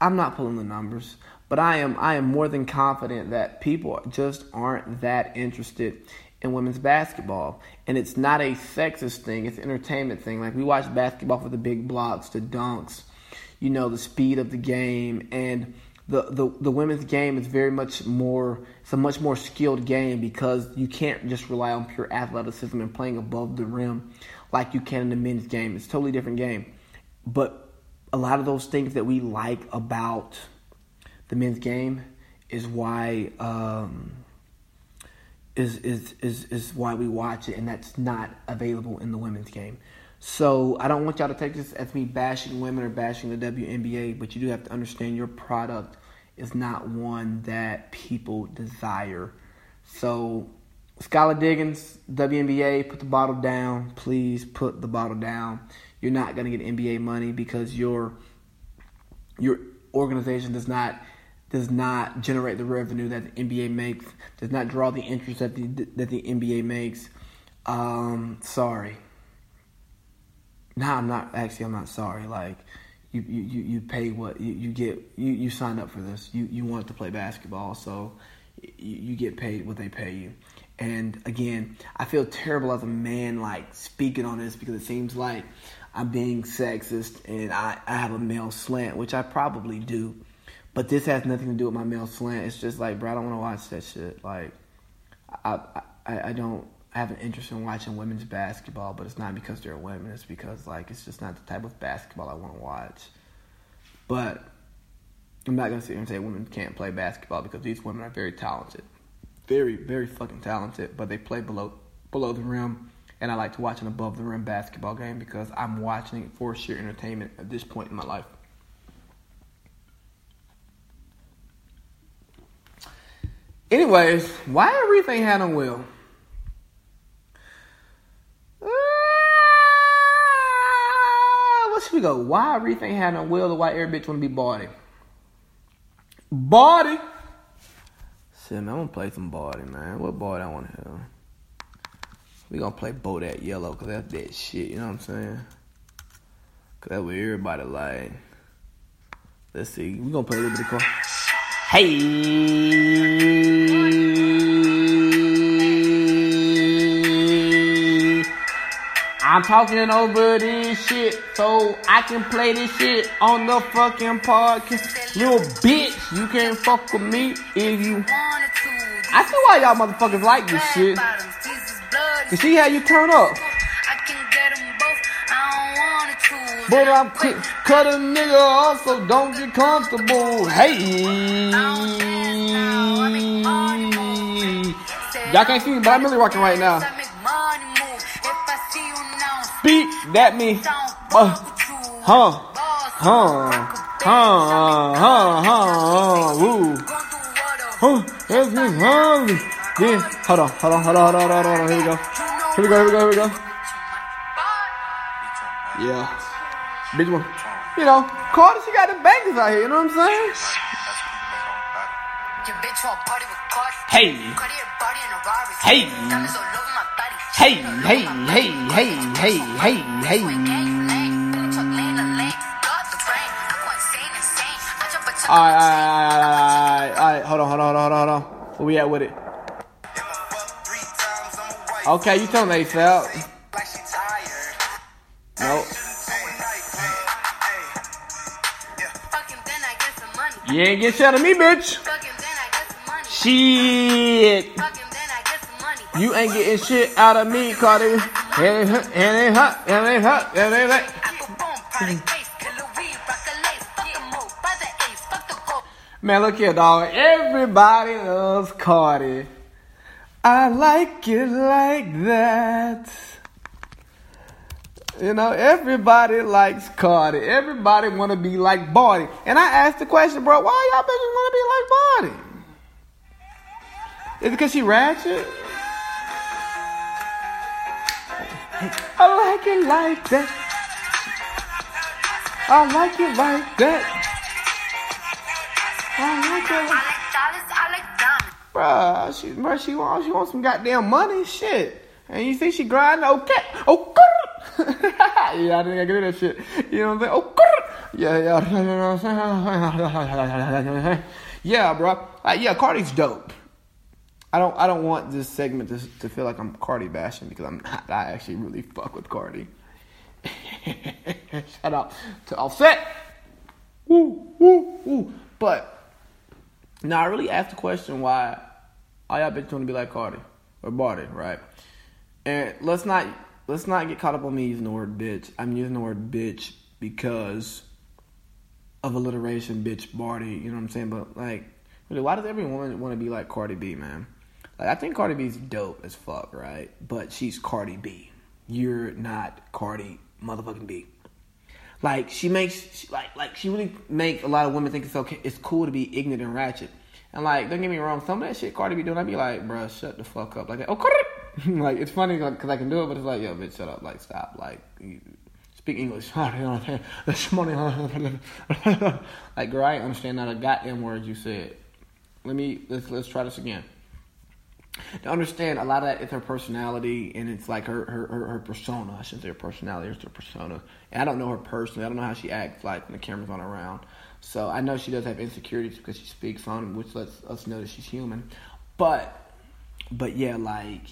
I'm 0.00 0.16
not 0.16 0.36
pulling 0.36 0.56
the 0.56 0.64
numbers, 0.64 1.16
but 1.48 1.58
I 1.58 1.78
am 1.78 1.96
I 1.98 2.14
am 2.14 2.26
more 2.26 2.48
than 2.48 2.66
confident 2.66 3.30
that 3.30 3.60
people 3.60 4.00
just 4.08 4.44
aren't 4.52 5.00
that 5.00 5.36
interested 5.36 6.02
in 6.42 6.52
women's 6.52 6.78
basketball. 6.78 7.62
And 7.86 7.96
it's 7.96 8.16
not 8.16 8.40
a 8.40 8.52
sexist 8.52 9.18
thing, 9.18 9.46
it's 9.46 9.58
an 9.58 9.64
entertainment 9.64 10.22
thing. 10.22 10.40
Like 10.40 10.54
we 10.54 10.62
watch 10.62 10.92
basketball 10.94 11.40
for 11.40 11.48
the 11.48 11.58
big 11.58 11.88
blocks, 11.88 12.28
the 12.28 12.40
dunks, 12.40 13.02
you 13.60 13.70
know, 13.70 13.88
the 13.88 13.98
speed 13.98 14.38
of 14.38 14.50
the 14.50 14.56
game 14.56 15.28
and 15.32 15.74
the, 16.06 16.22
the 16.30 16.52
the 16.60 16.70
women's 16.70 17.06
game 17.06 17.38
is 17.38 17.46
very 17.46 17.70
much 17.70 18.04
more 18.04 18.60
it's 18.82 18.92
a 18.92 18.96
much 18.96 19.20
more 19.20 19.36
skilled 19.36 19.86
game 19.86 20.20
because 20.20 20.68
you 20.76 20.86
can't 20.86 21.30
just 21.30 21.48
rely 21.48 21.72
on 21.72 21.86
pure 21.86 22.12
athleticism 22.12 22.78
and 22.78 22.92
playing 22.92 23.16
above 23.16 23.56
the 23.56 23.64
rim 23.64 24.12
like 24.52 24.74
you 24.74 24.80
can 24.80 25.02
in 25.02 25.08
the 25.08 25.16
men's 25.16 25.46
game. 25.46 25.76
It's 25.76 25.86
a 25.86 25.88
totally 25.88 26.12
different 26.12 26.36
game. 26.36 26.72
But 27.26 27.63
a 28.14 28.16
lot 28.16 28.38
of 28.38 28.44
those 28.44 28.66
things 28.66 28.94
that 28.94 29.04
we 29.04 29.18
like 29.18 29.58
about 29.72 30.38
the 31.26 31.34
men's 31.34 31.58
game 31.58 32.04
is 32.48 32.64
why 32.64 33.32
um, 33.40 34.12
is, 35.56 35.78
is 35.78 36.14
is 36.20 36.44
is 36.44 36.72
why 36.76 36.94
we 36.94 37.08
watch 37.08 37.48
it, 37.48 37.56
and 37.56 37.66
that's 37.66 37.98
not 37.98 38.30
available 38.46 38.98
in 38.98 39.10
the 39.10 39.18
women's 39.18 39.50
game. 39.50 39.78
So 40.20 40.76
I 40.78 40.86
don't 40.86 41.04
want 41.04 41.18
y'all 41.18 41.26
to 41.26 41.34
take 41.34 41.54
this 41.54 41.72
as 41.72 41.92
me 41.92 42.04
bashing 42.04 42.60
women 42.60 42.84
or 42.84 42.88
bashing 42.88 43.36
the 43.36 43.50
WNBA, 43.50 44.16
but 44.20 44.36
you 44.36 44.40
do 44.42 44.46
have 44.46 44.62
to 44.62 44.72
understand 44.72 45.16
your 45.16 45.26
product 45.26 45.96
is 46.36 46.54
not 46.54 46.86
one 46.88 47.42
that 47.42 47.90
people 47.90 48.46
desire. 48.46 49.32
So 49.84 50.48
Skylar 51.00 51.38
Diggins, 51.40 51.98
WNBA, 52.12 52.88
put 52.88 53.00
the 53.00 53.06
bottle 53.06 53.34
down. 53.34 53.90
Please 53.96 54.44
put 54.44 54.80
the 54.80 54.86
bottle 54.86 55.16
down. 55.16 55.58
You're 56.04 56.12
not 56.12 56.36
going 56.36 56.50
to 56.50 56.54
get 56.54 56.76
NBA 56.76 57.00
money 57.00 57.32
because 57.32 57.74
your 57.78 58.12
your 59.38 59.58
organization 59.94 60.52
does 60.52 60.68
not 60.68 61.00
does 61.48 61.70
not 61.70 62.20
generate 62.20 62.58
the 62.58 62.64
revenue 62.66 63.08
that 63.08 63.34
the 63.34 63.42
NBA 63.42 63.70
makes. 63.70 64.04
Does 64.36 64.50
not 64.50 64.68
draw 64.68 64.90
the 64.90 65.00
interest 65.00 65.38
that 65.38 65.54
the 65.54 65.66
that 65.96 66.10
the 66.10 66.20
NBA 66.20 66.62
makes. 66.62 67.08
Um, 67.64 68.38
sorry. 68.42 68.98
No, 70.76 70.92
I'm 70.92 71.06
not. 71.06 71.34
Actually, 71.34 71.64
I'm 71.64 71.72
not 71.72 71.88
sorry. 71.88 72.26
Like, 72.26 72.58
you 73.12 73.22
you 73.22 73.62
you 73.62 73.80
pay 73.80 74.10
what 74.10 74.38
you, 74.38 74.52
you 74.52 74.72
get. 74.72 75.00
You 75.16 75.32
you 75.32 75.48
signed 75.48 75.80
up 75.80 75.90
for 75.90 76.02
this. 76.02 76.28
You 76.34 76.46
you 76.52 76.66
wanted 76.66 76.88
to 76.88 76.92
play 76.92 77.08
basketball, 77.08 77.74
so 77.74 78.12
you, 78.60 78.96
you 78.96 79.16
get 79.16 79.38
paid 79.38 79.66
what 79.66 79.78
they 79.78 79.88
pay 79.88 80.10
you. 80.12 80.34
And 80.78 81.22
again, 81.24 81.76
I 81.96 82.04
feel 82.04 82.26
terrible 82.26 82.72
as 82.72 82.82
a 82.82 82.86
man, 82.86 83.40
like 83.40 83.74
speaking 83.74 84.26
on 84.26 84.38
this 84.38 84.54
because 84.54 84.74
it 84.74 84.84
seems 84.84 85.16
like 85.16 85.44
I'm 85.94 86.08
being 86.08 86.42
sexist 86.42 87.20
and 87.26 87.52
I, 87.52 87.78
I 87.86 87.96
have 87.96 88.12
a 88.12 88.18
male 88.18 88.50
slant, 88.50 88.96
which 88.96 89.14
I 89.14 89.22
probably 89.22 89.78
do. 89.78 90.16
But 90.74 90.88
this 90.88 91.06
has 91.06 91.24
nothing 91.24 91.48
to 91.48 91.54
do 91.54 91.66
with 91.66 91.74
my 91.74 91.84
male 91.84 92.08
slant. 92.08 92.46
It's 92.46 92.60
just 92.60 92.80
like, 92.80 92.98
bro, 92.98 93.12
I 93.12 93.14
don't 93.14 93.30
want 93.30 93.34
to 93.34 93.40
watch 93.40 93.68
that 93.68 93.84
shit. 93.84 94.24
Like, 94.24 94.50
I, 95.44 95.60
I 96.04 96.30
I 96.30 96.32
don't 96.32 96.66
have 96.90 97.10
an 97.10 97.16
interest 97.18 97.50
in 97.50 97.64
watching 97.64 97.96
women's 97.96 98.24
basketball, 98.24 98.94
but 98.94 99.06
it's 99.06 99.18
not 99.18 99.34
because 99.34 99.60
they're 99.60 99.76
women. 99.76 100.12
It's 100.12 100.24
because 100.24 100.66
like 100.66 100.90
it's 100.90 101.04
just 101.04 101.20
not 101.20 101.34
the 101.36 101.52
type 101.52 101.64
of 101.64 101.78
basketball 101.80 102.28
I 102.28 102.34
want 102.34 102.54
to 102.54 102.60
watch. 102.60 103.02
But 104.06 104.44
I'm 105.46 105.56
not 105.56 105.70
gonna 105.70 105.80
sit 105.80 105.90
here 105.90 105.98
and 105.98 106.08
say 106.08 106.18
women 106.18 106.46
can't 106.46 106.76
play 106.76 106.90
basketball 106.90 107.42
because 107.42 107.62
these 107.62 107.84
women 107.84 108.02
are 108.02 108.10
very 108.10 108.32
talented, 108.32 108.82
very 109.48 109.76
very 109.76 110.06
fucking 110.06 110.40
talented. 110.40 110.96
But 110.96 111.08
they 111.08 111.18
play 111.18 111.40
below 111.40 111.74
below 112.12 112.32
the 112.32 112.42
rim, 112.42 112.90
and 113.24 113.32
I 113.32 113.36
like 113.36 113.54
to 113.54 113.62
watch 113.62 113.80
an 113.80 113.86
above 113.86 114.18
the 114.18 114.22
rim 114.22 114.44
basketball 114.44 114.94
game 114.94 115.18
because 115.18 115.50
I'm 115.56 115.80
watching 115.80 116.24
it 116.24 116.30
for 116.34 116.54
sheer 116.54 116.76
entertainment 116.76 117.30
at 117.38 117.48
this 117.48 117.64
point 117.64 117.88
in 117.88 117.96
my 117.96 118.02
life. 118.02 118.26
Anyways, 123.70 124.30
why 124.44 124.78
everything 124.84 125.22
had 125.22 125.40
on 125.40 125.54
Will? 125.54 125.82
Ah, 128.62 128.66
Where 131.70 131.80
should 131.80 131.94
we 131.94 132.00
go? 132.02 132.18
Why 132.18 132.56
everything 132.56 132.94
had 132.94 133.14
on 133.14 133.30
Will? 133.30 133.48
The 133.48 133.54
why 133.54 133.70
every 133.72 133.86
bitch 133.98 134.06
want 134.06 134.20
to 134.20 134.28
be 134.28 134.28
Bardi? 134.28 134.68
Bardi. 136.30 136.98
Shit, 138.46 138.62
man, 138.62 138.68
I'm 138.68 138.76
gonna 138.80 138.88
play 138.88 139.10
some 139.10 139.30
body, 139.30 139.62
man. 139.62 139.98
What 139.98 140.18
body 140.18 140.42
I 140.42 140.52
want 140.52 140.70
to 140.70 140.76
have? 140.76 141.00
We 142.50 142.58
gonna 142.58 142.70
play 142.70 142.92
Bodak 142.92 143.42
Yellow 143.42 143.72
because 143.72 143.88
that's 143.88 144.12
that 144.12 144.34
shit. 144.34 144.70
You 144.70 144.76
know 144.76 144.86
what 144.86 144.92
I'm 144.92 144.98
saying? 145.00 145.40
Cause 146.80 146.90
that's 146.90 147.02
what 147.02 147.14
everybody 147.14 147.64
like. 147.64 148.12
Let's 149.54 149.70
see. 149.70 149.94
We 149.94 150.12
gonna 150.12 150.24
play 150.24 150.38
a 150.38 150.40
little 150.40 150.56
bit 150.56 150.60
of. 150.60 150.70
Call. 150.70 150.80
Hey, 151.70 151.96
I'm 159.22 159.42
talking 159.42 159.90
over 159.90 160.38
this 160.38 160.86
shit 160.86 161.18
so 161.34 161.76
I 161.88 162.02
can 162.02 162.22
play 162.24 162.52
this 162.52 162.70
shit 162.76 163.10
on 163.20 163.46
the 163.46 163.60
fucking 163.60 164.20
podcast. 164.20 165.16
Little 165.16 165.40
bitch, 165.40 166.16
you 166.16 166.28
can't 166.28 166.56
fuck 166.56 166.92
with 166.92 167.02
me 167.02 167.34
if 167.56 167.80
you. 167.84 168.04
I 168.08 169.24
see 169.24 169.36
why 169.46 169.58
y'all 169.62 169.74
motherfuckers 169.74 170.22
like 170.22 170.46
this 170.46 170.62
shit. 170.72 170.98
You 172.30 172.36
see 172.38 172.56
how 172.56 172.66
you 172.66 172.80
turn 172.82 173.10
up. 173.10 173.36
But 176.70 176.88
I'm 176.88 177.10
quick, 177.10 177.36
cut 177.64 177.86
a 177.86 177.98
nigga 177.98 178.40
off, 178.40 178.82
so 178.82 179.06
don't 179.06 179.32
get 179.32 179.52
comfortable. 179.52 180.48
Hey, 180.48 181.50
y'all 185.32 185.44
can't 185.44 185.62
see 185.62 185.72
me, 185.72 185.78
but 185.80 185.88
I'm 185.88 186.02
really 186.02 186.16
rocking 186.16 186.40
right 186.40 186.58
now. 186.58 186.80
Beat 189.62 189.86
that 190.14 190.36
me, 190.36 190.60
uh, 190.64 191.36
huh, 192.02 192.30
huh, 192.40 193.50
huh, 194.00 194.94
huh, 194.94 195.42
huh, 195.44 196.34
woo, 196.40 196.76
huh, 197.78 198.02
that's 198.28 198.50
me, 198.50 198.78
hungry. 198.80 199.53
Yeah, 199.80 199.98
hold 200.22 200.38
on, 200.38 200.48
hold 200.50 200.72
on, 200.72 200.84
hold 200.84 200.96
on, 200.96 201.14
hold 201.14 201.32
on, 201.32 201.44
hold 201.44 201.46
on, 201.46 201.68
hold 201.68 201.88
on. 201.88 201.98
Here 202.54 202.62
we 202.62 202.62
go, 202.62 202.62
here 202.62 202.62
we 202.62 202.68
go, 202.68 202.76
here 202.78 202.84
we 202.86 202.92
go, 202.92 202.98
here 203.00 203.08
we 203.08 203.16
go. 203.16 203.26
Yeah. 205.82 206.06
Bitch, 206.94 207.10
one. 207.10 207.26
You 207.76 207.84
know, 207.84 208.06
Cardi, 208.30 208.60
she 208.64 208.70
got 208.72 208.86
the 208.86 209.02
bangers 209.02 209.34
out 209.36 209.50
here, 209.50 209.62
you 209.62 209.68
know 209.68 209.82
what 209.82 209.90
I'm 209.90 209.98
saying? 209.98 210.30
Hey. 213.90 214.14
Hey. 215.58 215.90
Hey, 217.34 217.54
hey, 217.82 218.06
hey, 218.30 218.46
hey, 218.70 218.94
hey, 219.18 219.38
hey, 219.58 219.74
hey. 220.06 220.22
Alright, 225.26 225.56
alright, 225.56 226.90
alright, 226.96 227.24
hold 227.24 227.40
on, 227.40 227.48
hold 227.48 227.60
on, 227.60 227.74
hold 227.74 227.76
on, 227.76 227.90
hold 227.90 227.92
on, 227.92 228.08
hold 228.08 228.10
on. 228.10 228.22
Where 228.58 228.66
we 228.66 228.78
at 228.78 228.88
with 228.88 229.02
it? 229.02 229.33
Okay, 231.86 232.16
you 232.18 232.26
tell 232.28 232.46
me, 232.46 232.64
ASAP. 232.64 233.28
Nope. 235.40 235.66
You 240.48 240.60
ain't 240.62 240.80
get 240.80 240.94
shit 240.94 241.06
out 241.06 241.14
of 241.14 241.20
me, 241.20 241.34
bitch. 241.34 241.78
Shit. 243.10 244.46
You 245.98 246.14
ain't 246.14 246.32
getting 246.32 246.58
shit 246.58 246.96
out 246.96 247.16
of 247.16 247.28
me, 247.28 247.52
Cardi. 247.52 247.84
And 247.84 248.00
it 248.00 248.00
it 248.38 248.68
hurt, 248.68 248.86
and 248.88 249.86
it 249.86 250.02
hurt, 250.02 250.36
and 250.36 250.54
it 250.54 250.70
hurt. 250.70 250.90
Man, 256.00 256.22
look 256.22 256.36
here, 256.36 256.52
dog. 256.54 256.88
Everybody 256.94 257.96
loves 257.96 258.52
Cardi. 258.52 259.26
I 260.24 260.48
like 260.48 261.06
it 261.06 261.26
like 261.26 262.04
that. 262.04 262.90
You 264.98 265.12
know, 265.12 265.32
everybody 265.32 266.22
likes 266.22 266.66
Cardi. 266.70 267.18
Everybody 267.18 267.88
want 267.88 268.10
to 268.10 268.16
be 268.16 268.38
like 268.38 268.72
Bardi. 268.72 269.06
And 269.26 269.38
I 269.38 269.44
asked 269.44 269.80
the 269.80 269.86
question, 269.86 270.24
bro, 270.24 270.40
why 270.40 270.70
y'all 270.72 270.82
bitches 270.82 271.12
want 271.14 271.28
to 271.28 271.36
be 271.36 271.44
like 271.52 271.68
Bardi? 271.74 272.34
Is 274.20 274.28
it 274.28 274.30
because 274.30 274.52
she 274.52 274.62
ratchet? 274.62 275.26
I 278.98 279.36
like 279.36 279.46
it 279.46 279.66
like 279.66 280.08
that. 280.08 280.28
I 282.48 282.72
like 282.72 282.98
it 282.98 283.16
like 283.18 283.56
that. 283.58 283.84
I 285.98 286.30
like 286.30 286.50
it 286.50 286.70
like 286.70 286.93
Bruh, 288.54 289.20
she, 289.20 289.30
bruh, 289.30 289.58
she 289.58 289.74
wants, 289.74 290.06
she 290.06 290.12
wants 290.12 290.30
some 290.30 290.40
goddamn 290.40 290.88
money, 290.88 291.24
shit. 291.24 291.82
And 292.08 292.24
you 292.24 292.34
think 292.36 292.54
she 292.54 292.64
grinding? 292.64 293.08
Okay, 293.08 293.42
oh, 293.66 293.90
okay. 293.90 294.02
yeah, 295.44 295.58
I 295.58 295.64
think 295.64 295.80
I 295.80 295.84
get 295.84 296.00
that 296.00 296.16
shit. 296.16 296.38
You 296.70 296.80
know 296.80 296.94
what 296.94 297.08
I'm 297.08 297.32
saying? 297.34 297.34
Oh, 297.34 297.34
yeah, 297.96 298.18
yeah. 300.78 301.02
yeah, 301.42 301.74
bro. 301.74 302.06
Like, 302.24 302.40
yeah, 302.40 302.54
Cardi's 302.54 302.92
dope. 302.92 303.32
I 304.32 304.38
don't, 304.38 304.56
I 304.56 304.66
don't 304.66 304.84
want 304.84 305.10
this 305.10 305.28
segment 305.28 305.68
to, 305.70 305.78
to 306.00 306.08
feel 306.08 306.24
like 306.24 306.38
I'm 306.38 306.54
Cardi 306.56 306.88
bashing 306.88 307.28
because 307.28 307.46
I'm 307.46 307.60
not. 307.64 307.88
I 307.88 308.12
actually 308.12 308.36
really 308.36 308.62
fuck 308.62 308.94
with 308.94 309.08
Cardi. 309.08 309.46
Shout 310.64 311.74
out 311.74 311.92
to 312.26 312.36
Offset. 312.36 312.86
Woo, 313.86 314.34
woo, 314.38 314.80
woo. 314.84 315.12
But 315.38 315.73
Now 316.84 317.00
I 317.00 317.06
really 317.06 317.30
asked 317.30 317.50
the 317.50 317.56
question 317.56 318.02
why 318.02 318.38
all 319.08 319.18
y'all 319.18 319.30
bitches 319.30 319.52
want 319.52 319.62
to 319.62 319.66
be 319.66 319.72
like 319.72 319.90
Cardi 319.90 320.18
or 320.62 320.70
Bardi, 320.70 321.06
right? 321.06 321.38
And 322.26 322.54
let's 322.60 322.84
not 322.84 323.06
let's 323.46 323.66
not 323.66 323.88
get 323.88 323.98
caught 323.98 324.14
up 324.14 324.22
on 324.22 324.34
me 324.34 324.46
using 324.48 324.64
the 324.64 324.70
word 324.70 324.98
bitch. 324.98 325.30
I'm 325.38 325.56
using 325.56 325.72
the 325.72 325.80
word 325.80 326.10
bitch 326.10 326.52
because 326.80 327.62
of 328.82 328.94
alliteration, 328.94 329.64
bitch, 329.64 329.96
Bardi. 329.96 330.26
You 330.26 330.50
know 330.50 330.56
what 330.56 330.62
I'm 330.62 330.68
saying? 330.68 330.90
But 330.90 331.16
like, 331.16 331.44
really, 331.88 332.02
why 332.02 332.16
does 332.16 332.26
every 332.26 332.44
woman 332.44 332.78
want 332.78 332.92
to 332.92 333.02
be 333.02 333.08
like 333.08 333.30
Cardi 333.30 333.54
B, 333.54 333.74
man? 333.74 334.06
Like, 334.58 334.68
I 334.68 334.74
think 334.74 334.94
Cardi 334.94 335.14
B's 335.14 335.38
dope 335.38 335.80
as 335.84 335.94
fuck, 335.94 336.34
right? 336.34 336.70
But 336.86 337.12
she's 337.12 337.38
Cardi 337.38 337.78
B. 337.78 338.10
You're 338.46 338.90
not 338.90 339.40
Cardi 339.52 339.98
motherfucking 340.22 340.66
B. 340.66 340.86
Like 341.84 342.08
she 342.08 342.30
makes 342.30 342.74
she, 342.74 342.88
like 342.88 343.14
like 343.14 343.36
she 343.36 343.50
really 343.50 343.70
makes 343.90 344.24
a 344.24 344.26
lot 344.26 344.46
of 344.46 344.54
women 344.54 344.72
think 344.72 344.86
it's 344.86 344.96
okay. 344.96 345.20
It's 345.22 345.36
cool 345.36 345.66
to 345.66 345.70
be 345.70 345.98
ignorant 345.98 346.22
and 346.22 346.34
ratchet. 346.34 346.70
And 347.12 347.24
like, 347.24 347.50
don't 347.50 347.60
get 347.60 347.68
me 347.68 347.76
wrong, 347.76 348.02
some 348.06 348.22
of 348.22 348.28
that 348.28 348.38
shit 348.38 348.54
Cardi 348.54 348.74
be 348.74 348.82
doing, 348.82 348.96
I'd 348.96 349.06
be 349.06 349.16
like, 349.16 349.46
bruh, 349.46 349.68
shut 349.68 349.98
the 349.98 350.04
fuck 350.04 350.34
up. 350.38 350.48
Like, 350.48 350.64
oh, 350.66 350.82
like 351.60 351.76
it's 351.76 351.90
funny 351.90 352.16
because 352.16 352.48
I 352.48 352.56
can 352.56 352.70
do 352.70 352.82
it, 352.82 352.86
but 352.86 352.96
it's 352.96 353.04
like, 353.04 353.20
yo, 353.20 353.34
bitch, 353.34 353.58
shut 353.58 353.68
up. 353.68 353.82
Like, 353.82 354.00
stop. 354.00 354.36
Like, 354.38 354.62
speak 355.58 355.76
English. 355.76 356.10
Like, 356.16 356.40
girl, 359.50 359.64
I 359.66 359.76
understand 359.76 360.16
not 360.16 360.30
a 360.30 360.36
goddamn 360.36 360.80
word 360.80 361.04
you 361.04 361.14
said. 361.14 361.54
Let 362.24 362.34
me 362.34 362.60
let's 362.70 362.90
let's 362.90 363.08
try 363.08 363.24
this 363.24 363.36
again. 363.36 363.62
To 365.02 365.08
understand 365.08 365.58
a 365.58 365.64
lot 365.64 365.82
of 365.82 365.88
that 365.88 366.02
is 366.02 366.10
her 366.10 366.20
personality 366.20 367.12
and 367.14 367.28
it's 367.28 367.48
like 367.48 367.66
her 367.66 367.84
her, 367.84 368.06
her, 368.06 368.26
her 368.26 368.38
persona. 368.40 368.96
I 368.98 369.02
shouldn't 369.02 369.22
say 369.22 369.28
her 369.28 369.34
personality, 369.34 369.90
it's 369.90 370.02
her 370.02 370.10
persona. 370.10 370.60
And 370.90 371.02
I 371.02 371.04
don't 371.04 371.18
know 371.18 371.28
her 371.28 371.36
personally. 371.36 371.84
I 371.84 371.88
don't 371.88 371.96
know 371.96 372.02
how 372.02 372.14
she 372.14 372.30
acts 372.30 372.64
like 372.64 372.88
when 372.88 372.92
the 372.92 372.98
camera's 372.98 373.30
on 373.30 373.40
around. 373.40 373.80
So 374.20 374.48
I 374.48 374.60
know 374.60 374.76
she 374.76 374.90
does 374.90 375.04
have 375.04 375.20
insecurities 375.20 375.76
because 375.76 375.98
she 375.98 376.06
speaks 376.06 376.48
on, 376.48 376.76
which 376.76 376.94
lets 376.94 377.22
us 377.24 377.46
know 377.46 377.60
that 377.60 377.68
she's 377.68 377.84
human. 377.84 378.28
But 378.76 379.20
but 379.92 380.16
yeah, 380.16 380.36
like 380.36 380.82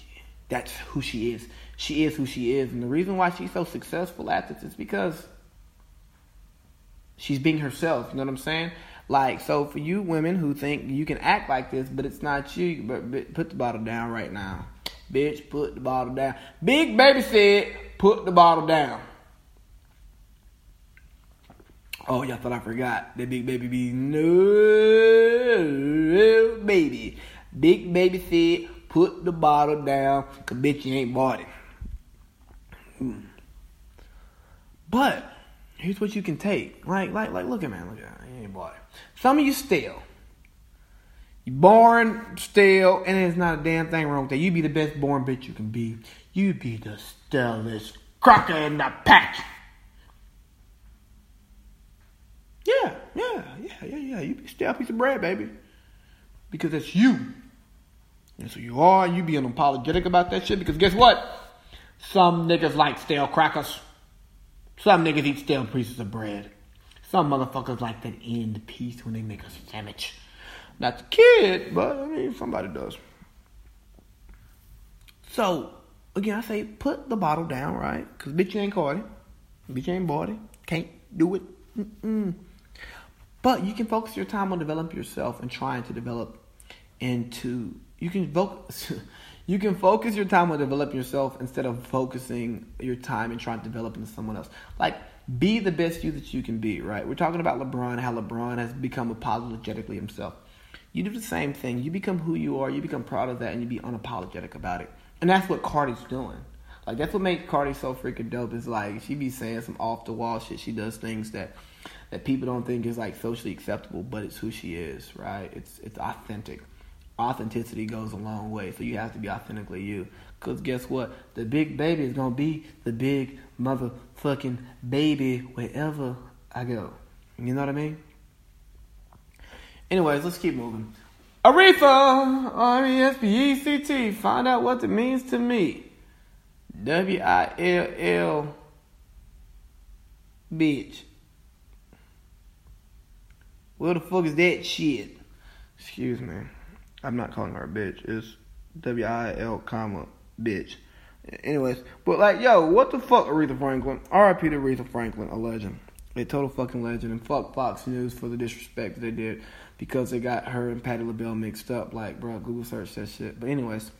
that's 0.49 0.71
who 0.71 1.01
she 1.01 1.33
is. 1.33 1.47
She 1.75 2.05
is 2.05 2.15
who 2.15 2.25
she 2.25 2.55
is, 2.55 2.71
and 2.71 2.81
the 2.81 2.87
reason 2.87 3.17
why 3.17 3.31
she's 3.31 3.51
so 3.51 3.63
successful 3.63 4.29
at 4.29 4.47
this 4.47 4.63
is 4.63 4.75
because 4.75 5.27
she's 7.17 7.39
being 7.39 7.57
herself. 7.57 8.09
You 8.11 8.17
know 8.17 8.23
what 8.23 8.29
I'm 8.29 8.37
saying? 8.37 8.71
Like, 9.13 9.41
so 9.41 9.65
for 9.65 9.77
you 9.77 10.01
women 10.01 10.37
who 10.37 10.55
think 10.55 10.89
you 10.89 11.05
can 11.05 11.19
act 11.19 11.47
like 11.47 11.69
this, 11.69 11.87
but 11.87 12.03
it's 12.03 12.23
not 12.23 12.57
you, 12.57 12.81
but, 12.81 13.11
but 13.11 13.31
put 13.35 13.51
the 13.51 13.55
bottle 13.55 13.83
down 13.83 14.09
right 14.09 14.33
now. 14.33 14.65
Bitch, 15.11 15.51
put 15.51 15.75
the 15.75 15.81
bottle 15.81 16.15
down. 16.15 16.33
Big 16.63 16.97
baby 16.97 17.21
said, 17.21 17.75
put 17.99 18.25
the 18.25 18.31
bottle 18.31 18.65
down. 18.65 18.99
Oh, 22.07 22.23
y'all 22.23 22.37
thought 22.37 22.53
I 22.53 22.59
forgot. 22.59 23.15
That 23.15 23.29
big 23.29 23.45
baby 23.45 23.67
be 23.67 23.91
no 23.91 24.17
baby. 26.65 27.19
Big 27.59 27.93
baby 27.93 28.17
said, 28.17 28.67
put 28.89 29.23
the 29.23 29.31
bottle 29.31 29.83
down, 29.83 30.25
cause 30.47 30.57
bitch 30.57 30.85
you 30.85 30.95
ain't 30.95 31.13
bought 31.13 31.39
it. 31.39 31.47
Hmm. 32.97 33.19
But 34.89 35.23
here's 35.77 36.01
what 36.01 36.15
you 36.15 36.23
can 36.23 36.37
take. 36.37 36.87
Like, 36.87 37.13
like, 37.13 37.31
like, 37.31 37.45
look 37.45 37.63
at 37.63 37.69
man, 37.69 37.91
look 37.91 37.99
at 37.99 38.09
you 38.27 38.41
ain't 38.45 38.51
bought 38.51 38.73
it. 38.73 38.82
Some 39.23 39.39
of 39.39 39.45
you 39.45 39.53
stale. 39.53 40.03
You 41.45 41.53
born 41.53 42.35
stale, 42.35 43.01
and 43.07 43.15
there's 43.15 43.37
not 43.37 43.59
a 43.59 43.63
damn 43.63 43.89
thing 43.89 44.05
wrong 44.05 44.23
with 44.23 44.31
that. 44.31 44.37
You 44.37 44.51
be 44.51 44.59
the 44.59 44.67
best 44.67 44.99
born 44.99 45.23
bitch 45.23 45.43
you 45.43 45.53
can 45.53 45.69
be. 45.69 45.99
You 46.33 46.53
be 46.53 46.75
the 46.75 46.97
stalest 46.97 47.97
crocker 48.19 48.53
in 48.53 48.79
the 48.79 48.91
pack. 49.05 49.37
Yeah, 52.65 52.95
yeah, 53.15 53.43
yeah, 53.61 53.85
yeah, 53.85 53.95
yeah. 53.95 54.19
You 54.19 54.35
be 54.35 54.65
a 54.65 54.73
piece 54.73 54.89
of 54.89 54.97
bread, 54.97 55.21
baby. 55.21 55.47
Because 56.51 56.71
that's 56.71 56.93
you. 56.93 57.17
And 58.39 58.51
so 58.51 58.59
you 58.59 58.81
are, 58.81 59.07
you 59.07 59.23
be 59.23 59.33
unapologetic 59.35 60.03
about 60.03 60.31
that 60.31 60.45
shit 60.45 60.59
because 60.59 60.75
guess 60.75 60.93
what? 60.93 61.25
Some 62.11 62.49
niggas 62.49 62.75
like 62.75 62.99
stale 62.99 63.27
crackers. 63.27 63.79
Some 64.79 65.05
niggas 65.05 65.23
eat 65.23 65.39
stale 65.39 65.65
pieces 65.65 65.97
of 65.97 66.11
bread. 66.11 66.51
Some 67.13 67.29
motherfuckers 67.29 67.79
like 67.79 68.01
that 68.01 68.15
end 68.25 68.65
piece 68.65 69.05
when 69.05 69.13
they 69.13 69.21
make 69.21 69.43
a 69.43 69.69
sandwich. 69.69 70.15
Not 70.79 70.97
the 70.97 71.03
kid, 71.11 71.75
but 71.75 71.95
I 71.95 72.05
mean 72.07 72.33
somebody 72.33 72.69
does. 72.69 72.97
So 75.29 75.75
again, 76.15 76.39
I 76.39 76.41
say 76.41 76.63
put 76.63 77.09
the 77.09 77.15
bottle 77.15 77.43
down, 77.43 77.75
right? 77.75 78.07
Cause 78.17 78.33
bitch 78.33 78.55
you 78.55 78.61
ain't 78.61 78.73
caught 78.73 78.97
it. 78.97 79.03
Bitch 79.71 79.85
you 79.85 79.93
ain't 79.93 80.07
bought 80.07 80.29
it. 80.29 80.37
Can't 80.65 80.87
do 81.15 81.35
it. 81.35 81.43
Mm-mm. 81.77 82.33
But 83.43 83.63
you 83.63 83.73
can 83.73 83.85
focus 83.85 84.17
your 84.17 84.25
time 84.25 84.51
on 84.51 84.57
developing 84.57 84.97
yourself 84.97 85.39
and 85.39 85.51
trying 85.51 85.83
to 85.83 85.93
develop 85.93 86.39
into 86.99 87.75
you 87.99 88.09
can 88.09 88.33
focus 88.33 88.91
you 89.45 89.59
can 89.59 89.75
focus 89.75 90.15
your 90.15 90.25
time 90.25 90.51
on 90.51 90.57
developing 90.57 90.95
yourself 90.95 91.39
instead 91.39 91.67
of 91.67 91.85
focusing 91.85 92.65
your 92.79 92.95
time 92.95 93.29
and 93.29 93.39
trying 93.39 93.59
to 93.59 93.65
develop 93.65 93.97
into 93.97 94.11
someone 94.11 94.35
else. 94.35 94.49
Like 94.79 94.95
be 95.39 95.59
the 95.59 95.71
best 95.71 96.03
you 96.03 96.11
that 96.11 96.33
you 96.33 96.43
can 96.43 96.59
be, 96.59 96.81
right? 96.81 97.07
We're 97.07 97.15
talking 97.15 97.39
about 97.39 97.59
LeBron, 97.59 97.99
how 97.99 98.13
LeBron 98.13 98.57
has 98.57 98.73
become 98.73 99.11
apologetically 99.11 99.95
himself. 99.95 100.35
You 100.91 101.03
do 101.03 101.09
the 101.09 101.21
same 101.21 101.53
thing. 101.53 101.81
You 101.81 101.91
become 101.91 102.19
who 102.19 102.35
you 102.35 102.59
are, 102.59 102.69
you 102.69 102.81
become 102.81 103.03
proud 103.03 103.29
of 103.29 103.39
that, 103.39 103.53
and 103.53 103.61
you 103.61 103.67
be 103.67 103.79
unapologetic 103.79 104.55
about 104.55 104.81
it. 104.81 104.91
And 105.21 105.29
that's 105.29 105.49
what 105.49 105.63
Cardi's 105.63 106.03
doing. 106.09 106.37
Like 106.85 106.97
that's 106.97 107.13
what 107.13 107.21
makes 107.21 107.49
Cardi 107.49 107.73
so 107.73 107.93
freaking 107.93 108.29
dope. 108.29 108.53
Is 108.53 108.67
like 108.67 109.01
she 109.01 109.15
be 109.15 109.29
saying 109.29 109.61
some 109.61 109.77
off 109.79 110.05
the 110.05 110.13
wall 110.13 110.39
shit. 110.39 110.59
She 110.59 110.71
does 110.71 110.97
things 110.97 111.31
that 111.31 111.55
that 112.11 112.25
people 112.25 112.45
don't 112.45 112.65
think 112.65 112.85
is 112.85 112.97
like 112.97 113.15
socially 113.15 113.51
acceptable, 113.51 114.03
but 114.03 114.23
it's 114.23 114.37
who 114.37 114.51
she 114.51 114.75
is, 114.75 115.15
right? 115.15 115.49
It's 115.53 115.79
it's 115.79 115.97
authentic. 115.97 116.61
Authenticity 117.17 117.85
goes 117.85 118.11
a 118.11 118.17
long 118.17 118.51
way, 118.51 118.71
so 118.71 118.83
you 118.83 118.97
have 118.97 119.13
to 119.13 119.19
be 119.19 119.29
authentically 119.29 119.81
you. 119.81 120.07
Cause 120.39 120.59
guess 120.59 120.89
what? 120.89 121.13
The 121.35 121.45
big 121.45 121.77
baby 121.77 122.03
is 122.03 122.13
gonna 122.13 122.35
be 122.35 122.65
the 122.83 122.91
big 122.91 123.39
motherfucking 124.23 124.57
baby 124.87 125.39
wherever 125.39 126.15
I 126.51 126.63
go. 126.63 126.93
You 127.37 127.53
know 127.53 127.61
what 127.61 127.69
I 127.69 127.73
mean? 127.73 127.97
Anyways, 129.89 130.23
let's 130.23 130.37
keep 130.37 130.55
moving. 130.55 130.93
Aretha, 131.43 132.51
R 132.53 132.85
E 132.85 133.01
S 133.01 133.17
P 133.19 133.51
E 133.51 133.55
C 133.55 133.79
T. 133.79 134.11
Find 134.11 134.47
out 134.47 134.63
what 134.63 134.83
it 134.83 134.87
means 134.87 135.29
to 135.31 135.39
me. 135.39 135.91
W 136.83 137.19
I 137.19 137.53
L 137.57 137.87
L. 137.97 138.55
Bitch. 140.53 141.01
What 143.77 143.95
the 143.95 143.99
fuck 143.99 144.25
is 144.25 144.35
that 144.35 144.65
shit? 144.65 145.17
Excuse 145.77 146.21
me. 146.21 146.35
I'm 147.03 147.17
not 147.17 147.33
calling 147.33 147.53
her 147.53 147.65
a 147.65 147.67
bitch. 147.67 148.05
It's 148.05 148.37
W 148.79 149.03
I 149.03 149.35
L 149.37 149.59
comma 149.59 150.07
bitch. 150.41 150.75
Anyways, 151.43 151.77
but 152.03 152.19
like, 152.19 152.41
yo, 152.41 152.65
what 152.65 152.91
the 152.91 152.99
fuck, 152.99 153.27
Aretha 153.27 153.57
Franklin? 153.57 154.01
R.I.P. 154.11 154.49
to 154.49 154.57
Aretha 154.57 154.87
Franklin, 154.87 155.29
a 155.29 155.37
legend, 155.37 155.79
a 156.15 156.25
total 156.25 156.49
fucking 156.49 156.83
legend, 156.83 157.11
and 157.11 157.25
fuck 157.25 157.53
Fox 157.53 157.87
News 157.87 158.13
for 158.13 158.27
the 158.27 158.35
disrespect 158.35 158.95
that 158.95 159.01
they 159.01 159.11
did 159.11 159.41
because 159.77 160.11
they 160.11 160.19
got 160.19 160.49
her 160.49 160.69
and 160.69 160.83
Patti 160.83 161.03
LaBelle 161.03 161.35
mixed 161.35 161.71
up. 161.71 161.93
Like, 161.93 162.19
bro, 162.19 162.39
Google 162.39 162.65
search 162.65 162.95
that 162.95 163.07
shit. 163.07 163.39
But 163.39 163.49
anyways, 163.49 163.91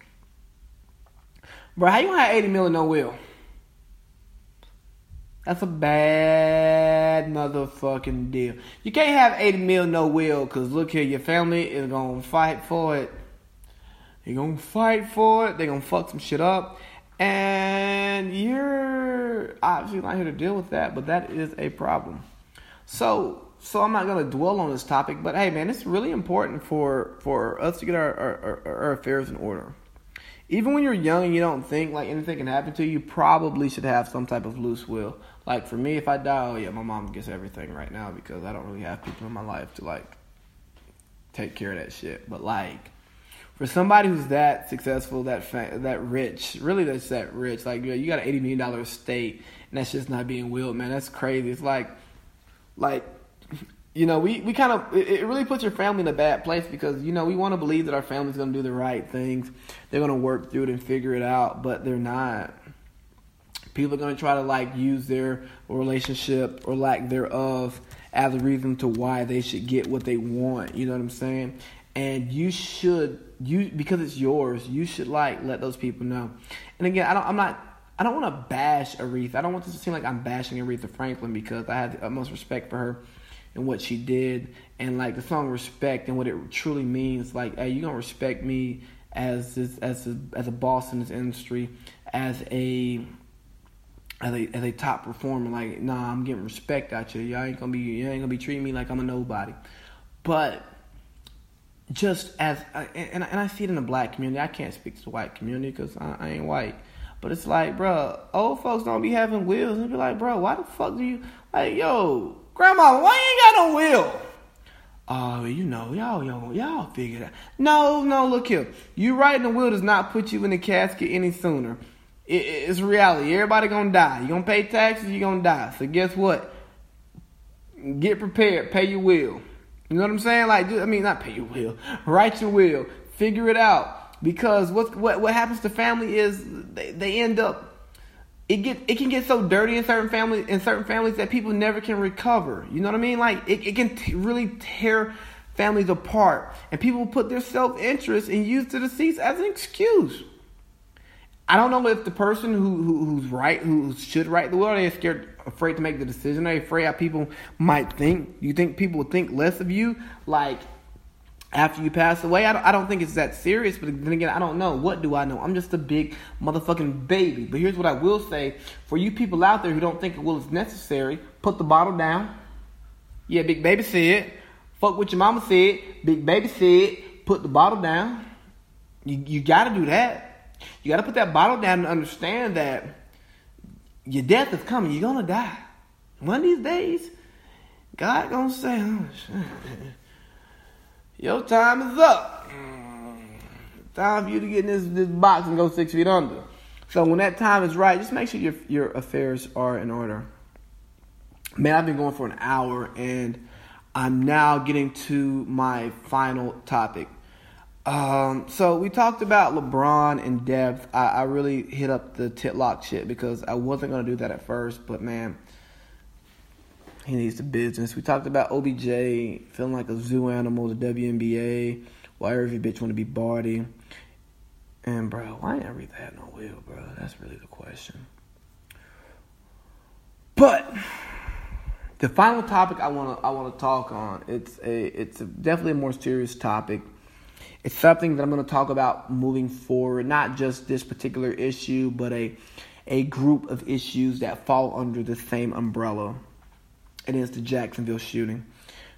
bro, 1.78 1.90
how 1.90 2.00
you 2.00 2.08
gonna 2.08 2.22
have 2.22 2.36
80 2.36 2.48
million 2.50 2.74
no 2.74 2.84
will? 2.84 3.14
That's 5.46 5.62
a 5.62 5.68
bad 5.68 7.28
motherfucking 7.28 8.32
deal. 8.32 8.56
You 8.84 8.92
can't 8.94 9.10
have 9.10 9.40
80 9.40 9.58
mil 9.58 9.86
no 9.86 10.08
will, 10.08 10.48
cause 10.48 10.72
look 10.72 10.92
here, 10.92 11.04
your 11.04 11.20
family 11.20 11.70
is 11.70 11.90
gonna 11.90 12.22
fight 12.22 12.64
for 12.64 12.98
it. 12.98 13.12
They're 14.26 14.36
gonna 14.36 14.58
fight 14.58 15.10
for 15.10 15.50
it. 15.50 15.58
They're 15.58 15.68
gonna 15.68 15.82
fuck 15.82 16.10
some 16.10 16.20
shit 16.20 16.40
up. 16.40 16.80
And 17.24 18.36
you're 18.36 19.56
obviously 19.64 20.02
not 20.02 20.16
here 20.16 20.26
to 20.26 20.32
deal 20.34 20.56
with 20.56 20.72
that, 20.72 20.94
but 20.94 21.06
that 21.06 21.32
is 21.32 21.56
a 21.58 21.70
problem. 21.70 22.22
So, 22.86 23.48
so 23.60 23.82
I'm 23.82 23.94
not 23.94 24.08
gonna 24.08 24.26
dwell 24.26 24.60
on 24.60 24.72
this 24.72 24.84
topic, 24.84 25.24
but 25.24 25.34
hey, 25.34 25.50
man, 25.50 25.70
it's 25.70 25.86
really 25.86 26.12
important 26.12 26.64
for 26.64 27.16
for 27.22 27.62
us 27.62 27.80
to 27.80 27.86
get 27.86 27.96
our 27.96 28.14
our, 28.14 28.62
our, 28.66 28.76
our 28.76 28.92
affairs 28.92 29.30
in 29.30 29.38
order. 29.38 29.74
Even 30.50 30.74
when 30.74 30.84
you're 30.84 30.92
young 30.92 31.24
and 31.24 31.34
you 31.34 31.40
don't 31.40 31.64
think 31.64 31.94
like 31.94 32.10
anything 32.10 32.40
can 32.40 32.48
happen 32.48 32.74
to 32.74 32.84
you, 32.84 32.92
you 32.92 33.00
probably 33.00 33.70
should 33.70 33.86
have 33.86 34.10
some 34.10 34.26
type 34.26 34.46
of 34.46 34.60
loose 34.60 34.86
will. 34.86 35.16
Like 35.46 35.66
for 35.66 35.78
me, 35.78 35.96
if 35.96 36.10
I 36.10 36.18
die, 36.18 36.48
oh 36.48 36.58
yeah, 36.58 36.72
my 36.72 36.84
mom 36.84 37.14
gets 37.14 37.30
everything 37.30 37.74
right 37.74 37.92
now 37.92 38.12
because 38.12 38.44
I 38.44 38.52
don't 38.52 38.68
really 38.68 38.84
have 38.84 39.02
people 39.02 39.28
in 39.28 39.32
my 39.32 39.46
life 39.46 39.74
to 39.76 39.86
like 39.86 40.18
take 41.32 41.56
care 41.56 41.72
of 41.72 41.78
that 41.78 41.94
shit. 41.94 42.30
But 42.30 42.44
like 42.44 42.92
for 43.64 43.68
somebody 43.68 44.10
who's 44.10 44.28
that 44.28 44.70
successful, 44.70 45.24
that 45.24 45.46
fa- 45.46 45.70
that 45.72 46.04
rich, 46.04 46.58
really 46.60 46.84
that's 46.84 47.08
that 47.08 47.34
rich. 47.34 47.66
Like 47.66 47.82
you 47.86 48.06
got 48.08 48.20
an 48.20 48.28
eighty 48.28 48.42
million 48.42 48.60
dollar 48.60 48.82
estate, 48.82 49.42
and 49.72 49.78
that's 49.78 49.94
just 49.94 50.10
not 50.10 50.28
being 50.28 50.50
willed, 50.50 50.76
man. 50.76 50.90
That's 50.90 51.08
crazy. 51.08 51.50
It's 51.50 51.62
like, 51.62 51.90
like, 52.76 53.06
you 53.94 54.06
know, 54.06 54.20
we 54.20 54.42
we 54.42 54.52
kind 54.52 54.74
of 54.74 54.94
it, 54.94 55.08
it 55.08 55.26
really 55.26 55.46
puts 55.46 55.64
your 55.64 55.72
family 55.72 56.02
in 56.02 56.10
a 56.10 56.14
bad 56.14 56.44
place 56.44 56.66
because 56.70 57.02
you 57.04 57.14
know 57.14 57.24
we 57.24 57.38
want 57.38 57.54
to 57.54 57.58
believe 57.58 57.86
that 57.86 57.94
our 57.94 58.02
family's 58.02 58.36
going 58.36 58.52
to 58.52 58.60
do 58.60 58.64
the 58.64 58.72
right 58.74 59.10
things, 59.10 59.50
they're 59.90 60.02
going 60.02 60.10
to 60.10 60.16
work 60.16 60.52
through 60.52 60.64
it 60.64 60.70
and 60.70 60.84
figure 60.84 61.14
it 61.14 61.24
out, 61.24 61.64
but 61.64 61.86
they're 61.86 61.96
not. 61.96 62.54
People 63.74 63.94
are 63.94 63.98
going 63.98 64.14
to 64.14 64.20
try 64.20 64.36
to 64.36 64.42
like 64.42 64.76
use 64.76 65.08
their 65.08 65.46
relationship 65.70 66.68
or 66.68 66.76
lack 66.76 67.08
thereof 67.08 67.80
as 68.12 68.36
a 68.36 68.40
reason 68.40 68.76
to 68.76 68.90
why 68.90 69.24
they 69.24 69.40
should 69.40 69.68
get 69.68 69.88
what 69.88 70.04
they 70.04 70.18
want. 70.18 70.76
You 70.76 70.86
know 70.86 70.92
what 70.92 71.00
I'm 71.00 71.10
saying? 71.10 71.60
And 71.96 72.32
you 72.32 72.52
should 72.52 73.24
you 73.40 73.72
because 73.76 74.02
it's 74.02 74.18
yours. 74.18 74.68
You 74.68 74.86
should 74.86 75.08
like 75.08 75.44
let 75.44 75.62
those 75.62 75.78
people 75.78 76.06
know. 76.06 76.32
And 76.80 76.88
again, 76.88 77.06
I 77.06 77.14
don't. 77.14 77.26
I'm 77.26 77.36
not. 77.36 77.60
I 77.98 78.04
don't 78.04 78.20
want 78.20 78.34
to 78.36 78.46
bash 78.50 78.96
Aretha. 78.96 79.36
I 79.36 79.42
don't 79.42 79.54
want 79.54 79.66
this 79.66 79.76
to 79.76 79.80
seem 79.80 79.94
like 79.94 80.04
I'm 80.04 80.24
bashing 80.24 80.58
Aretha 80.58 80.90
Franklin 80.90 81.32
because 81.32 81.70
I 81.70 81.76
have 81.76 82.00
the 82.00 82.06
utmost 82.06 82.32
respect 82.32 82.70
for 82.70 82.78
her 82.78 83.04
and 83.56 83.68
what 83.68 83.82
she 83.82 83.98
did, 83.98 84.56
and 84.80 84.98
like 84.98 85.16
the 85.16 85.22
song 85.22 85.50
"Respect" 85.50 86.08
and 86.08 86.18
what 86.18 86.28
it 86.28 86.36
truly 86.50 86.84
means. 86.84 87.36
Like, 87.36 87.56
hey, 87.58 87.70
you 87.70 87.82
gonna 87.82 87.96
respect 87.96 88.44
me 88.44 88.84
as 89.12 89.54
this, 89.54 89.78
as 89.78 90.08
a, 90.08 90.18
as 90.34 90.48
a 90.48 90.52
boss 90.52 90.92
in 90.92 91.00
this 91.00 91.12
industry, 91.12 91.70
as 92.12 92.44
a 92.50 93.06
as 94.22 94.34
a, 94.34 94.50
as 94.54 94.64
a 94.64 94.72
top 94.72 95.04
performer. 95.04 95.52
Like, 95.52 95.82
nah, 95.82 96.12
I'm 96.12 96.24
getting 96.24 96.44
respect 96.44 96.94
out 96.94 97.14
you. 97.14 97.22
Y'all 97.22 97.44
ain't 97.44 97.60
gonna 97.60 97.72
be 97.72 97.80
you 97.80 98.10
ain't 98.10 98.22
gonna 98.22 98.28
be 98.28 98.40
treating 98.40 98.64
me 98.64 98.72
like 98.72 98.90
I'm 98.90 99.00
a 99.00 99.04
nobody. 99.04 99.54
But 100.24 100.66
just 101.94 102.34
as 102.40 102.60
and 102.74 103.24
and 103.24 103.40
I 103.40 103.48
see 103.48 103.64
it 103.64 103.70
in 103.70 103.76
the 103.76 103.82
black 103.82 104.14
community. 104.14 104.40
I 104.40 104.48
can't 104.48 104.74
speak 104.74 104.98
to 104.98 105.04
the 105.04 105.10
white 105.12 105.36
community 105.36 105.72
because 105.72 105.96
I, 105.98 106.18
I 106.20 106.30
ain't 106.30 106.46
white. 106.46 106.76
But 107.22 107.32
it's 107.32 107.48
like, 107.48 107.78
bro, 107.78 108.20
old 108.34 108.62
folks 108.62 108.84
don't 108.84 109.02
be 109.02 109.12
having 109.12 109.46
wills 109.46 109.78
And 109.78 109.90
be 109.90 109.96
like, 109.96 110.20
bro, 110.20 110.38
why 110.40 110.56
the 110.56 110.66
fuck 110.66 110.98
do 110.98 111.04
you 111.04 111.24
like, 111.54 111.74
yo, 111.74 112.36
grandma, 112.54 113.02
why 113.02 113.14
you 113.14 113.22
ain't 113.22 113.56
got 113.56 113.68
no 113.68 113.76
will? 113.76 114.22
Oh, 115.08 115.46
you 115.46 115.64
know, 115.64 115.94
y'all, 115.94 116.24
y'all, 116.24 116.54
y'all 116.54 116.92
figure 116.92 117.20
it 117.20 117.24
out. 117.24 117.32
No, 117.58 118.04
no, 118.04 118.28
look 118.28 118.48
here. 118.48 118.68
You 118.96 119.16
riding 119.16 119.44
the 119.44 119.50
will 119.50 119.70
does 119.70 119.82
not 119.82 120.12
put 120.12 120.34
you 120.34 120.44
in 120.44 120.52
the 120.52 120.58
casket 120.58 121.12
any 121.12 121.32
sooner. 121.32 121.78
It, 122.26 122.42
it's 122.42 122.82
reality. 122.82 123.34
Everybody 123.34 123.68
gonna 123.68 123.92
die. 123.92 124.22
You 124.22 124.28
gonna 124.28 124.44
pay 124.44 124.64
taxes. 124.64 125.10
You 125.10 125.20
gonna 125.20 125.44
die. 125.44 125.74
So 125.78 125.88
guess 125.88 126.16
what? 126.16 126.54
Get 128.00 128.20
prepared. 128.20 128.72
Pay 128.72 128.86
your 128.86 129.00
will. 129.00 129.42
You 129.94 130.00
know 130.00 130.06
what 130.06 130.12
I'm 130.12 130.20
saying? 130.20 130.48
Like, 130.48 130.72
I 130.72 130.86
mean, 130.86 131.04
not 131.04 131.20
pay 131.20 131.34
your 131.34 131.46
will. 131.46 131.78
Write 132.08 132.42
your 132.42 132.50
will. 132.50 132.88
Figure 133.18 133.48
it 133.48 133.58
out. 133.58 134.20
Because 134.24 134.72
what 134.72 134.96
what 134.96 135.22
what 135.22 135.36
happens 135.36 135.60
to 135.60 135.70
family 135.70 136.18
is 136.18 136.44
they, 136.74 136.90
they 136.90 137.22
end 137.22 137.40
up 137.40 137.78
it 138.50 138.58
get 138.58 138.80
it 138.88 138.98
can 138.98 139.10
get 139.10 139.26
so 139.26 139.48
dirty 139.48 139.78
in 139.78 139.84
certain 139.86 140.10
families 140.10 140.48
in 140.48 140.62
certain 140.62 140.84
families 140.84 141.18
that 141.18 141.30
people 141.30 141.52
never 141.52 141.80
can 141.80 142.00
recover. 142.00 142.66
You 142.72 142.82
know 142.82 142.88
what 142.88 142.96
I 142.96 142.98
mean? 142.98 143.20
Like 143.20 143.48
it, 143.48 143.68
it 143.68 143.76
can 143.76 143.96
t- 143.96 144.16
really 144.16 144.48
tear 144.60 145.14
families 145.54 145.90
apart, 145.90 146.56
and 146.72 146.82
people 146.82 147.06
put 147.06 147.30
their 147.30 147.42
self 147.42 147.80
interest 147.80 148.30
and 148.30 148.48
use 148.48 148.66
the 148.70 148.80
deceased 148.80 149.20
as 149.20 149.38
an 149.38 149.46
excuse. 149.46 150.24
I 151.48 151.58
don't 151.58 151.72
know 151.72 151.86
if 151.88 152.06
the 152.06 152.12
person 152.12 152.54
who, 152.54 152.82
who 152.84 153.06
who's 153.06 153.26
right 153.26 153.62
who 153.62 153.94
should 153.94 154.28
write 154.28 154.52
the 154.52 154.58
will 154.58 154.68
are 154.68 154.90
scared 154.92 155.30
afraid 155.46 155.76
to 155.76 155.82
make 155.82 156.00
the 156.00 156.06
decision. 156.06 156.46
They're 156.46 156.60
they 156.60 156.66
afraid 156.66 156.86
how 156.86 156.94
people 156.94 157.30
might 157.58 157.94
think? 157.94 158.38
You 158.40 158.54
think 158.54 158.78
people 158.78 159.04
think 159.04 159.32
less 159.32 159.60
of 159.60 159.70
you? 159.70 159.98
Like 160.26 160.60
after 161.54 161.84
you 161.84 161.92
pass 161.92 162.24
away. 162.24 162.46
I 162.46 162.54
don't, 162.54 162.66
I 162.66 162.72
don't 162.72 162.88
think 162.88 163.02
it's 163.02 163.14
that 163.14 163.36
serious, 163.36 163.78
but 163.78 163.88
then 164.04 164.14
again, 164.14 164.30
I 164.30 164.40
don't 164.40 164.58
know. 164.58 164.76
What 164.76 165.02
do 165.02 165.16
I 165.16 165.26
know? 165.26 165.40
I'm 165.40 165.54
just 165.54 165.74
a 165.74 165.78
big 165.78 166.16
motherfucking 166.42 167.08
baby. 167.08 167.46
But 167.46 167.60
here's 167.60 167.78
what 167.78 167.86
I 167.86 167.94
will 167.94 168.20
say 168.20 168.56
for 168.88 168.98
you 168.98 169.12
people 169.12 169.44
out 169.44 169.64
there 169.64 169.72
who 169.72 169.80
don't 169.80 170.00
think 170.02 170.18
a 170.18 170.22
will 170.22 170.38
is 170.38 170.50
necessary, 170.52 171.20
put 171.42 171.58
the 171.58 171.64
bottle 171.64 171.96
down. 171.98 172.36
Yeah, 173.28 173.44
big 173.44 173.64
baby 173.64 173.84
said. 173.84 174.34
Fuck 174.80 174.98
what 174.98 175.12
your 175.12 175.20
mama 175.20 175.42
said. 175.48 175.80
Big 176.04 176.26
baby 176.26 176.48
said. 176.48 177.26
Put 177.26 177.42
the 177.42 177.48
bottle 177.48 177.82
down. 177.82 178.26
You, 179.06 179.24
you 179.26 179.42
gotta 179.42 179.74
do 179.74 179.86
that. 179.86 180.33
You 180.82 180.92
gotta 180.92 181.04
put 181.04 181.16
that 181.16 181.34
bottle 181.34 181.58
down 181.58 181.80
and 181.80 181.88
understand 181.88 182.56
that 182.58 182.86
your 184.06 184.24
death 184.24 184.54
is 184.54 184.64
coming. 184.64 184.92
You're 184.92 185.02
gonna 185.02 185.26
die. 185.26 185.58
One 186.20 186.38
of 186.38 186.44
these 186.44 186.60
days, 186.60 187.10
God 187.96 188.30
gonna 188.30 188.52
say, 188.52 188.82
oh, 188.82 189.06
your 191.18 191.42
time 191.44 191.92
is 191.92 192.00
up. 192.00 192.50
Mm. 192.50 193.40
Time 193.94 194.24
for 194.26 194.30
you 194.30 194.40
to 194.40 194.48
get 194.48 194.60
in 194.60 194.68
this, 194.68 194.84
this 194.86 195.08
box 195.08 195.48
and 195.48 195.56
go 195.56 195.70
six 195.70 195.92
feet 195.92 196.08
under. 196.08 196.44
So 196.90 197.04
when 197.04 197.20
that 197.20 197.38
time 197.38 197.64
is 197.64 197.76
right, 197.76 197.98
just 197.98 198.12
make 198.12 198.30
sure 198.30 198.40
your 198.40 198.56
your 198.68 198.92
affairs 198.92 199.48
are 199.56 199.78
in 199.78 199.92
order. 199.92 200.26
Man, 201.56 201.76
I've 201.76 201.86
been 201.86 201.98
going 201.98 202.16
for 202.16 202.26
an 202.26 202.36
hour 202.40 202.90
and 202.96 203.48
I'm 203.94 204.24
now 204.24 204.58
getting 204.58 204.92
to 204.92 205.46
my 205.46 205.92
final 206.06 206.54
topic. 206.66 207.08
Um, 207.86 208.46
so 208.48 208.78
we 208.78 208.90
talked 208.90 209.22
about 209.22 209.54
LeBron 209.54 210.24
in 210.24 210.40
depth. 210.40 210.88
I, 210.94 211.08
I 211.08 211.24
really 211.24 211.64
hit 211.64 211.90
up 211.90 212.16
the 212.16 212.30
titlock 212.30 212.84
shit 212.84 213.08
because 213.08 213.44
I 213.44 213.56
wasn't 213.56 213.92
gonna 213.92 214.04
do 214.04 214.16
that 214.18 214.32
at 214.32 214.46
first, 214.46 214.86
but 214.88 215.02
man, 215.02 215.38
he 217.06 217.16
needs 217.16 217.36
the 217.36 217.44
business. 217.44 217.96
We 217.96 218.02
talked 218.02 218.26
about 218.26 218.52
OBJ 218.52 218.86
feeling 219.52 219.74
like 219.74 219.90
a 219.90 219.98
zoo 219.98 220.30
animal, 220.30 220.70
the 220.70 220.76
WNBA, 220.76 221.84
why 222.20 222.34
every 222.34 222.58
bitch 222.58 222.80
want 222.80 222.92
to 222.92 222.96
be 222.96 223.04
Bardi. 223.04 223.66
And 224.86 225.10
bro, 225.10 225.38
why 225.40 225.56
ain't 225.56 225.66
Aretha 225.66 225.94
had 225.96 226.16
no 226.16 226.30
will, 226.34 226.62
bro? 226.66 226.84
That's 226.98 227.20
really 227.20 227.36
the 227.36 227.48
question. 227.48 228.06
But 230.36 230.74
the 232.00 232.10
final 232.10 232.44
topic 232.44 232.80
I 232.80 232.88
want 232.88 233.20
to 233.20 233.26
I 233.26 233.30
want 233.32 233.54
to 233.54 233.60
talk 233.60 233.92
on 233.92 234.24
it's 234.28 234.60
a 234.64 234.86
it's 234.88 235.22
a, 235.22 235.26
definitely 235.26 235.74
a 235.74 235.76
more 235.76 235.94
serious 235.94 236.36
topic. 236.36 236.82
It's 237.64 237.76
something 237.76 238.18
that 238.18 238.24
I'm 238.24 238.30
going 238.30 238.44
to 238.44 238.50
talk 238.50 238.70
about 238.70 239.10
moving 239.10 239.48
forward, 239.48 240.06
not 240.06 240.36
just 240.36 240.68
this 240.68 240.84
particular 240.84 241.32
issue, 241.32 241.92
but 241.92 242.12
a 242.12 242.36
a 242.86 243.04
group 243.04 243.50
of 243.50 243.68
issues 243.70 244.20
that 244.20 244.46
fall 244.46 244.78
under 244.78 245.04
the 245.04 245.16
same 245.16 245.54
umbrella. 245.54 246.16
It 247.08 247.16
is 247.16 247.32
the 247.32 247.42
Jacksonville 247.42 247.98
shooting. 247.98 248.46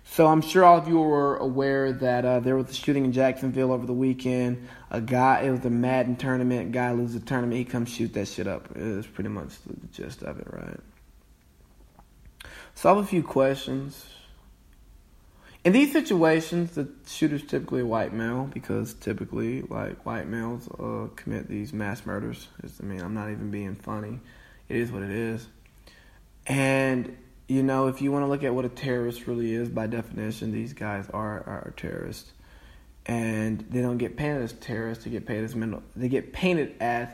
So 0.07 0.27
I'm 0.27 0.41
sure 0.41 0.63
all 0.63 0.77
of 0.77 0.87
you 0.87 0.99
were 0.99 1.37
aware 1.37 1.91
that 1.91 2.25
uh, 2.25 2.39
there 2.39 2.55
was 2.55 2.69
a 2.69 2.73
shooting 2.73 3.05
in 3.05 3.11
Jacksonville 3.11 3.71
over 3.71 3.85
the 3.85 3.93
weekend. 3.93 4.67
A 4.91 5.01
guy, 5.01 5.41
it 5.41 5.51
was 5.51 5.65
a 5.65 5.69
Madden 5.69 6.15
tournament. 6.15 6.71
Guy 6.71 6.91
loses 6.91 7.19
the 7.19 7.25
tournament. 7.25 7.57
He 7.57 7.65
comes 7.65 7.89
shoot 7.89 8.13
that 8.13 8.27
shit 8.27 8.47
up. 8.47 8.69
It's 8.75 9.07
pretty 9.07 9.29
much 9.29 9.49
the 9.65 9.75
gist 9.91 10.21
of 10.23 10.39
it, 10.39 10.47
right? 10.51 10.79
So 12.75 12.89
I 12.91 12.95
have 12.95 13.03
a 13.03 13.07
few 13.07 13.23
questions. 13.23 14.05
In 15.65 15.73
these 15.73 15.91
situations, 15.91 16.75
the 16.75 16.87
shooter's 17.07 17.43
typically 17.43 17.81
a 17.81 17.85
white 17.87 18.13
male 18.13 18.47
because 18.53 18.93
typically, 18.93 19.63
like 19.63 20.05
white 20.05 20.27
males 20.27 20.69
uh, 20.69 21.07
commit 21.15 21.49
these 21.49 21.73
mass 21.73 22.05
murders. 22.05 22.47
It's, 22.63 22.79
I 22.79 22.83
mean, 22.83 23.01
I'm 23.01 23.15
not 23.15 23.31
even 23.31 23.49
being 23.49 23.73
funny. 23.73 24.19
It 24.69 24.77
is 24.77 24.91
what 24.91 25.01
it 25.01 25.09
is. 25.09 25.47
And 26.45 27.17
you 27.47 27.63
know, 27.63 27.87
if 27.87 27.99
you 27.99 28.11
want 28.11 28.23
to 28.25 28.27
look 28.27 28.43
at 28.43 28.53
what 28.53 28.65
a 28.65 28.69
terrorist 28.69 29.25
really 29.25 29.53
is, 29.53 29.67
by 29.67 29.87
definition, 29.87 30.51
these 30.51 30.73
guys 30.73 31.09
are 31.09 31.39
are 31.47 31.73
terrorists, 31.75 32.31
and 33.07 33.65
they 33.71 33.81
don't 33.81 33.97
get 33.97 34.17
painted 34.17 34.43
as 34.43 34.53
terrorists. 34.53 35.03
They 35.03 35.09
get 35.09 35.25
painted 35.25 35.45
as 35.45 35.55
mental. 35.55 35.81
They 35.95 36.09
get 36.09 36.31
painted 36.31 36.75
as 36.79 37.09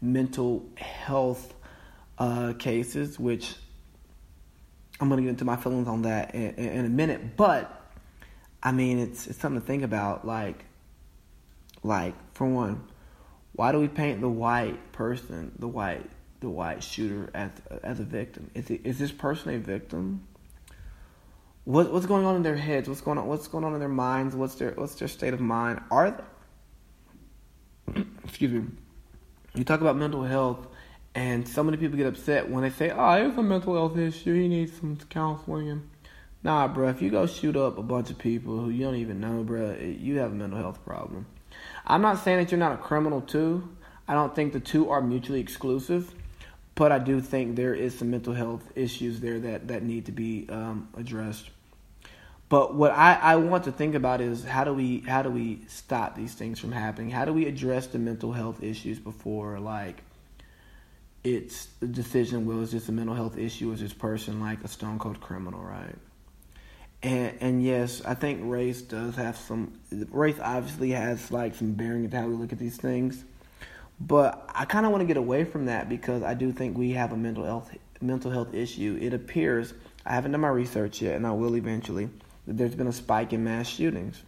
mental 0.00 0.66
health 0.76 1.54
uh, 2.18 2.54
cases, 2.58 3.16
which 3.16 3.54
I'm 5.00 5.08
going 5.08 5.18
to 5.18 5.22
get 5.22 5.30
into 5.30 5.44
my 5.44 5.56
feelings 5.56 5.86
on 5.86 6.02
that 6.02 6.34
in, 6.34 6.54
in, 6.56 6.84
a 6.84 6.88
minute. 6.88 7.36
But 7.36 7.81
I 8.62 8.72
mean, 8.72 8.98
it's 8.98 9.26
it's 9.26 9.38
something 9.38 9.60
to 9.60 9.66
think 9.66 9.82
about. 9.82 10.26
Like, 10.26 10.64
like 11.82 12.14
for 12.34 12.46
one, 12.46 12.84
why 13.52 13.72
do 13.72 13.80
we 13.80 13.88
paint 13.88 14.20
the 14.20 14.28
white 14.28 14.92
person, 14.92 15.52
the 15.58 15.68
white 15.68 16.08
the 16.40 16.48
white 16.48 16.82
shooter 16.82 17.30
as 17.34 17.50
as 17.82 18.00
a 18.00 18.04
victim? 18.04 18.50
Is 18.54 18.70
it, 18.70 18.82
is 18.84 18.98
this 18.98 19.12
person 19.12 19.54
a 19.54 19.58
victim? 19.58 20.26
What 21.64 21.92
what's 21.92 22.06
going 22.06 22.24
on 22.24 22.36
in 22.36 22.42
their 22.42 22.56
heads? 22.56 22.88
What's 22.88 23.00
going 23.00 23.18
on? 23.18 23.26
What's 23.26 23.48
going 23.48 23.64
on 23.64 23.74
in 23.74 23.80
their 23.80 23.88
minds? 23.88 24.36
What's 24.36 24.54
their 24.54 24.72
what's 24.72 24.94
their 24.94 25.08
state 25.08 25.34
of 25.34 25.40
mind? 25.40 25.80
Are 25.90 26.22
they, 27.94 28.04
excuse 28.24 28.52
me? 28.52 28.64
You 29.54 29.64
talk 29.64 29.80
about 29.80 29.96
mental 29.96 30.22
health, 30.22 30.66
and 31.14 31.46
so 31.46 31.62
many 31.62 31.76
people 31.76 31.96
get 31.98 32.06
upset 32.06 32.48
when 32.48 32.62
they 32.62 32.70
say, 32.70 32.90
"Oh, 32.90 33.26
it's 33.26 33.36
a 33.36 33.42
mental 33.42 33.74
health 33.74 33.98
issue. 33.98 34.34
He 34.34 34.48
needs 34.48 34.72
some 34.72 34.96
counseling." 35.10 35.82
Nah, 36.44 36.68
bro, 36.68 36.88
if 36.88 37.00
you 37.00 37.10
go 37.10 37.26
shoot 37.26 37.56
up 37.56 37.78
a 37.78 37.82
bunch 37.82 38.10
of 38.10 38.18
people 38.18 38.58
who 38.58 38.70
you 38.70 38.84
don't 38.84 38.96
even 38.96 39.20
know, 39.20 39.44
bro, 39.44 39.76
you 39.76 40.18
have 40.18 40.32
a 40.32 40.34
mental 40.34 40.58
health 40.58 40.84
problem. 40.84 41.26
I'm 41.86 42.02
not 42.02 42.22
saying 42.22 42.38
that 42.38 42.50
you're 42.50 42.58
not 42.58 42.72
a 42.72 42.78
criminal 42.78 43.20
too. 43.20 43.68
I 44.08 44.14
don't 44.14 44.34
think 44.34 44.52
the 44.52 44.60
two 44.60 44.90
are 44.90 45.00
mutually 45.00 45.40
exclusive 45.40 46.12
but 46.74 46.90
I 46.90 46.98
do 46.98 47.20
think 47.20 47.56
there 47.56 47.74
is 47.74 47.98
some 47.98 48.10
mental 48.10 48.32
health 48.32 48.72
issues 48.74 49.20
there 49.20 49.38
that, 49.40 49.68
that 49.68 49.82
need 49.82 50.06
to 50.06 50.12
be 50.12 50.46
um, 50.48 50.88
addressed. 50.96 51.50
But 52.48 52.74
what 52.74 52.92
I, 52.92 53.14
I 53.14 53.36
want 53.36 53.64
to 53.64 53.72
think 53.72 53.94
about 53.94 54.20
is 54.20 54.44
how 54.44 54.64
do 54.64 54.74
we 54.74 55.00
how 55.00 55.22
do 55.22 55.30
we 55.30 55.62
stop 55.68 56.16
these 56.16 56.34
things 56.34 56.58
from 56.58 56.72
happening? 56.72 57.10
How 57.10 57.24
do 57.24 57.32
we 57.32 57.46
address 57.46 57.86
the 57.86 57.98
mental 57.98 58.32
health 58.32 58.62
issues 58.62 58.98
before 58.98 59.58
like 59.58 60.02
it's 61.24 61.66
the 61.80 61.86
decision 61.86 62.44
will 62.44 62.62
is 62.62 62.72
this 62.72 62.88
a 62.88 62.92
mental 62.92 63.14
health 63.14 63.38
issue 63.38 63.72
is 63.72 63.80
this 63.80 63.94
person 63.94 64.40
like 64.40 64.62
a 64.64 64.68
stone 64.68 64.98
cold 64.98 65.20
criminal, 65.20 65.60
right? 65.60 65.94
And 67.02 67.36
and 67.40 67.64
yes, 67.64 68.02
I 68.04 68.14
think 68.14 68.40
race 68.44 68.80
does 68.82 69.16
have 69.16 69.36
some 69.36 69.72
race 70.10 70.38
obviously 70.40 70.90
has 70.90 71.30
like 71.30 71.54
some 71.54 71.72
bearing 71.72 72.04
into 72.04 72.16
how 72.16 72.26
we 72.26 72.34
look 72.34 72.52
at 72.52 72.58
these 72.58 72.76
things. 72.76 73.24
But 74.00 74.50
I 74.54 74.64
kind 74.64 74.86
of 74.86 74.92
want 74.92 75.02
to 75.02 75.06
get 75.06 75.16
away 75.16 75.44
from 75.44 75.66
that 75.66 75.88
because 75.88 76.22
I 76.22 76.34
do 76.34 76.52
think 76.52 76.76
we 76.76 76.92
have 76.92 77.12
a 77.12 77.16
mental 77.16 77.44
health 77.44 77.70
mental 78.00 78.30
health 78.30 78.54
issue. 78.54 78.98
It 79.00 79.14
appears 79.14 79.74
I 80.04 80.14
haven't 80.14 80.32
done 80.32 80.40
my 80.40 80.48
research 80.48 81.00
yet, 81.02 81.14
and 81.14 81.26
I 81.26 81.32
will 81.32 81.56
eventually. 81.56 82.08
That 82.46 82.58
there's 82.58 82.74
been 82.74 82.88
a 82.88 82.92
spike 82.92 83.32
in 83.32 83.44
mass 83.44 83.68
shootings. 83.68 84.20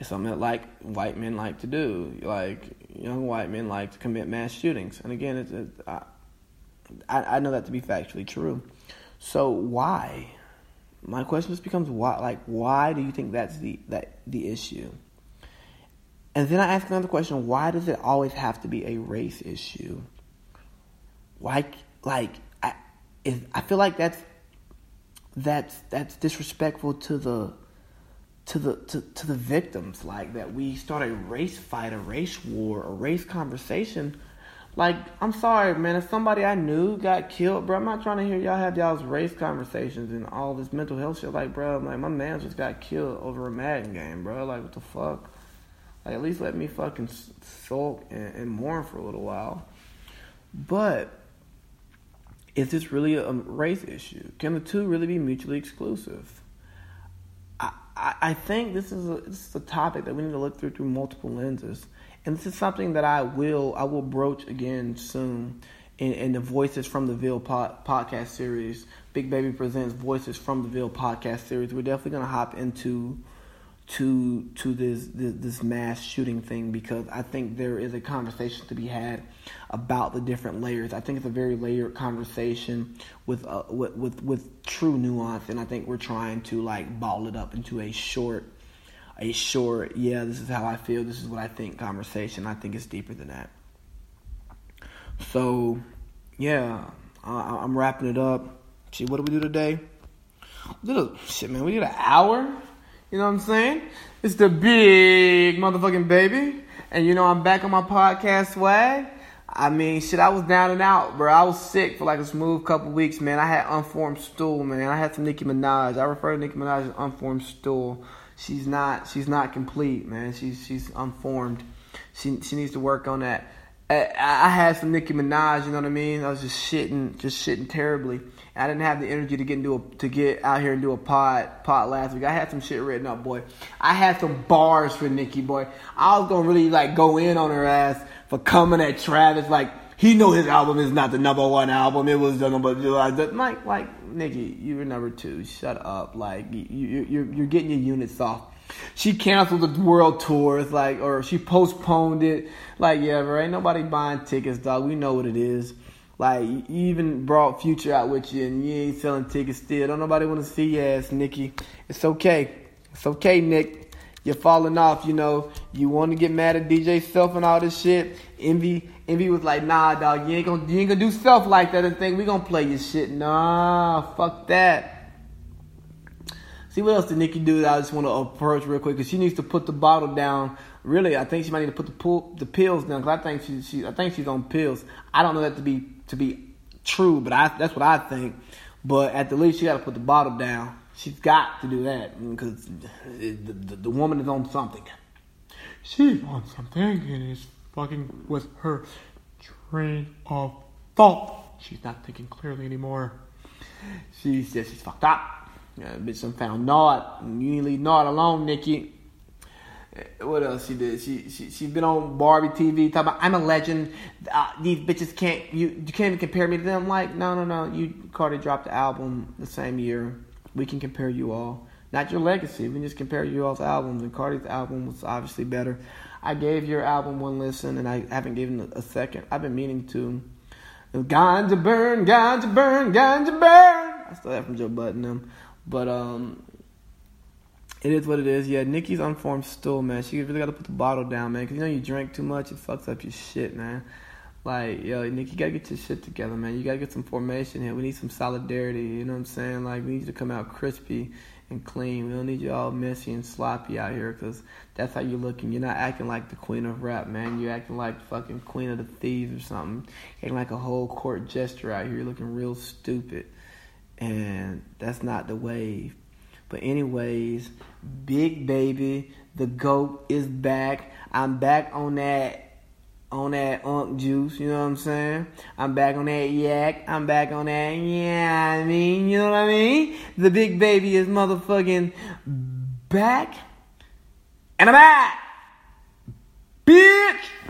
It's 0.00 0.08
something 0.08 0.30
that 0.30 0.40
like 0.40 0.78
white 0.80 1.16
men 1.16 1.36
like 1.36 1.60
to 1.60 1.68
do. 1.68 2.18
Like 2.22 2.64
young 2.94 3.26
white 3.26 3.50
men 3.50 3.68
like 3.68 3.92
to 3.92 3.98
commit 3.98 4.26
mass 4.26 4.50
shootings. 4.50 5.00
And 5.02 5.12
again, 5.12 5.36
it's, 5.36 5.52
it's 5.52 5.80
I, 7.08 7.36
I 7.36 7.38
know 7.38 7.52
that 7.52 7.66
to 7.66 7.72
be 7.72 7.80
factually 7.80 8.26
true. 8.26 8.62
So 9.20 9.50
why? 9.50 10.32
My 11.04 11.24
question 11.24 11.52
just 11.52 11.64
becomes 11.64 11.88
why. 11.90 12.18
Like, 12.18 12.40
why 12.46 12.92
do 12.92 13.02
you 13.02 13.10
think 13.10 13.32
that's 13.32 13.58
the 13.58 13.80
that 13.88 14.18
the 14.26 14.48
issue? 14.48 14.90
And 16.34 16.48
then 16.48 16.60
I 16.60 16.74
ask 16.74 16.88
another 16.88 17.08
question: 17.08 17.46
Why 17.46 17.70
does 17.70 17.88
it 17.88 17.98
always 18.00 18.32
have 18.32 18.62
to 18.62 18.68
be 18.68 18.86
a 18.86 18.98
race 18.98 19.42
issue? 19.42 20.00
Like, 21.40 21.74
like 22.04 22.30
I, 22.62 22.74
I 23.52 23.60
feel 23.62 23.78
like 23.78 23.96
that's 23.96 24.18
that's 25.36 25.76
that's 25.90 26.16
disrespectful 26.16 26.94
to 26.94 27.18
the 27.18 27.52
to 28.46 28.58
the 28.58 28.76
to, 28.76 29.00
to 29.00 29.26
the 29.26 29.34
victims. 29.34 30.04
Like 30.04 30.34
that 30.34 30.54
we 30.54 30.76
start 30.76 31.02
a 31.02 31.12
race 31.12 31.58
fight, 31.58 31.92
a 31.92 31.98
race 31.98 32.44
war, 32.44 32.84
a 32.84 32.90
race 32.90 33.24
conversation 33.24 34.20
like, 34.74 34.96
I'm 35.20 35.32
sorry, 35.32 35.74
man. 35.74 35.96
If 35.96 36.08
somebody 36.08 36.44
I 36.44 36.54
knew 36.54 36.96
got 36.96 37.28
killed, 37.28 37.66
bro, 37.66 37.76
I'm 37.76 37.84
not 37.84 38.02
trying 38.02 38.18
to 38.18 38.24
hear 38.24 38.38
y'all 38.38 38.56
have 38.56 38.76
y'all's 38.76 39.02
race 39.02 39.34
conversations 39.34 40.10
and 40.10 40.26
all 40.26 40.54
this 40.54 40.72
mental 40.72 40.96
health 40.96 41.20
shit. 41.20 41.32
Like, 41.32 41.52
bro, 41.52 41.78
like 41.78 41.98
my 41.98 42.08
man 42.08 42.40
just 42.40 42.56
got 42.56 42.80
killed 42.80 43.20
over 43.22 43.46
a 43.46 43.50
Madden 43.50 43.92
game, 43.92 44.24
bro. 44.24 44.46
Like, 44.46 44.62
what 44.62 44.72
the 44.72 44.80
fuck? 44.80 45.30
Like, 46.04 46.14
at 46.14 46.22
least 46.22 46.40
let 46.40 46.54
me 46.54 46.66
fucking 46.66 47.08
sulk 47.42 48.04
and, 48.10 48.34
and 48.34 48.50
mourn 48.50 48.84
for 48.84 48.96
a 48.96 49.02
little 49.02 49.20
while. 49.20 49.66
But 50.54 51.10
is 52.54 52.70
this 52.70 52.92
really 52.92 53.16
a 53.16 53.28
um, 53.28 53.44
race 53.46 53.84
issue? 53.84 54.30
Can 54.38 54.54
the 54.54 54.60
two 54.60 54.86
really 54.86 55.06
be 55.06 55.18
mutually 55.18 55.58
exclusive? 55.58 56.40
I, 57.60 57.72
I, 57.94 58.14
I 58.22 58.34
think 58.34 58.72
this 58.72 58.90
is 58.90 59.08
a, 59.08 59.20
this 59.20 59.48
is 59.48 59.54
a 59.54 59.60
topic 59.60 60.06
that 60.06 60.14
we 60.14 60.22
need 60.22 60.32
to 60.32 60.38
look 60.38 60.58
through 60.58 60.70
through 60.70 60.88
multiple 60.88 61.30
lenses 61.30 61.86
and 62.24 62.36
this 62.36 62.46
is 62.46 62.54
something 62.54 62.92
that 62.94 63.04
I 63.04 63.22
will 63.22 63.74
I 63.76 63.84
will 63.84 64.02
broach 64.02 64.46
again 64.46 64.96
soon 64.96 65.60
in, 65.98 66.12
in 66.12 66.32
the 66.32 66.40
Voices 66.40 66.86
from 66.86 67.06
the 67.06 67.14
Ville 67.14 67.40
pod, 67.40 67.84
podcast 67.84 68.28
series. 68.28 68.86
Big 69.12 69.28
Baby 69.30 69.52
presents 69.52 69.94
Voices 69.94 70.36
from 70.36 70.62
the 70.62 70.68
Ville 70.68 70.90
podcast 70.90 71.40
series. 71.40 71.74
We're 71.74 71.82
definitely 71.82 72.12
gonna 72.12 72.26
hop 72.26 72.56
into 72.56 73.18
to 73.88 74.48
to 74.54 74.72
this, 74.72 75.08
this, 75.08 75.34
this 75.36 75.62
mass 75.62 76.00
shooting 76.00 76.40
thing 76.40 76.70
because 76.70 77.06
I 77.08 77.22
think 77.22 77.56
there 77.56 77.78
is 77.78 77.92
a 77.92 78.00
conversation 78.00 78.66
to 78.68 78.74
be 78.74 78.86
had 78.86 79.22
about 79.70 80.14
the 80.14 80.20
different 80.20 80.60
layers. 80.60 80.92
I 80.92 81.00
think 81.00 81.16
it's 81.16 81.26
a 81.26 81.30
very 81.30 81.56
layered 81.56 81.94
conversation 81.94 82.96
with 83.26 83.44
uh, 83.46 83.64
with, 83.68 83.96
with 83.96 84.22
with 84.22 84.62
true 84.62 84.96
nuance, 84.96 85.48
and 85.48 85.58
I 85.58 85.64
think 85.64 85.88
we're 85.88 85.96
trying 85.96 86.42
to 86.42 86.62
like 86.62 87.00
ball 87.00 87.26
it 87.26 87.34
up 87.34 87.54
into 87.54 87.80
a 87.80 87.90
short 87.90 88.44
a 89.22 89.30
short, 89.30 89.96
yeah, 89.96 90.24
this 90.24 90.40
is 90.40 90.48
how 90.48 90.66
I 90.66 90.74
feel, 90.74 91.04
this 91.04 91.20
is 91.20 91.28
what 91.28 91.38
I 91.38 91.46
think 91.46 91.78
conversation. 91.78 92.44
I 92.44 92.54
think 92.54 92.74
it's 92.74 92.86
deeper 92.86 93.14
than 93.14 93.28
that. 93.28 93.50
So, 95.30 95.78
yeah, 96.38 96.86
I, 97.22 97.62
am 97.62 97.78
wrapping 97.78 98.08
it 98.08 98.18
up. 98.18 98.60
See, 98.90 99.04
what 99.04 99.18
do 99.18 99.32
we 99.32 99.38
do 99.38 99.40
today? 99.40 99.78
We 100.82 100.92
did 100.92 100.96
a, 100.96 101.16
shit, 101.28 101.50
man, 101.50 101.62
we 101.62 101.70
did 101.70 101.84
an 101.84 101.94
hour. 101.96 102.40
You 103.12 103.18
know 103.18 103.26
what 103.26 103.30
I'm 103.30 103.38
saying? 103.38 103.82
It's 104.24 104.34
the 104.34 104.48
big 104.48 105.56
motherfucking 105.56 106.08
baby. 106.08 106.64
And 106.90 107.06
you 107.06 107.14
know, 107.14 107.24
I'm 107.24 107.44
back 107.44 107.62
on 107.62 107.70
my 107.70 107.82
podcast 107.82 108.54
swag. 108.54 109.06
I 109.48 109.70
mean, 109.70 110.00
shit, 110.00 110.18
I 110.18 110.30
was 110.30 110.42
down 110.42 110.72
and 110.72 110.82
out, 110.82 111.16
bro. 111.16 111.32
I 111.32 111.44
was 111.44 111.60
sick 111.60 111.96
for 111.96 112.06
like 112.06 112.18
a 112.18 112.24
smooth 112.24 112.64
couple 112.64 112.90
weeks, 112.90 113.20
man. 113.20 113.38
I 113.38 113.46
had 113.46 113.66
unformed 113.68 114.18
stool, 114.18 114.64
man. 114.64 114.88
I 114.88 114.96
had 114.96 115.14
some 115.14 115.24
Nicki 115.24 115.44
Minaj. 115.44 115.96
I 115.96 116.02
refer 116.02 116.32
to 116.32 116.38
Nicki 116.38 116.54
Minaj 116.54 116.88
as 116.88 116.94
unformed 116.98 117.44
stool 117.44 118.04
she's 118.44 118.66
not 118.66 119.08
she's 119.08 119.28
not 119.28 119.52
complete, 119.52 120.06
man. 120.06 120.32
She's 120.32 120.64
she's 120.66 120.90
unformed. 120.94 121.62
She 122.14 122.40
she 122.40 122.56
needs 122.56 122.72
to 122.72 122.80
work 122.80 123.08
on 123.08 123.20
that. 123.20 123.46
I, 123.90 124.06
I 124.18 124.48
had 124.48 124.78
some 124.78 124.90
Nicki 124.92 125.12
Minaj, 125.12 125.66
you 125.66 125.70
know 125.70 125.76
what 125.76 125.84
I 125.84 125.90
mean. 125.90 126.24
I 126.24 126.30
was 126.30 126.40
just 126.40 126.56
shitting, 126.56 127.18
just 127.18 127.46
shitting 127.46 127.68
terribly. 127.68 128.20
I 128.56 128.66
didn't 128.66 128.82
have 128.82 129.00
the 129.00 129.08
energy 129.08 129.36
to 129.36 129.44
get 129.44 129.58
into 129.58 129.74
a, 129.74 129.96
to 129.96 130.08
get 130.08 130.44
out 130.44 130.60
here 130.60 130.72
and 130.72 130.80
do 130.80 130.92
a 130.92 130.96
pod 130.96 131.64
pod 131.64 131.90
last 131.90 132.14
week. 132.14 132.24
I 132.24 132.32
had 132.32 132.50
some 132.50 132.60
shit 132.60 132.80
written 132.82 133.06
up, 133.06 133.22
boy. 133.22 133.42
I 133.80 133.94
had 133.94 134.20
some 134.20 134.42
bars 134.42 134.94
for 134.94 135.08
Nicki, 135.08 135.40
boy. 135.42 135.66
I 135.96 136.18
was 136.18 136.28
gonna 136.28 136.46
really 136.46 136.70
like 136.70 136.94
go 136.94 137.18
in 137.18 137.36
on 137.36 137.50
her 137.50 137.64
ass 137.64 138.00
for 138.28 138.38
coming 138.38 138.80
at 138.80 138.98
Travis 138.98 139.48
like 139.48 139.81
he 140.02 140.14
know 140.14 140.32
his 140.32 140.48
album 140.48 140.78
is 140.78 140.90
not 140.90 141.12
the 141.12 141.18
number 141.18 141.46
one 141.46 141.70
album. 141.70 142.08
It 142.08 142.18
was 142.18 142.40
the 142.40 142.50
number 142.50 142.74
like 142.74 143.64
like 143.64 144.04
Nicki, 144.04 144.58
you 144.60 144.76
were 144.76 144.84
number 144.84 145.10
two. 145.10 145.44
Shut 145.44 145.80
up. 145.86 146.16
Like 146.16 146.52
you 146.52 146.66
you 146.68 147.06
you're, 147.08 147.24
you're 147.32 147.46
getting 147.46 147.70
your 147.70 147.78
units 147.78 148.20
off. 148.20 148.42
She 148.96 149.14
canceled 149.14 149.60
the 149.60 149.80
world 149.80 150.18
tours, 150.18 150.72
like, 150.72 151.00
or 151.00 151.22
she 151.22 151.38
postponed 151.38 152.24
it. 152.24 152.48
Like, 152.80 153.00
yeah, 153.00 153.22
bro, 153.22 153.42
ain't 153.42 153.52
nobody 153.52 153.84
buying 153.84 154.24
tickets, 154.24 154.58
dog. 154.58 154.86
We 154.86 154.96
know 154.96 155.14
what 155.14 155.26
it 155.26 155.36
is. 155.36 155.72
Like, 156.18 156.42
you 156.42 156.64
even 156.68 157.24
brought 157.24 157.62
Future 157.62 157.94
out 157.94 158.08
with 158.08 158.32
you, 158.32 158.44
and 158.46 158.66
you 158.66 158.72
ain't 158.72 158.98
selling 158.98 159.26
tickets 159.26 159.58
still. 159.58 159.86
Don't 159.86 160.00
nobody 160.00 160.26
want 160.26 160.42
to 160.42 160.50
see 160.50 160.76
your 160.76 160.84
ass, 160.84 161.12
Nicki. 161.12 161.52
It's 161.88 162.04
okay. 162.04 162.50
It's 162.92 163.06
okay, 163.06 163.40
Nick. 163.40 163.91
You're 164.24 164.34
falling 164.36 164.78
off, 164.78 165.04
you 165.04 165.12
know. 165.12 165.50
You 165.72 165.88
want 165.88 166.12
to 166.12 166.16
get 166.16 166.30
mad 166.30 166.56
at 166.56 166.68
DJ 166.68 167.02
Self 167.02 167.34
and 167.34 167.44
all 167.44 167.60
this 167.60 167.78
shit. 167.78 168.16
Envy 168.38 168.88
Envy 169.08 169.30
was 169.30 169.42
like, 169.42 169.64
nah, 169.64 169.94
dog, 169.94 170.28
you 170.28 170.36
ain't 170.36 170.46
gonna, 170.46 170.64
you 170.70 170.78
ain't 170.80 170.88
gonna 170.88 171.00
do 171.00 171.10
stuff 171.10 171.46
like 171.46 171.72
that 171.72 171.84
and 171.84 171.96
think 171.98 172.16
we 172.16 172.24
gonna 172.24 172.44
play 172.44 172.62
your 172.62 172.78
shit. 172.78 173.10
Nah, 173.10 174.14
fuck 174.14 174.46
that. 174.46 175.10
See 176.70 176.80
what 176.80 176.94
else 176.94 177.06
did 177.06 177.18
Nicki 177.18 177.38
do 177.38 177.60
that 177.60 177.74
I 177.74 177.80
just 177.80 177.92
want 177.92 178.06
to 178.06 178.10
approach 178.10 178.64
real 178.64 178.78
quick 178.78 178.96
because 178.96 179.10
she 179.10 179.18
needs 179.18 179.34
to 179.34 179.42
put 179.42 179.66
the 179.66 179.72
bottle 179.72 180.14
down. 180.14 180.56
Really, 180.84 181.16
I 181.16 181.24
think 181.24 181.44
she 181.44 181.50
might 181.50 181.60
need 181.60 181.66
to 181.66 181.72
put 181.72 181.86
the 181.86 181.92
pull, 181.92 182.34
the 182.38 182.46
pills 182.46 182.84
down 182.84 183.02
because 183.02 183.18
I 183.18 183.22
think 183.22 183.42
she, 183.42 183.60
she 183.60 183.86
I 183.86 183.92
think 183.92 184.14
she's 184.14 184.26
on 184.26 184.44
pills. 184.44 184.84
I 185.12 185.22
don't 185.22 185.34
know 185.34 185.42
that 185.42 185.56
to 185.56 185.62
be 185.62 185.84
to 186.06 186.16
be 186.16 186.54
true, 186.84 187.20
but 187.20 187.32
I 187.32 187.48
that's 187.58 187.74
what 187.76 187.82
I 187.82 187.98
think. 187.98 188.36
But 188.84 189.14
at 189.14 189.30
the 189.30 189.36
least, 189.36 189.58
she 189.58 189.66
got 189.66 189.78
to 189.78 189.78
put 189.80 189.94
the 189.94 190.00
bottle 190.00 190.36
down. 190.38 190.78
She's 191.02 191.18
got 191.18 191.60
to 191.62 191.66
do 191.66 191.82
that 191.82 192.30
because 192.30 192.64
the, 193.18 193.32
the, 193.32 193.74
the 193.74 193.90
woman 193.90 194.20
is 194.20 194.28
on 194.28 194.48
something. 194.48 194.84
She's 195.82 196.22
on 196.22 196.46
something 196.46 196.80
and 196.80 197.32
it's 197.32 197.44
fucking 197.72 198.26
with 198.28 198.46
her 198.58 198.84
train 199.68 200.14
of 200.26 200.54
thought. 200.94 201.56
She's 201.58 201.82
not 201.82 202.06
thinking 202.06 202.28
clearly 202.28 202.66
anymore. 202.66 203.14
She 204.20 204.44
says 204.44 204.70
she's 204.70 204.80
fucked 204.80 205.02
up. 205.02 205.50
Yeah, 205.76 205.96
bitch, 205.96 206.16
some 206.16 206.34
found 206.34 206.66
Nard. 206.66 207.02
You 207.22 207.28
need 207.28 207.58
to 207.58 207.64
leave 207.64 207.84
alone, 207.84 208.46
Nicki. 208.46 208.92
Eh, 209.96 210.24
what 210.24 210.44
else 210.44 210.68
she 210.68 210.74
did? 210.74 211.00
She 211.00 211.28
she 211.28 211.50
she's 211.50 211.70
been 211.70 211.82
on 211.82 212.16
Barbie 212.16 212.50
TV 212.50 212.92
talking 212.92 213.08
about 213.08 213.18
I'm 213.20 213.34
a 213.34 213.40
legend. 213.40 213.92
Uh, 214.32 214.52
these 214.62 214.78
bitches 214.78 215.16
can't 215.16 215.52
you 215.52 215.68
you 215.84 215.92
can't 215.92 216.14
even 216.14 216.18
compare 216.18 216.46
me 216.46 216.58
to 216.58 216.62
them. 216.62 216.86
Like 216.86 217.12
no 217.16 217.34
no 217.34 217.44
no. 217.44 217.74
You 217.74 217.92
Cardi 218.12 218.38
dropped 218.38 218.66
the 218.66 218.72
album 218.72 219.34
the 219.40 219.46
same 219.46 219.80
year. 219.80 220.16
We 220.54 220.66
can 220.66 220.80
compare 220.80 221.08
you 221.08 221.32
all. 221.32 221.66
Not 221.92 222.10
your 222.10 222.20
legacy. 222.20 222.68
We 222.68 222.74
can 222.74 222.82
just 222.82 222.96
compare 222.96 223.24
you 223.24 223.46
all's 223.46 223.60
albums. 223.60 224.02
And 224.02 224.12
Cardi's 224.12 224.46
album 224.46 224.86
was 224.86 225.04
obviously 225.04 225.44
better. 225.44 225.78
I 226.22 226.34
gave 226.34 226.64
your 226.64 226.82
album 226.82 227.20
one 227.20 227.38
listen, 227.38 227.78
and 227.78 227.88
I 227.88 228.04
haven't 228.08 228.34
given 228.34 228.72
a 228.74 228.82
second. 228.82 229.26
I've 229.30 229.42
been 229.42 229.54
meaning 229.54 229.86
to. 229.88 230.22
Ganja 230.94 231.60
burn, 231.62 232.04
ganja 232.04 232.54
burn, 232.54 232.92
ganja 232.92 233.38
burn. 233.40 234.04
I 234.10 234.14
still 234.14 234.30
have 234.32 234.44
from 234.44 234.56
Joe 234.56 234.68
them, 234.68 235.30
but 235.66 235.88
um, 235.88 236.42
it 237.80 237.92
is 237.92 238.06
what 238.06 238.18
it 238.18 238.26
is. 238.26 238.46
Yeah, 238.46 238.64
Nicki's 238.64 239.00
unformed 239.00 239.46
stool, 239.46 239.80
man. 239.80 240.02
She 240.02 240.20
really 240.22 240.38
got 240.38 240.46
to 240.46 240.52
put 240.52 240.66
the 240.66 240.72
bottle 240.72 241.04
down, 241.04 241.32
man. 241.32 241.46
Cause 241.46 241.54
you 241.54 241.60
know 241.60 241.66
you 241.66 241.80
drink 241.80 242.12
too 242.12 242.22
much, 242.22 242.52
it 242.52 242.58
fucks 242.58 242.88
up 242.88 243.02
your 243.02 243.12
shit, 243.12 243.56
man. 243.56 243.84
Like, 244.44 244.82
yo, 244.82 245.08
Nick, 245.08 245.30
you 245.30 245.38
gotta 245.38 245.52
get 245.52 245.70
your 245.70 245.78
shit 245.78 246.02
together, 246.02 246.34
man. 246.34 246.58
You 246.58 246.64
gotta 246.64 246.78
get 246.78 246.90
some 246.90 247.04
formation 247.04 247.62
here. 247.62 247.74
We 247.74 247.82
need 247.82 247.94
some 247.94 248.10
solidarity. 248.10 248.80
You 248.82 249.04
know 249.04 249.12
what 249.12 249.20
I'm 249.20 249.24
saying? 249.24 249.64
Like, 249.64 249.84
we 249.84 249.92
need 249.92 250.00
you 250.00 250.06
to 250.06 250.12
come 250.12 250.32
out 250.32 250.48
crispy 250.52 251.12
and 251.48 251.64
clean. 251.64 252.08
We 252.08 252.14
don't 252.14 252.26
need 252.26 252.40
you 252.40 252.52
all 252.52 252.72
messy 252.72 253.12
and 253.12 253.24
sloppy 253.24 253.78
out 253.78 253.92
here 253.92 254.12
because 254.12 254.42
that's 254.74 254.94
how 254.94 255.00
you're 255.00 255.20
looking. 255.20 255.52
You're 255.52 255.60
not 255.60 255.76
acting 255.76 256.08
like 256.08 256.28
the 256.28 256.34
queen 256.34 256.66
of 256.66 256.82
rap, 256.82 257.06
man. 257.06 257.38
You're 257.38 257.52
acting 257.52 257.76
like 257.76 258.00
fucking 258.08 258.40
queen 258.40 258.70
of 258.70 258.78
the 258.78 258.84
thieves 258.84 259.40
or 259.40 259.46
something. 259.46 259.88
Acting 260.16 260.34
like 260.34 260.50
a 260.50 260.56
whole 260.56 260.88
court 260.88 261.28
jester 261.28 261.70
out 261.70 261.86
here. 261.86 261.96
You're 261.96 262.04
looking 262.04 262.34
real 262.34 262.56
stupid. 262.56 263.26
And 263.98 264.64
that's 264.80 265.04
not 265.04 265.28
the 265.28 265.36
wave. 265.36 265.94
But 266.48 266.64
anyways, 266.64 267.48
Big 268.04 268.46
Baby, 268.46 269.14
the 269.36 269.46
GOAT 269.46 270.04
is 270.08 270.26
back. 270.26 270.90
I'm 271.12 271.38
back 271.38 271.70
on 271.72 271.94
that 271.94 272.51
on 273.12 273.32
that 273.32 273.64
unk 273.64 274.00
juice, 274.00 274.40
you 274.40 274.48
know 274.48 274.60
what 274.60 274.66
I'm 274.66 274.76
saying? 274.76 275.26
I'm 275.58 275.74
back 275.74 275.96
on 275.96 276.06
that 276.06 276.30
yak. 276.30 276.84
I'm 276.88 277.06
back 277.06 277.30
on 277.30 277.46
that, 277.46 277.72
yeah, 277.72 278.58
I 278.58 278.64
mean, 278.64 279.08
you 279.08 279.18
know 279.18 279.30
what 279.30 279.36
I 279.36 279.46
mean? 279.46 279.96
The 280.16 280.30
big 280.30 280.58
baby 280.58 280.96
is 280.96 281.06
motherfucking 281.06 281.92
back. 282.88 283.34
And 284.58 284.70
I'm 284.70 284.74
back! 284.74 285.18
Bitch! 286.64 287.41